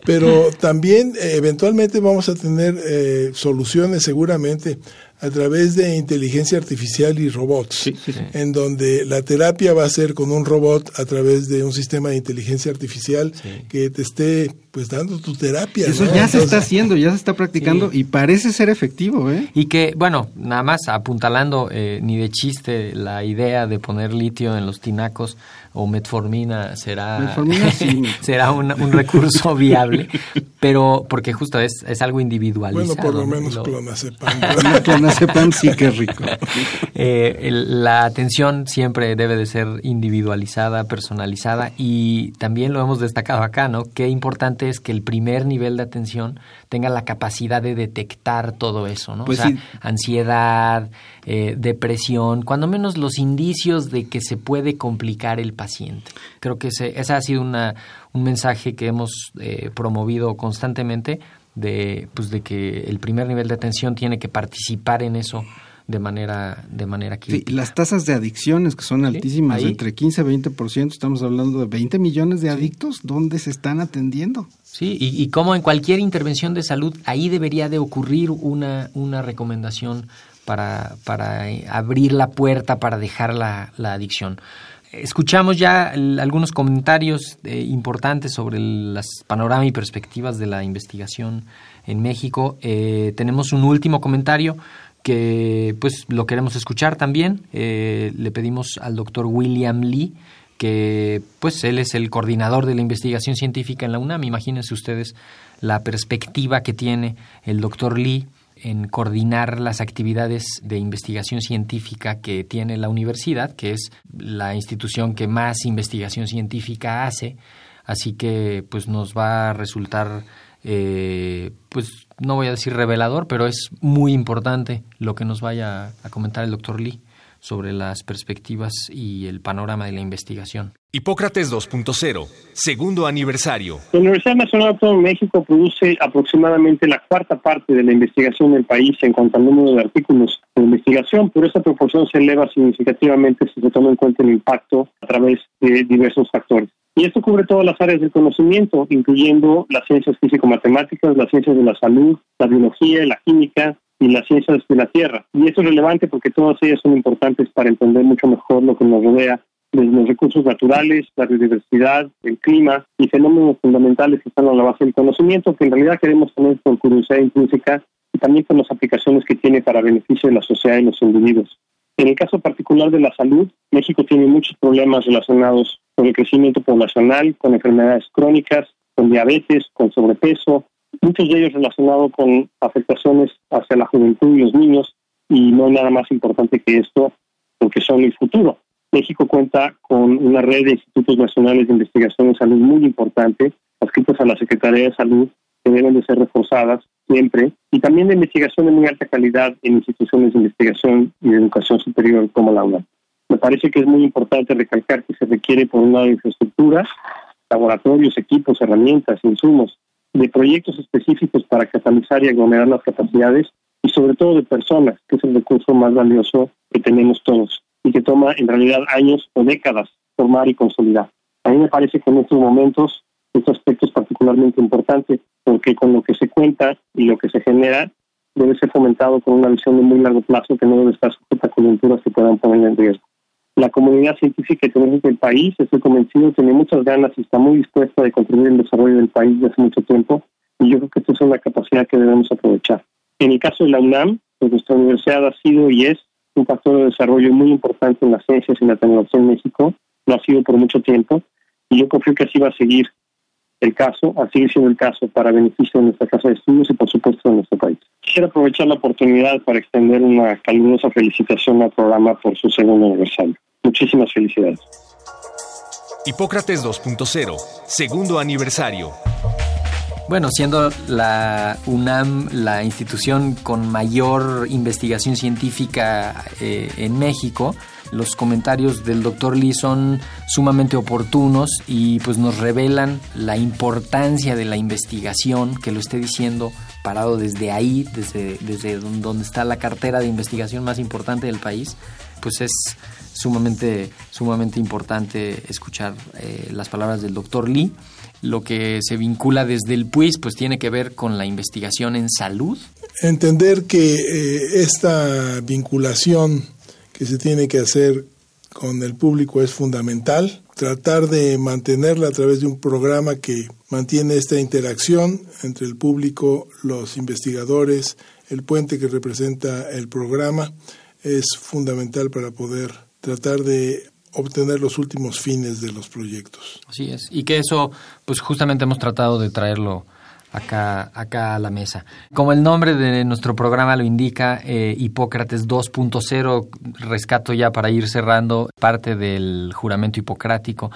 pero 0.06 0.50
también 0.58 1.14
eh, 1.20 1.34
eventualmente 1.36 2.00
vamos 2.00 2.30
a 2.30 2.36
tener 2.36 2.82
eh, 2.88 3.32
soluciones 3.34 4.04
seguramente 4.04 4.80
a 5.22 5.30
través 5.30 5.76
de 5.76 5.96
inteligencia 5.96 6.58
artificial 6.58 7.18
y 7.20 7.30
robots, 7.30 7.92
en 8.34 8.52
donde 8.52 9.06
la 9.06 9.22
terapia 9.22 9.74
va 9.74 9.86
a 9.86 9.90
ser 9.90 10.14
con 10.14 10.32
un 10.32 10.46
robot 10.46 10.92
a 11.00 11.06
través 11.06 11.48
de 11.48 11.64
un 11.64 11.72
sistema 11.72 12.10
de 12.10 12.18
inteligencia 12.18 12.72
artificial 12.72 13.34
que 13.70 13.90
te 13.90 14.02
esté 14.02 14.52
pues 14.72 14.90
dando 14.90 15.20
tu 15.20 15.34
terapia. 15.34 15.88
Eso 15.88 16.04
ya 16.14 16.28
se 16.28 16.40
está 16.40 16.58
haciendo, 16.58 16.98
ya 16.98 17.12
se 17.12 17.16
está 17.16 17.34
practicando 17.34 17.92
y 17.94 18.04
parece 18.04 18.52
ser 18.52 18.70
efectivo. 18.70 19.32
¿eh? 19.32 19.50
Y 19.54 19.68
que, 19.68 19.94
bueno, 19.96 20.28
nada 20.36 20.64
más 20.64 20.90
apuntalando 20.90 21.70
eh, 21.72 22.02
ni 22.04 22.18
de 22.18 22.30
chiste 22.30 22.94
la 22.94 23.24
idea 23.24 23.68
de 23.68 23.80
poner 23.80 24.14
litio 24.14 24.58
en 24.58 24.66
los 24.66 24.82
tinacos 24.82 25.38
o 25.76 25.86
metformina 25.88 26.76
será, 26.76 27.20
Metformina 27.20 27.72
sí. 27.72 28.02
será 28.22 28.52
un, 28.52 28.72
un 28.72 28.92
recurso 28.92 29.54
viable, 29.56 30.08
pero 30.60 31.06
porque 31.10 31.34
justo 31.34 31.60
es, 31.60 31.84
es 31.88 32.02
algo 32.02 32.20
individualizado. 32.20 32.88
Bueno, 32.96 33.02
por 33.02 33.14
lo 33.14 33.22
¿no? 33.22 33.28
menos 33.28 33.56
Lo- 33.56 33.64
clonazepam. 33.64 34.40
La 34.64 34.82
clonazepam 34.82 35.52
sí 35.52 35.70
que 35.76 35.88
es 35.88 35.98
rico. 35.98 36.24
Eh, 36.96 37.40
el- 37.44 37.84
la 37.84 38.06
atención 38.06 38.68
siempre 38.68 39.16
debe 39.16 39.36
de 39.36 39.46
ser 39.46 39.68
individualizada, 39.84 40.86
personalizada 40.86 41.72
y 41.78 42.32
también 42.34 42.74
lo 42.74 42.82
hemos 42.82 43.00
destacado 43.00 43.44
acá, 43.44 43.68
¿no? 43.68 43.84
Qué 43.94 44.08
importante 44.08 44.70
es 44.70 44.80
que 44.80 44.92
el 44.92 45.02
primer 45.04 45.46
nivel 45.46 45.78
de 45.78 45.84
atención 45.84 46.40
tenga 46.76 46.90
la 46.90 47.06
capacidad 47.06 47.62
de 47.62 47.74
detectar 47.74 48.52
todo 48.52 48.86
eso, 48.86 49.16
¿no? 49.16 49.24
Pues 49.24 49.40
o 49.40 49.44
sea, 49.44 49.52
sí. 49.52 49.58
ansiedad, 49.80 50.90
eh, 51.26 51.56
depresión, 51.58 52.42
cuando 52.42 52.68
menos 52.68 52.98
los 52.98 53.18
indicios 53.18 53.92
de 53.92 54.10
que 54.10 54.20
se 54.20 54.36
puede 54.36 54.76
complicar 54.76 55.40
el 55.40 55.54
paciente. 55.54 56.12
Creo 56.42 56.58
que 56.58 56.68
ese, 56.68 57.00
ese 57.00 57.14
ha 57.14 57.22
sido 57.22 57.44
una, 57.44 57.76
un 58.12 58.24
mensaje 58.24 58.76
que 58.76 58.88
hemos 58.88 59.32
eh, 59.40 59.70
promovido 59.74 60.36
constantemente 60.36 61.22
de, 61.56 62.10
pues, 62.14 62.30
de 62.30 62.42
que 62.42 62.82
el 62.82 63.00
primer 63.00 63.26
nivel 63.26 63.48
de 63.48 63.54
atención 63.54 63.96
tiene 63.96 64.20
que 64.20 64.28
participar 64.28 65.02
en 65.02 65.16
eso 65.16 65.46
de 65.88 66.00
manera 66.00 66.64
de 66.72 66.86
manera 66.88 67.16
Sí, 67.16 67.22
crítica. 67.22 67.52
las 67.54 67.76
tasas 67.76 68.06
de 68.06 68.14
adicciones 68.14 68.76
que 68.76 68.84
son 68.84 69.06
altísimas, 69.06 69.58
ahí. 69.58 69.66
entre 69.68 69.94
15 69.94 70.22
y 70.22 70.24
20%, 70.26 70.92
estamos 70.92 71.22
hablando 71.22 71.60
de 71.60 71.66
20 71.68 72.00
millones 72.00 72.42
de 72.42 72.50
adictos, 72.50 73.02
¿dónde 73.04 73.38
se 73.40 73.52
están 73.52 73.80
atendiendo? 73.80 74.48
Sí, 74.64 74.98
y, 75.00 75.22
y 75.22 75.30
como 75.30 75.56
en 75.56 75.62
cualquier 75.62 76.00
intervención 76.00 76.54
de 76.54 76.64
salud, 76.64 76.96
ahí 77.06 77.30
debería 77.30 77.70
de 77.70 77.78
ocurrir 77.78 78.32
una, 78.32 78.90
una 78.96 79.22
recomendación 79.22 80.08
para, 80.44 80.96
para 81.06 81.50
eh, 81.52 81.66
abrir 81.70 82.14
la 82.14 82.32
puerta 82.32 82.80
para 82.80 82.98
dejar 82.98 83.34
la, 83.34 83.72
la 83.78 83.94
adicción. 83.94 84.40
Escuchamos 84.92 85.58
ya 85.58 85.90
el- 85.94 86.20
algunos 86.20 86.52
comentarios 86.52 87.38
eh, 87.44 87.62
importantes 87.68 88.34
sobre 88.34 88.58
el- 88.58 88.94
las 88.94 89.08
panoramas 89.28 89.68
y 89.68 89.72
perspectivas 89.72 90.38
de 90.38 90.46
la 90.48 90.64
investigación 90.64 91.46
en 91.86 92.02
México. 92.02 92.58
Eh, 92.62 93.14
tenemos 93.18 93.52
un 93.54 93.64
último 93.64 94.00
comentario 94.00 94.56
que 95.06 95.76
pues 95.80 96.06
lo 96.08 96.26
queremos 96.26 96.56
escuchar 96.56 96.96
también. 96.96 97.44
Eh, 97.54 98.12
le 98.18 98.32
pedimos 98.32 98.80
al 98.82 98.96
doctor 98.96 99.28
William 99.28 99.82
Lee 99.82 100.16
que 100.58 101.22
pues 101.38 101.64
él 101.64 101.78
es 101.78 101.94
el 101.94 102.10
coordinador 102.10 102.66
de 102.66 102.74
la 102.74 102.82
investigación 102.82 103.36
científica 103.36 103.86
en 103.86 103.92
la 103.92 104.00
UNAM. 104.00 104.24
Imagínense 104.24 104.74
ustedes 104.74 105.14
la 105.62 105.84
perspectiva 105.84 106.64
que 106.64 106.74
tiene 106.74 107.18
el 107.44 107.62
doctor 107.62 108.00
Lee 108.00 108.26
en 108.56 108.88
coordinar 108.88 109.60
las 109.60 109.80
actividades 109.80 110.44
de 110.64 110.80
investigación 110.80 111.40
científica 111.40 112.20
que 112.20 112.44
tiene 112.44 112.76
la 112.76 112.90
universidad, 112.90 113.56
que 113.56 113.74
es 113.74 113.92
la 114.12 114.56
institución 114.56 115.14
que 115.14 115.28
más 115.28 115.66
investigación 115.66 116.26
científica 116.26 117.06
hace. 117.06 117.38
Así 117.84 118.14
que 118.14 118.66
pues 118.68 118.88
nos 118.88 119.14
va 119.14 119.52
a 119.52 119.54
resultar, 119.54 120.24
eh, 120.66 121.52
pues 121.70 122.08
no 122.20 122.36
voy 122.36 122.48
a 122.48 122.52
decir 122.52 122.74
revelador, 122.74 123.28
pero 123.28 123.46
es 123.46 123.70
muy 123.82 124.14
importante 124.14 124.84
lo 124.98 125.14
que 125.14 125.24
nos 125.24 125.40
vaya 125.40 125.94
a 126.04 126.10
comentar 126.10 126.44
el 126.44 126.52
doctor 126.52 126.82
Lee 126.82 127.02
sobre 127.40 127.72
las 127.74 128.04
perspectivas 128.04 128.74
y 128.92 129.28
el 129.28 129.40
panorama 129.40 129.86
de 129.86 129.92
la 129.92 130.02
investigación. 130.02 130.74
Hipócrates 130.92 131.54
2.0, 131.54 132.26
segundo 132.54 133.06
aniversario. 133.06 133.78
La 133.92 134.00
Universidad 134.00 134.36
Nacional 134.36 134.70
Autónoma 134.70 135.00
de 135.00 135.14
México 135.14 135.44
produce 135.44 135.98
aproximadamente 136.00 136.88
la 136.88 137.04
cuarta 137.08 137.40
parte 137.40 137.74
de 137.74 137.84
la 137.84 137.92
investigación 137.92 138.54
del 138.54 138.66
país 138.66 138.98
en 139.02 139.14
cuanto 139.14 139.38
al 139.38 139.46
número 139.46 139.76
de 139.76 139.82
artículos 139.82 140.42
de 140.56 140.64
investigación, 140.64 141.30
pero 141.30 141.46
esa 141.46 141.62
proporción 141.62 142.08
se 142.08 142.18
eleva 142.18 142.50
significativamente 142.52 143.46
si 143.54 143.62
se 143.62 143.70
toma 143.70 143.90
en 143.90 143.98
cuenta 143.98 144.24
el 144.24 144.30
impacto 144.30 144.90
a 145.02 145.06
través 145.06 145.40
de 145.60 145.84
diversos 145.84 146.28
factores. 146.32 146.70
Y 146.96 147.06
esto 147.06 147.22
cubre 147.22 147.46
todas 147.46 147.66
las 147.66 147.80
áreas 147.80 148.00
del 148.00 148.12
conocimiento, 148.12 148.88
incluyendo 148.90 149.66
las 149.70 149.86
ciencias 149.86 150.18
físico-matemáticas, 150.20 151.18
las 151.18 151.30
ciencias 151.30 151.56
de 151.56 151.64
la 151.64 151.76
salud, 151.76 152.18
la 152.40 152.48
biología, 152.48 153.06
la 153.06 153.20
química 153.26 153.78
y 154.00 154.08
las 154.08 154.26
ciencias 154.28 154.60
de 154.68 154.76
la 154.76 154.86
Tierra. 154.88 155.26
Y 155.34 155.48
esto 155.48 155.62
es 155.62 155.68
relevante 155.68 156.08
porque 156.08 156.30
todas 156.30 156.58
ellas 156.62 156.80
son 156.82 156.96
importantes 156.96 157.50
para 157.50 157.70
entender 157.70 158.04
mucho 158.04 158.28
mejor 158.28 158.64
lo 158.64 158.78
que 158.78 158.86
nos 158.86 159.04
rodea 159.04 159.42
los 159.84 160.08
recursos 160.08 160.46
naturales, 160.46 161.08
la 161.16 161.26
biodiversidad, 161.26 162.10
el 162.24 162.38
clima 162.38 162.86
y 162.98 163.08
fenómenos 163.08 163.58
fundamentales 163.62 164.22
que 164.22 164.30
están 164.30 164.48
a 164.48 164.54
la 164.54 164.64
base 164.64 164.86
del 164.86 164.94
conocimiento 164.94 165.56
que 165.56 165.66
en 165.66 165.72
realidad 165.72 166.00
queremos 166.00 166.34
tener 166.34 166.58
por 166.64 166.78
curiosidad 166.80 167.20
intrínseca 167.20 167.84
y 168.14 168.20
también 168.20 168.46
con 168.46 168.58
las 168.58 168.72
aplicaciones 168.72 169.26
que 169.26 169.36
tiene 169.36 169.62
para 169.62 169.82
beneficio 169.82 170.30
de 170.30 170.36
la 170.36 170.42
sociedad 170.42 170.78
y 170.78 170.84
los 170.84 171.02
individuos. 171.02 171.60
En 171.98 172.10
el 172.10 172.16
caso 172.16 172.40
particular 172.40 172.92
de 172.92 173.00
la 173.00 173.14
salud, 173.16 173.48
México 173.72 174.04
tiene 174.04 174.26
muchos 174.26 174.58
problemas 174.60 175.06
relacionados 175.06 175.80
con 175.96 176.08
el 176.08 176.14
crecimiento 176.14 176.62
poblacional, 176.62 177.36
con 177.38 177.54
enfermedades 177.54 178.06
crónicas, 178.12 178.68
con 178.96 179.10
diabetes, 179.12 179.66
con 179.74 179.92
sobrepeso, 179.92 180.66
muchos 181.02 181.30
de 181.30 181.40
ellos 181.40 181.54
relacionados 181.54 182.12
con 182.12 182.50
afectaciones 182.62 183.32
hacia 183.50 183.78
la 183.78 183.86
juventud 183.86 184.36
y 184.36 184.42
los 184.42 184.54
niños, 184.54 184.96
y 185.30 185.52
no 185.52 185.66
hay 185.66 185.74
nada 185.74 185.90
más 185.90 186.10
importante 186.12 186.60
que 186.60 186.78
esto, 186.78 187.14
porque 187.58 187.82
son 187.82 188.04
el 188.04 188.14
futuro. 188.14 188.58
México 188.92 189.28
cuenta 189.28 189.76
con 189.82 190.18
una 190.26 190.42
red 190.42 190.66
de 190.66 190.72
institutos 190.72 191.18
nacionales 191.18 191.68
de 191.68 191.74
investigación 191.74 192.30
en 192.30 192.36
salud 192.36 192.58
muy 192.58 192.86
importante, 192.86 193.54
adscritos 193.82 194.20
a 194.20 194.26
la 194.26 194.36
Secretaría 194.38 194.90
de 194.90 194.96
Salud, 194.96 195.28
que 195.64 195.72
deben 195.72 195.96
de 195.96 196.04
ser 196.04 196.20
reforzadas 196.20 196.84
siempre, 197.08 197.52
y 197.72 197.80
también 197.80 198.08
de 198.08 198.16
investigación 198.16 198.66
de 198.66 198.72
muy 198.72 198.88
alta 198.88 199.06
calidad 199.06 199.56
en 199.62 199.74
instituciones 199.76 200.34
de 200.34 200.40
investigación 200.40 201.14
y 201.22 201.30
de 201.30 201.38
educación 201.38 201.80
superior 201.80 202.30
como 202.32 202.52
la 202.52 202.64
UNAM. 202.64 202.86
Me 203.30 203.38
parece 203.38 203.72
que 203.72 203.80
es 203.80 203.86
muy 203.86 204.04
importante 204.04 204.54
recalcar 204.54 205.04
que 205.04 205.16
se 205.16 205.26
requiere, 205.26 205.66
por 205.66 205.82
un 205.82 205.94
lado, 205.94 206.08
infraestructuras, 206.08 206.88
laboratorios, 207.50 208.18
equipos, 208.18 208.62
herramientas, 208.62 209.20
insumos, 209.24 209.78
de 210.14 210.30
proyectos 210.30 210.80
específicos 210.80 211.44
para 211.44 211.66
catalizar 211.66 212.24
y 212.24 212.30
aglomerar 212.30 212.68
las 212.68 212.82
capacidades 212.84 213.48
y 213.84 213.90
sobre 213.90 214.16
todo 214.16 214.36
de 214.36 214.44
personas, 214.44 215.00
que 215.08 215.18
es 215.18 215.24
el 215.24 215.36
recurso 215.36 215.74
más 215.74 215.94
valioso 215.94 216.50
que 216.72 216.80
tenemos 216.80 217.22
todos 217.24 217.64
y 217.84 217.92
que 217.92 218.02
toma 218.02 218.34
en 218.38 218.48
realidad 218.48 218.80
años 218.88 219.30
o 219.34 219.44
décadas 219.44 219.90
formar 220.16 220.48
y 220.48 220.56
consolidar. 220.56 221.10
A 221.44 221.52
mí 221.52 221.58
me 221.58 221.68
parece 221.68 222.00
que 222.00 222.10
en 222.10 222.20
estos 222.20 222.40
momentos 222.40 223.04
este 223.40 223.52
aspecto 223.52 223.86
es 223.86 223.92
particularmente 223.92 224.62
importante 224.62 225.20
porque 225.44 225.76
con 225.76 225.94
lo 225.94 226.02
que 226.02 226.14
se 226.14 226.30
cuenta 226.30 226.78
y 226.94 227.06
lo 227.06 227.18
que 227.18 227.30
se 227.30 227.42
genera 227.42 227.92
debe 228.36 228.58
ser 228.58 228.70
fomentado 228.72 229.20
con 229.22 229.36
una 229.36 229.50
visión 229.50 229.78
de 229.78 229.84
muy 229.84 230.00
largo 230.00 230.22
plazo 230.22 230.58
que 230.58 230.66
no 230.66 230.78
debe 230.78 230.92
estar 230.92 231.12
sujeta 231.14 231.48
a 231.48 231.50
coyunturas 231.50 232.02
que 232.02 232.12
puedan 232.12 232.38
poner 232.38 232.68
en 232.68 232.78
riesgo. 232.78 233.04
La 233.56 233.70
comunidad 233.70 234.18
científica 234.18 234.68
que 234.68 234.74
tenemos 234.74 235.02
del 235.02 235.18
país, 235.18 235.56
estoy 235.58 235.80
convencido, 235.80 236.34
tiene 236.34 236.52
muchas 236.52 236.84
ganas 236.84 237.12
y 237.16 237.22
está 237.22 237.40
muy 237.40 237.58
dispuesta 237.58 238.04
de 238.04 238.12
contribuir 238.12 238.52
al 238.52 238.58
desarrollo 238.58 238.98
del 238.98 239.08
país 239.08 239.40
desde 239.40 239.54
hace 239.54 239.62
mucho 239.62 239.82
tiempo 239.82 240.24
y 240.60 240.72
yo 240.72 240.78
creo 240.78 240.90
que 240.90 241.00
esta 241.00 241.14
es 241.14 241.22
una 241.22 241.38
capacidad 241.38 241.88
que 241.88 241.98
debemos 241.98 242.30
aprovechar. 242.32 242.84
En 243.20 243.32
el 243.32 243.40
caso 243.40 243.64
de 243.64 243.70
la 243.70 243.80
UNAM, 243.80 244.20
pues 244.40 244.52
nuestra 244.52 244.76
universidad 244.76 245.26
ha 245.26 245.34
sido 245.42 245.70
y 245.70 245.86
es 245.86 245.98
un 246.36 246.46
factor 246.46 246.78
de 246.78 246.86
desarrollo 246.86 247.32
muy 247.32 247.52
importante 247.52 248.06
en 248.06 248.12
las 248.12 248.26
ciencias 248.26 248.58
y 248.60 248.66
la 248.66 248.76
tecnología 248.76 249.20
en 249.20 249.28
México, 249.28 249.74
lo 250.06 250.16
ha 250.16 250.20
sido 250.20 250.44
por 250.44 250.58
mucho 250.58 250.82
tiempo 250.82 251.22
y 251.70 251.80
yo 251.80 251.88
confío 251.88 252.14
que 252.14 252.26
así 252.26 252.40
va 252.40 252.50
a 252.50 252.58
seguir 252.58 252.88
el 253.62 253.74
caso, 253.74 254.14
a 254.18 254.30
seguir 254.30 254.52
siendo 254.52 254.70
el 254.70 254.78
caso 254.78 255.08
para 255.08 255.32
beneficio 255.32 255.80
de 255.80 255.88
nuestra 255.88 256.08
casa 256.08 256.30
de 256.30 256.36
estudios 256.36 256.70
y 256.70 256.74
por 256.74 256.90
supuesto 256.90 257.30
de 257.30 257.36
nuestro 257.36 257.58
país. 257.58 257.78
Quisiera 258.02 258.28
aprovechar 258.28 258.68
la 258.68 258.76
oportunidad 258.76 259.42
para 259.44 259.60
extender 259.60 260.02
una 260.02 260.38
calurosa 260.42 260.90
felicitación 260.92 261.62
al 261.62 261.72
programa 261.72 262.16
por 262.20 262.38
su 262.38 262.50
segundo 262.50 262.88
aniversario. 262.88 263.36
Muchísimas 263.64 264.12
felicidades. 264.14 264.60
Hipócrates 266.06 266.64
2.0, 266.64 267.36
segundo 267.66 268.20
aniversario. 268.20 268.92
Bueno, 270.08 270.30
siendo 270.30 270.70
la 270.88 271.58
UNAM 271.66 272.30
la 272.32 272.64
institución 272.64 273.34
con 273.42 273.68
mayor 273.72 274.46
investigación 274.48 275.16
científica 275.16 276.26
eh, 276.40 276.70
en 276.78 277.00
México, 277.00 277.56
los 277.96 278.16
comentarios 278.16 278.84
del 278.84 279.02
doctor 279.02 279.38
Lee 279.38 279.54
son 279.54 280.00
sumamente 280.28 280.76
oportunos 280.76 281.50
y 281.68 282.00
pues 282.02 282.18
nos 282.18 282.38
revelan 282.38 283.00
la 283.16 283.38
importancia 283.38 284.36
de 284.36 284.46
la 284.46 284.58
investigación, 284.58 285.56
que 285.56 285.72
lo 285.72 285.80
esté 285.80 285.98
diciendo 285.98 286.52
parado 286.84 287.18
desde 287.18 287.52
ahí, 287.52 287.88
desde, 287.96 288.38
desde 288.42 288.78
donde 288.78 289.24
está 289.24 289.44
la 289.44 289.58
cartera 289.58 290.00
de 290.00 290.08
investigación 290.08 290.64
más 290.64 290.78
importante 290.78 291.26
del 291.28 291.40
país, 291.40 291.76
pues 292.22 292.42
es 292.42 292.52
sumamente, 293.14 293.90
sumamente 294.12 294.60
importante 294.60 295.44
escuchar 295.48 295.96
eh, 296.20 296.50
las 296.52 296.70
palabras 296.70 297.02
del 297.02 297.14
doctor 297.14 297.50
Lee. 297.50 297.72
Lo 298.22 298.42
que 298.42 298.80
se 298.82 298.98
vincula 298.98 299.46
desde 299.46 299.74
el 299.74 299.86
PUIS 299.86 300.18
pues 300.20 300.36
tiene 300.36 300.60
que 300.60 300.70
ver 300.70 300.96
con 300.96 301.18
la 301.18 301.26
investigación 301.26 301.96
en 301.96 302.10
salud. 302.10 302.58
Entender 303.02 303.66
que 303.66 303.96
eh, 303.96 304.62
esta 304.62 305.42
vinculación 305.42 306.44
que 306.98 307.06
se 307.06 307.18
tiene 307.18 307.48
que 307.48 307.60
hacer 307.60 308.06
con 308.54 308.82
el 308.84 308.96
público 308.96 309.42
es 309.42 309.52
fundamental. 309.52 310.42
Tratar 310.56 311.10
de 311.10 311.38
mantenerla 311.38 312.08
a 312.08 312.12
través 312.12 312.40
de 312.40 312.48
un 312.48 312.60
programa 312.62 313.16
que 313.16 313.50
mantiene 313.70 314.16
esta 314.16 314.40
interacción 314.40 315.22
entre 315.44 315.68
el 315.68 315.76
público, 315.76 316.48
los 316.64 316.96
investigadores, 316.96 317.98
el 318.30 318.44
puente 318.44 318.80
que 318.80 318.88
representa 318.88 319.70
el 319.72 319.90
programa, 319.90 320.54
es 321.04 321.26
fundamental 321.38 322.10
para 322.10 322.32
poder 322.32 322.74
tratar 323.02 323.42
de 323.42 323.92
obtener 324.14 324.62
los 324.62 324.78
últimos 324.78 325.20
fines 325.20 325.60
de 325.60 325.74
los 325.74 325.90
proyectos. 325.90 326.62
Así 326.68 326.90
es. 326.90 327.10
Y 327.12 327.26
que 327.26 327.38
eso, 327.38 327.72
pues 328.06 328.22
justamente 328.22 328.64
hemos 328.64 328.80
tratado 328.80 329.20
de 329.20 329.30
traerlo 329.30 329.86
acá, 330.36 330.92
acá 330.94 331.36
a 331.36 331.40
la 331.40 331.50
mesa. 331.50 331.86
Como 332.14 332.32
el 332.32 332.44
nombre 332.44 332.76
de 332.76 333.06
nuestro 333.06 333.36
programa 333.36 333.76
lo 333.76 333.84
indica, 333.84 334.42
eh, 334.44 334.76
Hipócrates 334.78 335.48
2.0, 335.48 336.48
rescato 336.80 337.34
ya 337.34 337.52
para 337.52 337.70
ir 337.70 337.88
cerrando 337.88 338.50
parte 338.60 338.96
del 338.96 339.52
juramento 339.54 340.00
hipocrático 340.00 340.72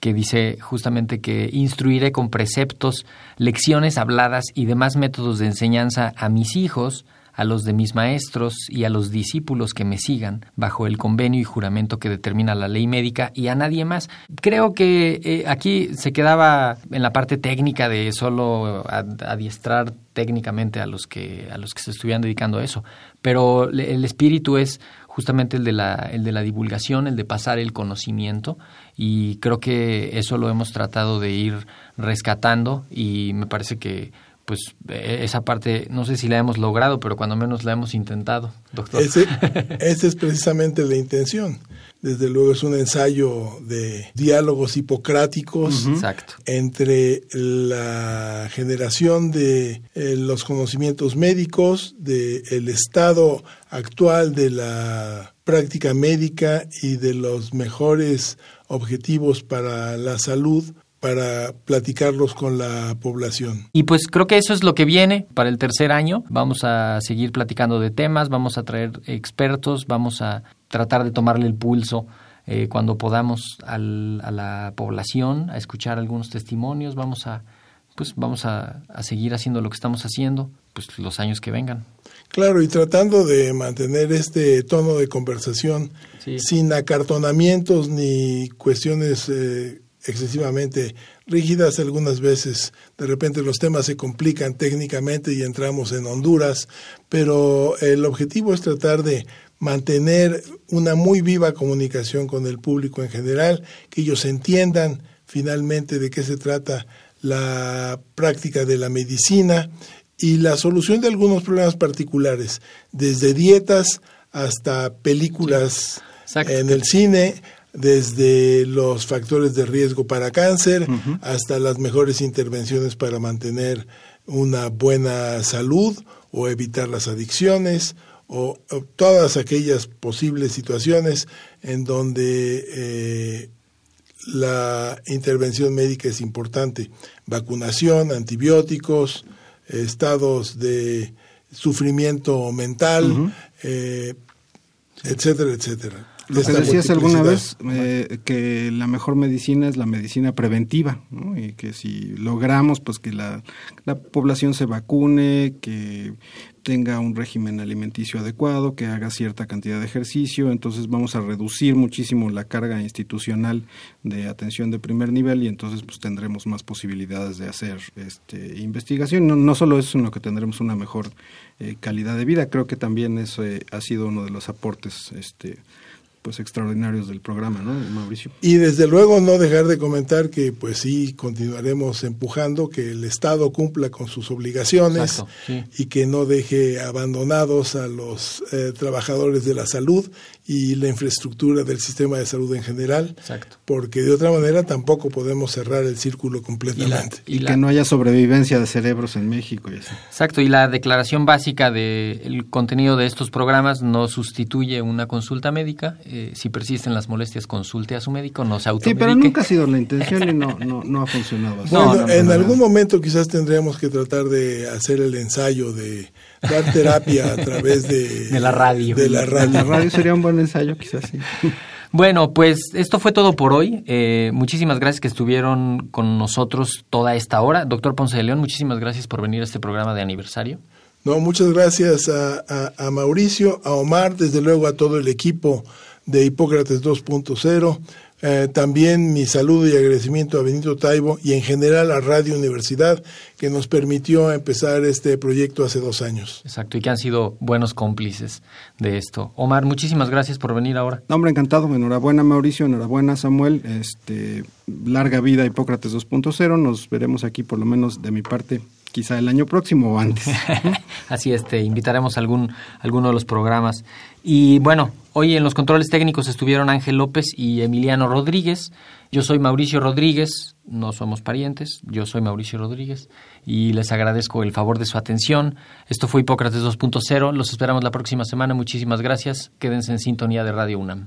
que 0.00 0.12
dice 0.12 0.58
justamente 0.60 1.22
que 1.22 1.48
instruiré 1.50 2.12
con 2.12 2.28
preceptos, 2.28 3.06
lecciones 3.38 3.96
habladas 3.96 4.44
y 4.52 4.66
demás 4.66 4.96
métodos 4.96 5.38
de 5.38 5.46
enseñanza 5.46 6.12
a 6.16 6.28
mis 6.28 6.56
hijos, 6.56 7.06
a 7.34 7.44
los 7.44 7.64
de 7.64 7.72
mis 7.72 7.94
maestros 7.94 8.54
y 8.68 8.84
a 8.84 8.90
los 8.90 9.10
discípulos 9.10 9.74
que 9.74 9.84
me 9.84 9.98
sigan 9.98 10.46
bajo 10.56 10.86
el 10.86 10.98
convenio 10.98 11.40
y 11.40 11.44
juramento 11.44 11.98
que 11.98 12.08
determina 12.08 12.54
la 12.54 12.68
ley 12.68 12.86
médica 12.86 13.32
y 13.34 13.48
a 13.48 13.54
nadie 13.54 13.84
más. 13.84 14.08
Creo 14.40 14.72
que 14.72 15.20
eh, 15.24 15.44
aquí 15.46 15.90
se 15.94 16.12
quedaba 16.12 16.76
en 16.90 17.02
la 17.02 17.12
parte 17.12 17.36
técnica 17.36 17.88
de 17.88 18.12
solo 18.12 18.84
adiestrar 18.88 19.92
técnicamente 20.12 20.80
a 20.80 20.86
los 20.86 21.06
que 21.06 21.48
a 21.52 21.58
los 21.58 21.74
que 21.74 21.82
se 21.82 21.90
estuvieran 21.90 22.22
dedicando 22.22 22.58
a 22.58 22.64
eso, 22.64 22.84
pero 23.20 23.68
el 23.68 24.04
espíritu 24.04 24.56
es 24.56 24.80
justamente 25.08 25.56
el 25.56 25.64
de 25.64 25.72
la 25.72 25.94
el 26.12 26.22
de 26.22 26.32
la 26.32 26.42
divulgación, 26.42 27.08
el 27.08 27.16
de 27.16 27.24
pasar 27.24 27.58
el 27.58 27.72
conocimiento 27.72 28.58
y 28.96 29.36
creo 29.36 29.58
que 29.58 30.18
eso 30.18 30.38
lo 30.38 30.48
hemos 30.48 30.72
tratado 30.72 31.18
de 31.18 31.32
ir 31.32 31.66
rescatando 31.96 32.84
y 32.90 33.32
me 33.34 33.46
parece 33.46 33.76
que 33.76 34.12
pues 34.44 34.74
e, 34.88 35.24
esa 35.24 35.42
parte 35.42 35.86
no 35.90 36.04
sé 36.04 36.16
si 36.16 36.28
la 36.28 36.38
hemos 36.38 36.58
logrado, 36.58 37.00
pero 37.00 37.16
cuando 37.16 37.36
menos 37.36 37.64
la 37.64 37.72
hemos 37.72 37.94
intentado, 37.94 38.52
doctor. 38.72 39.02
Ese, 39.02 39.26
esa 39.80 40.06
es 40.06 40.16
precisamente 40.16 40.84
la 40.84 40.96
intención. 40.96 41.58
Desde 42.02 42.28
luego 42.28 42.52
es 42.52 42.62
un 42.62 42.74
ensayo 42.74 43.58
de 43.62 44.10
diálogos 44.12 44.76
hipocráticos 44.76 45.88
entre 46.44 47.22
la 47.32 48.50
generación 48.52 49.30
de 49.30 49.80
eh, 49.94 50.14
los 50.14 50.44
conocimientos 50.44 51.16
médicos, 51.16 51.94
del 51.98 52.42
el 52.50 52.68
estado 52.68 53.42
actual 53.70 54.34
de 54.34 54.50
la 54.50 55.34
práctica 55.44 55.94
médica 55.94 56.68
y 56.82 56.96
de 56.96 57.14
los 57.14 57.54
mejores 57.54 58.36
objetivos 58.66 59.42
para 59.42 59.96
la 59.96 60.18
salud 60.18 60.74
para 61.04 61.52
platicarlos 61.66 62.32
con 62.32 62.56
la 62.56 62.96
población. 62.98 63.68
Y 63.74 63.82
pues 63.82 64.06
creo 64.06 64.26
que 64.26 64.38
eso 64.38 64.54
es 64.54 64.64
lo 64.64 64.74
que 64.74 64.86
viene 64.86 65.26
para 65.34 65.50
el 65.50 65.58
tercer 65.58 65.92
año. 65.92 66.24
Vamos 66.30 66.64
a 66.64 66.98
seguir 67.02 67.30
platicando 67.30 67.78
de 67.78 67.90
temas, 67.90 68.30
vamos 68.30 68.56
a 68.56 68.62
traer 68.62 69.02
expertos, 69.04 69.86
vamos 69.86 70.22
a 70.22 70.44
tratar 70.68 71.04
de 71.04 71.10
tomarle 71.10 71.44
el 71.44 71.52
pulso 71.52 72.06
eh, 72.46 72.68
cuando 72.70 72.96
podamos 72.96 73.58
al, 73.66 74.22
a 74.24 74.30
la 74.30 74.72
población, 74.76 75.50
a 75.50 75.58
escuchar 75.58 75.98
algunos 75.98 76.30
testimonios, 76.30 76.94
vamos 76.94 77.26
a 77.26 77.42
pues 77.94 78.14
vamos 78.16 78.44
a, 78.44 78.82
seguir 79.02 79.34
haciendo 79.34 79.60
lo 79.60 79.70
que 79.70 79.74
estamos 79.74 80.04
haciendo, 80.04 80.50
pues 80.72 80.98
los 80.98 81.20
años 81.20 81.40
que 81.40 81.52
vengan. 81.52 81.84
Claro, 82.28 82.60
y 82.60 82.66
tratando 82.66 83.24
de 83.24 83.52
mantener 83.52 84.10
este 84.10 84.64
tono 84.64 84.96
de 84.96 85.06
conversación 85.06 85.92
sin 86.38 86.72
acartonamientos 86.72 87.88
ni 87.88 88.48
cuestiones 88.56 89.28
eh, 89.28 89.83
excesivamente 90.04 90.94
rígidas 91.26 91.78
algunas 91.78 92.20
veces. 92.20 92.72
De 92.98 93.06
repente 93.06 93.42
los 93.42 93.58
temas 93.58 93.86
se 93.86 93.96
complican 93.96 94.54
técnicamente 94.54 95.32
y 95.32 95.42
entramos 95.42 95.92
en 95.92 96.06
Honduras, 96.06 96.68
pero 97.08 97.76
el 97.78 98.04
objetivo 98.04 98.52
es 98.52 98.60
tratar 98.60 99.02
de 99.02 99.26
mantener 99.58 100.42
una 100.68 100.94
muy 100.94 101.20
viva 101.20 101.54
comunicación 101.54 102.26
con 102.26 102.46
el 102.46 102.58
público 102.58 103.02
en 103.02 103.08
general, 103.08 103.62
que 103.88 104.02
ellos 104.02 104.24
entiendan 104.24 105.02
finalmente 105.26 105.98
de 105.98 106.10
qué 106.10 106.22
se 106.22 106.36
trata 106.36 106.86
la 107.22 107.98
práctica 108.14 108.64
de 108.64 108.76
la 108.76 108.90
medicina 108.90 109.70
y 110.18 110.36
la 110.36 110.56
solución 110.56 111.00
de 111.00 111.08
algunos 111.08 111.42
problemas 111.42 111.76
particulares, 111.76 112.60
desde 112.92 113.32
dietas 113.32 114.00
hasta 114.30 114.94
películas 114.94 116.02
en 116.34 116.70
el 116.70 116.82
cine, 116.84 117.42
desde 117.74 118.64
los 118.66 119.06
factores 119.06 119.54
de 119.54 119.66
riesgo 119.66 120.06
para 120.06 120.30
cáncer 120.30 120.86
hasta 121.20 121.58
las 121.58 121.78
mejores 121.78 122.20
intervenciones 122.20 122.94
para 122.94 123.18
mantener 123.18 123.86
una 124.26 124.68
buena 124.68 125.42
salud 125.42 125.98
o 126.30 126.48
evitar 126.48 126.88
las 126.88 127.08
adicciones 127.08 127.96
o, 128.26 128.58
todas 128.96 129.36
aquellas 129.36 129.86
posibles 129.86 130.52
situaciones 130.52 131.28
en 131.62 131.84
donde 131.84 132.64
eh, 132.68 133.50
la 134.28 135.00
intervención 135.06 135.74
médica 135.74 136.08
es 136.08 136.20
importante. 136.20 136.90
Vacunación, 137.26 138.12
antibióticos, 138.12 139.24
estados 139.68 140.58
de 140.58 141.12
sufrimiento 141.52 142.50
mental, 142.52 143.34
eh, 143.62 144.14
etcétera, 145.02 145.52
etcétera. 145.52 146.13
Lo 146.28 146.42
que 146.42 146.52
decías 146.52 146.90
alguna 146.90 147.22
vez, 147.22 147.56
eh, 147.70 148.18
que 148.24 148.70
la 148.70 148.86
mejor 148.86 149.16
medicina 149.16 149.68
es 149.68 149.76
la 149.76 149.86
medicina 149.86 150.34
preventiva, 150.34 151.00
y 151.36 151.52
que 151.52 151.72
si 151.72 152.14
logramos 152.16 152.80
pues 152.80 152.98
que 152.98 153.12
la, 153.12 153.42
la, 153.84 153.96
población 153.96 154.54
se 154.54 154.64
vacune, 154.66 155.54
que 155.60 156.14
tenga 156.64 156.98
un 156.98 157.14
régimen 157.14 157.60
alimenticio 157.60 158.18
adecuado, 158.18 158.74
que 158.74 158.86
haga 158.86 159.10
cierta 159.10 159.46
cantidad 159.46 159.78
de 159.78 159.84
ejercicio, 159.84 160.50
entonces 160.50 160.88
vamos 160.88 161.14
a 161.14 161.20
reducir 161.20 161.76
muchísimo 161.76 162.30
la 162.30 162.44
carga 162.44 162.80
institucional 162.80 163.66
de 164.02 164.26
atención 164.26 164.70
de 164.70 164.78
primer 164.78 165.12
nivel 165.12 165.42
y 165.42 165.48
entonces 165.48 165.82
pues 165.82 166.00
tendremos 166.00 166.46
más 166.46 166.62
posibilidades 166.62 167.36
de 167.36 167.48
hacer 167.48 167.78
este, 167.96 168.58
investigación. 168.58 169.26
No, 169.26 169.36
no 169.36 169.54
solo 169.54 169.78
eso, 169.78 169.92
sino 169.92 170.10
que 170.10 170.20
tendremos 170.20 170.60
una 170.60 170.74
mejor 170.74 171.10
eh, 171.60 171.76
calidad 171.78 172.16
de 172.16 172.24
vida. 172.24 172.48
Creo 172.48 172.66
que 172.66 172.76
también 172.76 173.18
eso 173.18 173.44
eh, 173.44 173.60
ha 173.70 173.80
sido 173.80 174.08
uno 174.08 174.24
de 174.24 174.30
los 174.30 174.48
aportes 174.48 175.12
este, 175.12 175.58
pues 176.24 176.40
extraordinarios 176.40 177.08
del 177.08 177.20
programa, 177.20 177.60
¿no, 177.60 177.74
Mauricio? 177.74 178.30
Y 178.40 178.54
desde 178.54 178.86
luego 178.86 179.20
no 179.20 179.36
dejar 179.36 179.66
de 179.66 179.76
comentar 179.76 180.30
que 180.30 180.52
pues 180.52 180.78
sí 180.78 181.12
continuaremos 181.12 182.02
empujando 182.02 182.70
que 182.70 182.92
el 182.92 183.04
Estado 183.04 183.52
cumpla 183.52 183.90
con 183.90 184.08
sus 184.08 184.30
obligaciones 184.30 185.22
y 185.76 185.84
que 185.84 186.06
no 186.06 186.24
deje 186.24 186.80
abandonados 186.80 187.74
a 187.74 187.88
los 187.88 188.42
eh, 188.52 188.72
trabajadores 188.72 189.44
de 189.44 189.52
la 189.52 189.66
salud 189.66 190.10
y 190.46 190.74
la 190.74 190.88
infraestructura 190.88 191.64
del 191.64 191.80
sistema 191.80 192.18
de 192.18 192.26
salud 192.26 192.54
en 192.54 192.62
general, 192.62 193.14
Exacto. 193.18 193.56
porque 193.64 194.02
de 194.02 194.10
otra 194.10 194.30
manera 194.30 194.62
tampoco 194.62 195.08
podemos 195.08 195.52
cerrar 195.52 195.84
el 195.84 195.96
círculo 195.96 196.42
completamente. 196.42 197.22
Y, 197.26 197.38
que 197.38 197.56
no 197.56 197.68
haya 197.68 197.84
sobrevivencia 197.86 198.60
de 198.60 198.66
cerebros 198.66 199.16
en 199.16 199.30
México. 199.30 199.70
Y 199.72 199.78
así. 199.78 199.88
Exacto, 200.06 200.42
y 200.42 200.48
la 200.48 200.68
declaración 200.68 201.24
básica 201.24 201.70
del 201.70 202.44
contenido 202.50 202.96
de 202.98 203.06
estos 203.06 203.30
programas 203.30 203.80
no 203.80 204.06
sustituye 204.06 204.82
una 204.82 205.06
consulta 205.06 205.50
médica. 205.50 205.96
Eh, 206.04 206.32
si 206.34 206.50
persisten 206.50 206.92
las 206.92 207.08
molestias, 207.08 207.46
consulte 207.46 207.94
a 207.94 208.02
su 208.02 208.10
médico, 208.10 208.44
no 208.44 208.60
se 208.60 208.68
automedique. 208.68 208.98
Sí, 208.98 208.98
pero 208.98 209.14
nunca 209.14 209.40
ha 209.40 209.44
sido 209.44 209.66
la 209.66 209.78
intención 209.78 210.28
y 210.28 210.34
no, 210.34 210.58
no, 210.58 210.84
no 210.84 211.02
ha 211.02 211.06
funcionado 211.06 211.62
así. 211.62 211.74
Bueno, 211.74 212.06
en 212.06 212.30
algún 212.30 212.58
momento 212.58 213.00
quizás 213.00 213.28
tendríamos 213.28 213.78
que 213.78 213.88
tratar 213.88 214.24
de 214.24 214.68
hacer 214.68 215.00
el 215.00 215.14
ensayo 215.14 215.72
de 215.72 216.12
dar 216.42 216.70
terapia 216.70 217.32
a 217.32 217.36
través 217.36 217.88
de, 217.88 218.28
de 218.28 218.40
la 218.40 218.52
radio. 218.52 218.94
De 218.94 219.08
la 219.08 219.24
radio. 219.24 219.50
la 219.50 219.64
radio 219.64 219.90
sería 219.90 220.12
un 220.12 220.20
buen 220.20 220.33
ensayo, 220.40 220.76
quizás 220.76 221.10
sí. 221.10 221.18
Bueno, 221.92 222.32
pues 222.32 222.58
esto 222.74 222.98
fue 222.98 223.12
todo 223.12 223.34
por 223.36 223.52
hoy. 223.52 223.84
Eh, 223.86 224.32
muchísimas 224.34 224.80
gracias 224.80 225.00
que 225.00 225.06
estuvieron 225.06 225.86
con 225.92 226.18
nosotros 226.18 226.84
toda 226.90 227.14
esta 227.14 227.40
hora. 227.40 227.66
Doctor 227.66 227.94
Ponce 227.94 228.16
de 228.16 228.24
León, 228.24 228.40
muchísimas 228.40 228.80
gracias 228.80 229.06
por 229.06 229.22
venir 229.22 229.42
a 229.42 229.44
este 229.44 229.60
programa 229.60 229.94
de 229.94 230.02
aniversario. 230.02 230.58
No, 231.04 231.20
muchas 231.20 231.52
gracias 231.52 232.08
a, 232.08 232.72
a 232.76 232.90
Mauricio, 232.90 233.60
a 233.62 233.74
Omar, 233.74 234.16
desde 234.16 234.40
luego 234.40 234.66
a 234.66 234.72
todo 234.72 234.98
el 234.98 235.06
equipo 235.06 235.62
de 236.04 236.24
Hipócrates 236.24 236.82
2.0 236.82 237.78
eh, 238.26 238.48
también 238.48 239.12
mi 239.12 239.26
saludo 239.26 239.68
y 239.68 239.72
agradecimiento 239.72 240.40
a 240.40 240.42
Benito 240.42 240.76
Taibo 240.76 241.18
y 241.22 241.34
en 241.34 241.42
general 241.42 241.92
a 241.92 242.00
Radio 242.00 242.38
Universidad 242.38 243.02
que 243.36 243.50
nos 243.50 243.68
permitió 243.68 244.32
empezar 244.32 244.82
este 244.86 245.18
proyecto 245.18 245.62
hace 245.62 245.78
dos 245.78 246.00
años. 246.00 246.40
Exacto, 246.42 246.78
y 246.78 246.80
que 246.80 246.88
han 246.88 246.96
sido 246.96 247.36
buenos 247.40 247.74
cómplices 247.74 248.42
de 248.78 248.96
esto. 248.96 249.32
Omar, 249.36 249.66
muchísimas 249.66 250.08
gracias 250.08 250.38
por 250.38 250.54
venir 250.54 250.78
ahora. 250.78 251.02
hombre, 251.10 251.32
encantado. 251.32 251.66
Enhorabuena, 251.74 252.22
Mauricio. 252.22 252.64
Enhorabuena, 252.64 253.14
Samuel. 253.16 253.60
Este, 253.62 254.44
larga 254.86 255.20
vida, 255.20 255.44
Hipócrates 255.44 255.92
2.0. 255.94 256.58
Nos 256.58 256.88
veremos 256.88 257.24
aquí, 257.24 257.42
por 257.42 257.58
lo 257.58 257.66
menos 257.66 258.00
de 258.00 258.10
mi 258.10 258.22
parte, 258.22 258.62
quizá 258.90 259.18
el 259.18 259.28
año 259.28 259.44
próximo 259.44 259.92
o 259.92 259.98
antes. 259.98 260.24
Así 261.10 261.30
es, 261.34 261.44
te 261.44 261.60
invitaremos 261.60 262.16
a 262.16 262.20
algún, 262.20 262.52
alguno 262.80 263.08
de 263.08 263.12
los 263.12 263.26
programas. 263.26 263.84
Y 264.22 264.60
bueno, 264.60 264.92
hoy 265.14 265.36
en 265.36 265.42
los 265.42 265.54
controles 265.54 265.88
técnicos 265.88 266.28
estuvieron 266.28 266.68
Ángel 266.68 266.96
López 266.98 267.26
y 267.34 267.62
Emiliano 267.62 268.06
Rodríguez. 268.06 268.72
Yo 269.10 269.22
soy 269.22 269.38
Mauricio 269.38 269.80
Rodríguez, 269.80 270.56
no 270.66 270.92
somos 270.92 271.22
parientes, 271.22 271.80
yo 271.84 272.04
soy 272.04 272.20
Mauricio 272.20 272.58
Rodríguez 272.58 273.08
y 273.46 273.72
les 273.72 273.92
agradezco 273.92 274.42
el 274.42 274.52
favor 274.52 274.78
de 274.78 274.86
su 274.86 274.98
atención. 274.98 275.56
Esto 275.88 276.08
fue 276.08 276.20
Hipócrates 276.20 276.62
2.0, 276.62 277.32
los 277.32 277.50
esperamos 277.50 277.82
la 277.82 277.90
próxima 277.90 278.24
semana, 278.24 278.54
muchísimas 278.54 279.00
gracias, 279.00 279.52
quédense 279.58 279.92
en 279.92 279.98
sintonía 279.98 280.44
de 280.44 280.52
Radio 280.52 280.78
UNAM 280.78 281.06